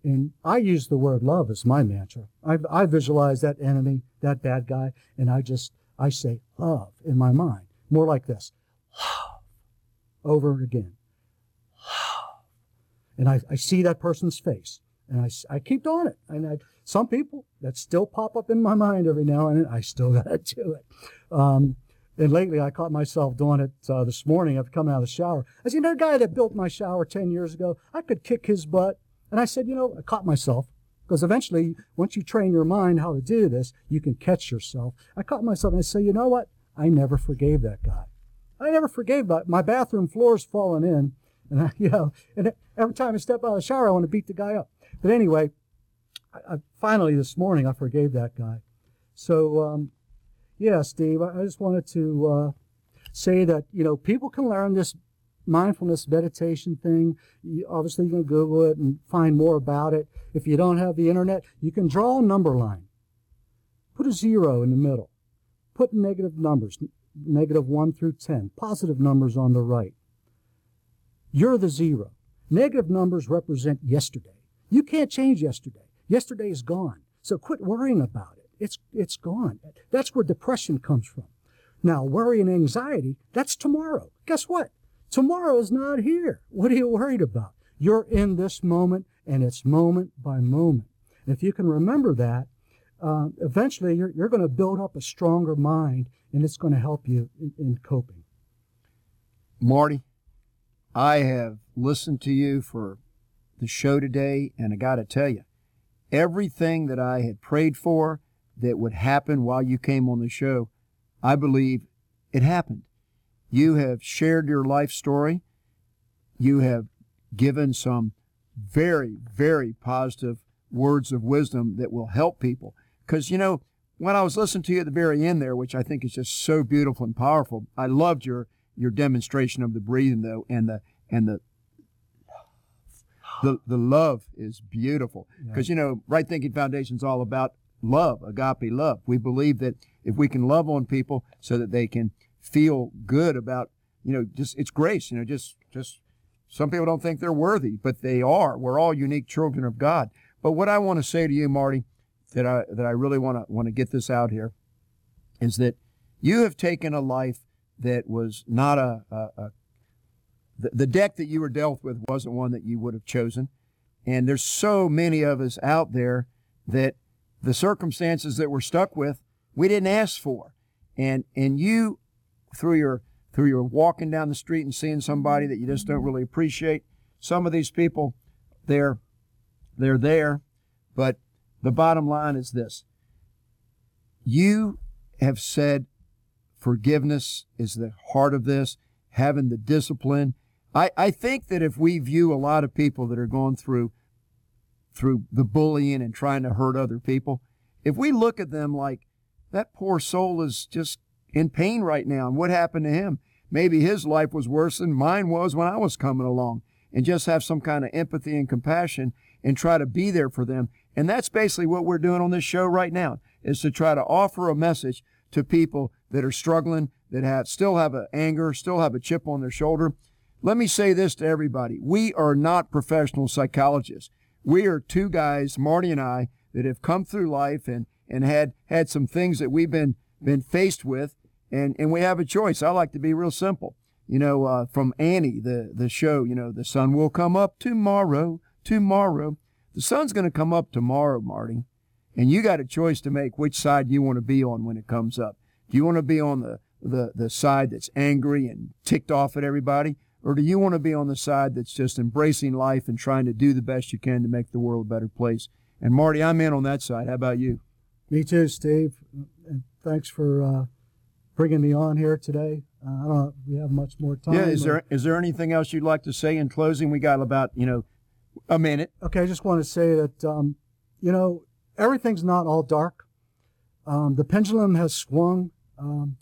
And 0.03 0.31
I 0.45 0.57
use 0.57 0.87
the 0.87 0.97
word 0.97 1.23
love 1.23 1.49
as 1.49 1.65
my 1.65 1.83
mantra. 1.83 2.23
I, 2.45 2.57
I 2.69 2.85
visualize 2.85 3.41
that 3.41 3.57
enemy, 3.61 4.03
that 4.21 4.41
bad 4.41 4.67
guy, 4.67 4.93
and 5.17 5.29
I 5.29 5.41
just 5.41 5.73
I 5.99 6.09
say 6.09 6.39
love 6.57 6.93
in 7.03 7.17
my 7.17 7.31
mind, 7.31 7.65
more 7.89 8.05
like 8.05 8.27
this, 8.27 8.53
love, 9.01 9.41
over 10.23 10.51
and 10.53 10.63
again, 10.63 10.93
love, 11.75 12.41
and 13.17 13.27
I, 13.27 13.41
I 13.49 13.55
see 13.55 13.81
that 13.81 13.99
person's 13.99 14.39
face, 14.39 14.79
and 15.09 15.19
I, 15.19 15.29
I 15.53 15.59
keep 15.59 15.83
doing 15.83 16.07
it. 16.07 16.19
And 16.29 16.47
I, 16.47 16.57
some 16.87 17.05
people 17.09 17.45
that 17.59 17.75
still 17.75 18.05
pop 18.05 18.37
up 18.37 18.49
in 18.49 18.61
my 18.61 18.73
mind 18.73 19.07
every 19.07 19.25
now 19.25 19.49
and 19.49 19.65
then, 19.65 19.69
I 19.69 19.81
still 19.81 20.13
gotta 20.13 20.37
do 20.37 20.73
it. 20.73 20.85
Um, 21.29 21.75
and 22.17 22.31
lately, 22.31 22.61
I 22.61 22.71
caught 22.71 22.93
myself 22.93 23.35
doing 23.35 23.59
it 23.59 23.71
uh, 23.89 24.05
this 24.05 24.25
morning 24.25 24.57
I've 24.57 24.71
come 24.71 24.87
out 24.87 24.95
of 24.95 25.01
the 25.01 25.07
shower. 25.07 25.45
I 25.65 25.69
said, 25.69 25.75
you 25.75 25.81
know, 25.81 25.89
the 25.89 25.97
guy 25.97 26.17
that 26.17 26.33
built 26.33 26.55
my 26.55 26.69
shower 26.69 27.03
10 27.03 27.29
years 27.29 27.53
ago, 27.53 27.77
I 27.93 28.01
could 28.01 28.23
kick 28.23 28.45
his 28.45 28.65
butt. 28.65 29.01
And 29.29 29.37
I 29.37 29.43
said, 29.43 29.67
you 29.67 29.75
know, 29.75 29.95
I 29.99 30.01
caught 30.01 30.25
myself 30.25 30.67
because 31.05 31.23
eventually, 31.23 31.75
once 31.97 32.15
you 32.15 32.23
train 32.23 32.53
your 32.53 32.63
mind 32.63 33.01
how 33.01 33.13
to 33.13 33.19
do 33.19 33.49
this, 33.49 33.73
you 33.89 33.99
can 33.99 34.15
catch 34.15 34.49
yourself. 34.49 34.93
I 35.17 35.23
caught 35.23 35.43
myself 35.43 35.73
and 35.73 35.79
I 35.79 35.81
said, 35.81 36.05
you 36.05 36.13
know 36.13 36.29
what? 36.29 36.47
I 36.77 36.87
never 36.87 37.17
forgave 37.17 37.63
that 37.63 37.83
guy. 37.83 38.05
I 38.61 38.69
never 38.69 38.87
forgave 38.87 39.27
that. 39.27 39.49
My 39.49 39.61
bathroom 39.61 40.07
floor's 40.07 40.45
fallen 40.45 40.85
in. 40.85 41.11
And 41.49 41.61
I, 41.63 41.71
you 41.77 41.89
know, 41.89 42.13
and 42.37 42.53
every 42.77 42.93
time 42.93 43.13
I 43.13 43.17
step 43.17 43.41
out 43.43 43.49
of 43.49 43.55
the 43.55 43.61
shower, 43.61 43.89
I 43.89 43.91
want 43.91 44.03
to 44.03 44.09
beat 44.09 44.27
the 44.27 44.33
guy 44.33 44.53
up. 44.53 44.69
But 45.01 45.11
anyway, 45.11 45.51
I, 46.49 46.53
I 46.53 46.57
finally 46.79 47.15
this 47.15 47.37
morning, 47.37 47.67
I 47.67 47.73
forgave 47.73 48.13
that 48.13 48.35
guy. 48.35 48.57
So, 49.13 49.63
um, 49.63 49.91
yeah, 50.57 50.81
Steve, 50.81 51.21
I, 51.21 51.39
I 51.39 51.43
just 51.43 51.59
wanted 51.59 51.87
to 51.87 52.27
uh, 52.27 52.51
say 53.11 53.45
that, 53.45 53.65
you 53.71 53.83
know, 53.83 53.97
people 53.97 54.29
can 54.29 54.49
learn 54.49 54.73
this 54.73 54.95
mindfulness 55.45 56.07
meditation 56.07 56.77
thing. 56.81 57.17
You, 57.43 57.65
obviously, 57.69 58.05
you 58.05 58.11
can 58.11 58.23
Google 58.23 58.63
it 58.65 58.77
and 58.77 58.99
find 59.09 59.35
more 59.35 59.55
about 59.55 59.93
it. 59.93 60.07
If 60.33 60.45
you 60.45 60.57
don't 60.57 60.77
have 60.77 60.95
the 60.95 61.09
internet, 61.09 61.43
you 61.61 61.71
can 61.71 61.87
draw 61.87 62.19
a 62.19 62.21
number 62.21 62.55
line. 62.55 62.83
Put 63.95 64.07
a 64.07 64.11
zero 64.11 64.61
in 64.61 64.69
the 64.69 64.77
middle. 64.77 65.09
Put 65.73 65.93
negative 65.93 66.37
numbers, 66.37 66.77
negative 67.15 67.67
1 67.67 67.93
through 67.93 68.13
10, 68.13 68.51
positive 68.57 68.99
numbers 68.99 69.37
on 69.37 69.53
the 69.53 69.61
right. 69.61 69.93
You're 71.31 71.57
the 71.57 71.69
zero. 71.69 72.11
Negative 72.49 72.89
numbers 72.89 73.29
represent 73.29 73.79
yesterday. 73.83 74.41
You 74.69 74.83
can't 74.83 75.11
change 75.11 75.41
yesterday. 75.41 75.86
Yesterday 76.07 76.49
is 76.49 76.61
gone. 76.61 77.01
So 77.21 77.37
quit 77.37 77.61
worrying 77.61 78.01
about 78.01 78.37
it. 78.37 78.49
It's, 78.59 78.79
it's 78.93 79.17
gone. 79.17 79.59
That's 79.91 80.15
where 80.15 80.23
depression 80.23 80.79
comes 80.79 81.07
from. 81.07 81.25
Now, 81.83 82.03
worry 82.03 82.41
and 82.41 82.49
anxiety, 82.49 83.17
that's 83.33 83.55
tomorrow. 83.55 84.09
Guess 84.25 84.43
what? 84.43 84.71
Tomorrow 85.11 85.59
is 85.59 85.71
not 85.71 85.99
here. 85.99 86.41
What 86.49 86.71
are 86.71 86.75
you 86.75 86.87
worried 86.87 87.21
about? 87.21 87.51
You're 87.77 88.07
in 88.09 88.35
this 88.35 88.63
moment, 88.63 89.05
and 89.25 89.43
it's 89.43 89.63
moment 89.63 90.11
by 90.21 90.39
moment. 90.39 90.87
And 91.25 91.35
if 91.35 91.43
you 91.43 91.53
can 91.53 91.67
remember 91.67 92.15
that, 92.15 92.47
uh, 93.01 93.27
eventually 93.39 93.95
you're, 93.95 94.09
you're 94.09 94.29
going 94.29 94.41
to 94.41 94.47
build 94.47 94.79
up 94.79 94.95
a 94.95 95.01
stronger 95.01 95.55
mind, 95.55 96.09
and 96.33 96.43
it's 96.43 96.57
going 96.57 96.73
to 96.73 96.79
help 96.79 97.07
you 97.07 97.29
in, 97.39 97.53
in 97.59 97.77
coping. 97.83 98.23
Marty, 99.59 100.03
I 100.95 101.17
have 101.17 101.59
listened 101.75 102.21
to 102.21 102.31
you 102.31 102.61
for 102.61 102.97
the 103.59 103.67
show 103.67 103.99
today, 103.99 104.51
and 104.57 104.73
I 104.73 104.77
got 104.77 104.95
to 104.95 105.05
tell 105.05 105.29
you, 105.29 105.43
everything 106.11 106.87
that 106.87 106.99
I 106.99 107.21
had 107.21 107.41
prayed 107.41 107.77
for 107.77 108.21
that 108.57 108.79
would 108.79 108.93
happen 108.93 109.43
while 109.43 109.61
you 109.61 109.77
came 109.77 110.09
on 110.09 110.19
the 110.19 110.29
show, 110.29 110.69
I 111.21 111.35
believe 111.35 111.81
it 112.31 112.43
happened. 112.43 112.83
You 113.49 113.75
have 113.75 114.03
shared 114.03 114.47
your 114.47 114.63
life 114.63 114.91
story. 114.91 115.41
You 116.37 116.59
have 116.59 116.85
given 117.35 117.73
some 117.73 118.13
very, 118.57 119.17
very 119.33 119.73
positive 119.73 120.39
words 120.71 121.11
of 121.11 121.23
wisdom 121.23 121.75
that 121.77 121.91
will 121.91 122.07
help 122.07 122.39
people. 122.39 122.73
Because, 123.05 123.31
you 123.31 123.37
know, 123.37 123.61
when 123.97 124.15
I 124.15 124.21
was 124.21 124.37
listening 124.37 124.63
to 124.63 124.73
you 124.73 124.79
at 124.81 124.85
the 124.85 124.91
very 124.91 125.25
end 125.25 125.41
there, 125.41 125.55
which 125.55 125.75
I 125.75 125.83
think 125.83 126.03
is 126.03 126.13
just 126.13 126.43
so 126.43 126.63
beautiful 126.63 127.05
and 127.05 127.15
powerful, 127.15 127.67
I 127.77 127.87
loved 127.87 128.25
your 128.25 128.47
your 128.79 128.91
demonstration 128.91 129.63
of 129.63 129.73
the 129.73 129.79
breathing 129.79 130.21
though, 130.21 130.45
and 130.49 130.69
the 130.69 130.81
and 131.09 131.27
the 131.27 131.39
the 133.43 133.59
the 133.67 133.77
love 133.77 134.23
is 134.35 134.61
beautiful. 134.61 135.27
Because 135.47 135.69
yeah. 135.69 135.75
you 135.75 135.81
know, 135.81 136.03
Right 136.07 136.27
Thinking 136.27 136.53
Foundation 136.53 136.95
is 136.97 137.03
all 137.03 137.21
about 137.21 137.53
love, 137.81 138.21
agape 138.23 138.71
love. 138.71 138.99
We 139.05 139.17
believe 139.17 139.59
that 139.59 139.75
if 140.03 140.15
we 140.15 140.27
can 140.27 140.47
love 140.47 140.69
on 140.69 140.85
people 140.85 141.23
so 141.39 141.57
that 141.57 141.71
they 141.71 141.87
can 141.87 142.11
feel 142.41 142.91
good 143.05 143.35
about, 143.35 143.71
you 144.03 144.13
know, 144.13 144.25
just 144.33 144.57
it's 144.57 144.71
grace, 144.71 145.11
you 145.11 145.17
know, 145.17 145.25
just 145.25 145.55
just 145.71 145.99
some 146.49 146.69
people 146.69 146.85
don't 146.85 147.01
think 147.01 147.19
they're 147.19 147.33
worthy, 147.33 147.77
but 147.81 148.01
they 148.01 148.21
are. 148.21 148.57
We're 148.57 148.79
all 148.79 148.93
unique 148.93 149.27
children 149.27 149.65
of 149.65 149.77
God. 149.77 150.09
But 150.41 150.53
what 150.53 150.69
I 150.69 150.77
want 150.77 150.97
to 150.97 151.03
say 151.03 151.27
to 151.27 151.33
you, 151.33 151.49
Marty, 151.49 151.83
that 152.33 152.45
I 152.45 152.63
that 152.71 152.85
I 152.85 152.91
really 152.91 153.17
want 153.17 153.37
to 153.37 153.51
want 153.51 153.67
to 153.67 153.71
get 153.71 153.91
this 153.91 154.09
out 154.09 154.31
here, 154.31 154.53
is 155.41 155.57
that 155.57 155.75
you 156.21 156.43
have 156.43 156.57
taken 156.57 156.93
a 156.93 157.01
life 157.01 157.39
that 157.79 158.09
was 158.09 158.43
not 158.47 158.77
a, 158.77 159.03
a, 159.11 159.27
a 159.37 159.51
the, 160.57 160.69
the 160.73 160.87
deck 160.87 161.15
that 161.17 161.27
you 161.27 161.41
were 161.41 161.49
dealt 161.49 161.83
with 161.83 162.03
wasn't 162.07 162.35
one 162.35 162.51
that 162.51 162.63
you 162.63 162.79
would 162.79 162.93
have 162.93 163.05
chosen. 163.05 163.49
And 164.05 164.27
there's 164.27 164.43
so 164.43 164.87
many 164.87 165.21
of 165.21 165.41
us 165.41 165.59
out 165.61 165.93
there 165.93 166.27
that 166.67 166.95
the 167.41 167.53
circumstances 167.53 168.37
that 168.37 168.49
we're 168.49 168.61
stuck 168.61 168.95
with, 168.95 169.21
we 169.55 169.67
didn't 169.67 169.87
ask 169.87 170.21
for. 170.21 170.53
And 170.97 171.25
and 171.35 171.59
you 171.59 171.99
through 172.55 172.75
your 172.75 173.03
through 173.33 173.47
your 173.47 173.63
walking 173.63 174.09
down 174.09 174.29
the 174.29 174.35
street 174.35 174.63
and 174.63 174.73
seeing 174.73 175.01
somebody 175.01 175.45
that 175.45 175.57
you 175.57 175.67
just 175.67 175.87
don't 175.87 176.03
really 176.03 176.23
appreciate, 176.23 176.83
some 177.19 177.45
of 177.45 177.51
these 177.51 177.69
people 177.69 178.15
they're 178.65 178.99
they're 179.77 179.97
there, 179.97 180.41
but 180.95 181.17
the 181.61 181.71
bottom 181.71 182.07
line 182.07 182.35
is 182.35 182.51
this. 182.51 182.83
You 184.23 184.79
have 185.19 185.39
said 185.39 185.85
forgiveness 186.57 187.45
is 187.57 187.75
the 187.75 187.91
heart 188.13 188.33
of 188.33 188.45
this, 188.45 188.77
having 189.11 189.49
the 189.49 189.57
discipline. 189.57 190.33
I, 190.77 190.91
I 190.95 191.09
think 191.09 191.47
that 191.47 191.63
if 191.63 191.75
we 191.79 191.97
view 191.97 192.31
a 192.31 192.35
lot 192.35 192.63
of 192.63 192.75
people 192.75 193.07
that 193.07 193.17
are 193.17 193.25
going 193.25 193.55
through 193.55 193.91
through 194.93 195.23
the 195.31 195.43
bullying 195.43 196.03
and 196.03 196.13
trying 196.13 196.43
to 196.43 196.53
hurt 196.53 196.75
other 196.75 196.99
people, 196.99 197.41
if 197.83 197.95
we 197.95 198.11
look 198.11 198.39
at 198.39 198.51
them 198.51 198.75
like 198.75 199.07
that 199.51 199.73
poor 199.73 199.99
soul 199.99 200.39
is 200.43 200.67
just 200.67 200.99
in 201.33 201.49
pain 201.49 201.81
right 201.81 202.05
now 202.05 202.27
and 202.27 202.37
what 202.37 202.51
happened 202.51 202.85
to 202.85 202.91
him, 202.91 203.17
maybe 203.49 203.79
his 203.79 204.05
life 204.05 204.33
was 204.33 204.47
worse 204.47 204.77
than 204.77 204.93
mine 204.93 205.29
was 205.29 205.55
when 205.55 205.67
I 205.67 205.77
was 205.77 205.97
coming 205.97 206.27
along, 206.27 206.61
and 206.93 207.03
just 207.03 207.25
have 207.25 207.43
some 207.43 207.59
kind 207.59 207.83
of 207.83 207.89
empathy 207.91 208.37
and 208.37 208.47
compassion 208.47 209.13
and 209.43 209.57
try 209.57 209.79
to 209.79 209.85
be 209.87 210.11
there 210.11 210.29
for 210.29 210.45
them. 210.45 210.69
And 210.95 211.09
that's 211.09 211.29
basically 211.29 211.65
what 211.65 211.85
we're 211.85 211.97
doing 211.97 212.21
on 212.21 212.29
this 212.29 212.43
show 212.43 212.65
right 212.65 212.93
now 212.93 213.19
is 213.41 213.61
to 213.61 213.71
try 213.71 213.95
to 213.95 214.03
offer 214.03 214.47
a 214.47 214.55
message 214.55 215.03
to 215.31 215.43
people 215.43 215.91
that 216.11 216.23
are 216.23 216.31
struggling, 216.31 216.89
that 217.09 217.23
have 217.23 217.47
still 217.47 217.77
have 217.77 217.95
an 217.95 218.07
anger, 218.13 218.53
still 218.53 218.79
have 218.79 218.93
a 218.93 218.99
chip 218.99 219.27
on 219.27 219.41
their 219.41 219.51
shoulder. 219.51 219.93
Let 220.41 220.57
me 220.57 220.67
say 220.67 220.93
this 220.93 221.15
to 221.15 221.25
everybody. 221.25 221.79
We 221.81 222.13
are 222.13 222.35
not 222.35 222.71
professional 222.71 223.27
psychologists 223.27 224.11
we 224.47 224.65
are 224.65 224.79
two 224.79 225.09
guys, 225.09 225.59
Marty 225.59 225.91
and 225.91 225.99
I, 225.99 226.29
that 226.53 226.63
have 226.63 226.81
come 226.81 227.03
through 227.03 227.29
life 227.29 227.67
and, 227.67 227.85
and 228.09 228.23
had 228.23 228.53
had 228.67 228.87
some 228.87 229.05
things 229.05 229.39
that 229.39 229.51
we've 229.51 229.69
been 229.69 229.95
been 230.23 230.41
faced 230.41 230.85
with, 230.85 231.15
and, 231.51 231.75
and 231.77 231.91
we 231.91 231.99
have 231.99 232.17
a 232.17 232.23
choice. 232.23 232.63
I 232.63 232.69
like 232.69 232.93
to 232.93 232.99
be 232.99 233.13
real 233.13 233.29
simple. 233.29 233.75
You 234.07 234.19
know, 234.19 234.45
uh, 234.45 234.65
from 234.67 234.93
Annie, 234.97 235.41
the, 235.43 235.73
the 235.75 235.89
show, 235.89 236.23
you 236.23 236.33
know, 236.33 236.53
the 236.53 236.63
sun 236.63 236.93
will 236.93 237.09
come 237.09 237.35
up 237.35 237.59
tomorrow, 237.59 238.39
tomorrow. 238.63 239.37
The 239.75 239.81
sun's 239.81 240.13
going 240.13 240.23
to 240.23 240.31
come 240.31 240.53
up 240.53 240.71
tomorrow, 240.71 241.19
Marty. 241.19 241.65
And 242.15 242.31
you 242.31 242.41
got 242.41 242.61
a 242.61 242.65
choice 242.65 243.01
to 243.01 243.11
make 243.11 243.37
which 243.37 243.57
side 243.57 243.91
you 243.91 244.01
want 244.01 244.15
to 244.15 244.21
be 244.21 244.45
on 244.45 244.63
when 244.63 244.77
it 244.77 244.87
comes 244.87 245.19
up. 245.19 245.35
Do 245.69 245.75
you 245.75 245.83
want 245.83 245.97
to 245.97 246.03
be 246.03 246.21
on 246.21 246.39
the, 246.39 246.59
the, 246.81 247.11
the 247.13 247.29
side 247.29 247.71
that's 247.71 247.89
angry 247.97 248.47
and 248.47 248.69
ticked 248.85 249.11
off 249.11 249.35
at 249.35 249.43
everybody? 249.43 249.97
Or 250.27 250.35
do 250.35 250.41
you 250.41 250.59
want 250.59 250.73
to 250.73 250.79
be 250.79 250.93
on 250.93 251.07
the 251.07 251.15
side 251.15 251.55
that's 251.55 251.71
just 251.71 251.97
embracing 251.97 252.51
life 252.51 252.89
and 252.89 252.99
trying 252.99 253.23
to 253.27 253.31
do 253.33 253.53
the 253.53 253.61
best 253.61 253.93
you 253.93 253.97
can 253.97 254.23
to 254.23 254.27
make 254.27 254.51
the 254.51 254.59
world 254.59 254.85
a 254.85 254.89
better 254.89 255.07
place? 255.07 255.47
And 255.79 255.93
Marty, 255.93 256.21
I'm 256.21 256.41
in 256.41 256.51
on 256.51 256.63
that 256.63 256.81
side. 256.81 257.07
How 257.07 257.13
about 257.13 257.39
you? 257.39 257.61
Me 258.09 258.25
too, 258.25 258.49
Steve. 258.49 258.97
And 259.47 259.63
thanks 259.85 260.09
for 260.09 260.43
uh, 260.43 260.65
bringing 261.37 261.61
me 261.61 261.73
on 261.73 261.95
here 261.95 262.17
today. 262.17 262.63
Uh, 262.85 262.89
I 262.89 263.01
don't 263.03 263.09
know 263.09 263.33
we 263.47 263.57
have 263.57 263.71
much 263.71 263.93
more 264.01 264.17
time. 264.17 264.33
Yeah, 264.33 264.47
is 264.47 264.63
there 264.63 264.83
is 264.89 265.03
there 265.03 265.17
anything 265.17 265.53
else 265.53 265.71
you'd 265.71 265.83
like 265.83 266.03
to 266.03 266.11
say 266.11 266.35
in 266.35 266.49
closing? 266.49 266.89
We 266.89 266.99
got 266.99 267.21
about 267.21 267.51
you 267.55 267.65
know 267.65 267.85
a 268.49 268.59
minute. 268.59 268.91
Okay, 269.01 269.21
I 269.21 269.27
just 269.27 269.45
want 269.45 269.61
to 269.61 269.69
say 269.69 269.95
that 269.95 270.25
um, 270.25 270.55
you 270.99 271.13
know 271.13 271.43
everything's 271.77 272.25
not 272.25 272.47
all 272.47 272.63
dark. 272.63 273.05
Um, 273.85 274.15
the 274.15 274.25
pendulum 274.25 274.75
has 274.75 274.93
swung 274.93 275.51
um, 275.79 276.17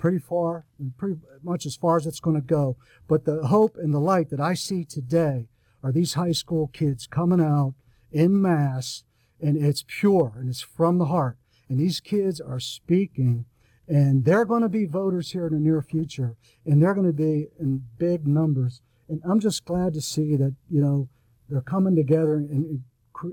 pretty 0.00 0.18
far, 0.18 0.64
pretty 0.96 1.20
much 1.42 1.66
as 1.66 1.76
far 1.76 1.98
as 1.98 2.06
it's 2.06 2.20
going 2.20 2.34
to 2.34 2.42
go. 2.42 2.76
But 3.06 3.26
the 3.26 3.46
hope 3.46 3.76
and 3.76 3.94
the 3.94 4.00
light 4.00 4.30
that 4.30 4.40
I 4.40 4.54
see 4.54 4.84
today 4.84 5.48
are 5.84 5.92
these 5.92 6.14
high 6.14 6.32
school 6.32 6.68
kids 6.72 7.06
coming 7.06 7.40
out 7.40 7.74
in 8.10 8.40
mass, 8.40 9.04
and 9.40 9.62
it's 9.62 9.84
pure 9.86 10.32
and 10.36 10.48
it's 10.48 10.62
from 10.62 10.98
the 10.98 11.04
heart. 11.04 11.36
And 11.68 11.78
these 11.78 12.00
kids 12.00 12.40
are 12.40 12.58
speaking, 12.58 13.44
and 13.86 14.24
they're 14.24 14.46
going 14.46 14.62
to 14.62 14.68
be 14.68 14.86
voters 14.86 15.32
here 15.32 15.46
in 15.46 15.52
the 15.52 15.60
near 15.60 15.82
future, 15.82 16.34
and 16.64 16.82
they're 16.82 16.94
going 16.94 17.06
to 17.06 17.12
be 17.12 17.48
in 17.60 17.84
big 17.98 18.26
numbers. 18.26 18.80
And 19.08 19.20
I'm 19.28 19.38
just 19.38 19.64
glad 19.66 19.92
to 19.94 20.00
see 20.00 20.34
that, 20.36 20.54
you 20.70 20.80
know, 20.80 21.08
they're 21.48 21.60
coming 21.60 21.94
together 21.94 22.36
and, 22.36 22.82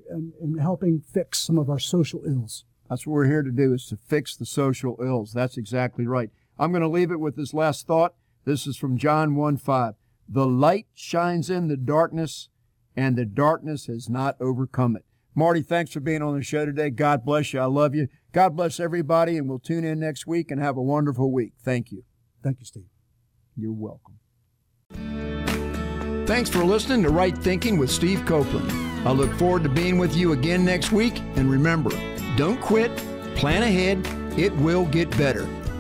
and, 0.10 0.34
and 0.42 0.60
helping 0.60 1.00
fix 1.00 1.40
some 1.40 1.58
of 1.58 1.70
our 1.70 1.80
social 1.80 2.24
ills. 2.26 2.66
That's 2.90 3.08
what 3.08 3.14
we're 3.14 3.28
here 3.28 3.44
to 3.44 3.52
do 3.52 3.74
is 3.74 3.86
to 3.88 3.98
fix 3.98 4.36
the 4.36 4.46
social 4.46 4.98
ills. 5.02 5.34
That's 5.34 5.58
exactly 5.58 6.06
right. 6.08 6.30
I'm 6.60 6.72
going 6.72 6.82
to 6.82 6.88
leave 6.88 7.12
it 7.12 7.20
with 7.20 7.36
this 7.36 7.54
last 7.54 7.88
thought. 7.88 8.16
This 8.46 8.66
is 8.66 8.78
from 8.78 8.98
John 8.98 9.36
1 9.36 9.58
5. 9.58 9.94
The 10.30 10.48
light 10.48 10.88
shines 10.94 11.50
in 11.50 11.68
the 11.68 11.78
darkness, 11.78 12.50
and 12.96 13.16
the 13.16 13.26
darkness 13.26 13.86
has 13.88 14.10
not 14.10 14.36
overcome 14.40 14.96
it. 14.96 15.06
Marty, 15.36 15.62
thanks 15.62 15.92
for 15.92 16.00
being 16.00 16.22
on 16.22 16.36
the 16.36 16.42
show 16.42 16.66
today. 16.66 16.90
God 16.90 17.24
bless 17.24 17.54
you. 17.54 17.60
I 17.60 17.66
love 17.66 17.94
you. 17.94 18.08
God 18.34 18.56
bless 18.56 18.80
everybody, 18.80 19.38
and 19.38 19.48
we'll 19.48 19.60
tune 19.60 19.84
in 19.86 20.00
next 20.00 20.26
week 20.26 20.50
and 20.50 20.60
have 20.60 20.78
a 20.78 20.82
wonderful 20.82 21.32
week. 21.32 21.54
Thank 21.64 21.92
you. 21.92 22.04
Thank 22.44 22.60
you, 22.60 22.66
Steve. 22.66 22.90
You're 23.56 23.72
welcome. 23.74 24.18
Thanks 26.26 26.50
for 26.50 26.66
listening 26.66 27.04
to 27.04 27.10
Right 27.10 27.38
Thinking 27.38 27.78
with 27.78 27.92
Steve 27.92 28.26
Copeland. 28.26 28.72
I 29.08 29.12
look 29.12 29.32
forward 29.34 29.64
to 29.64 29.70
being 29.70 29.98
with 29.98 30.16
you 30.16 30.34
again 30.34 30.66
next 30.66 30.92
week. 30.92 31.20
And 31.36 31.50
remember, 31.50 31.92
don't 32.36 32.60
quit, 32.60 32.96
plan 33.36 33.64
ahead, 33.64 34.06
it 34.38 34.54
will 34.58 34.86
get 34.86 35.10
better. 35.18 35.48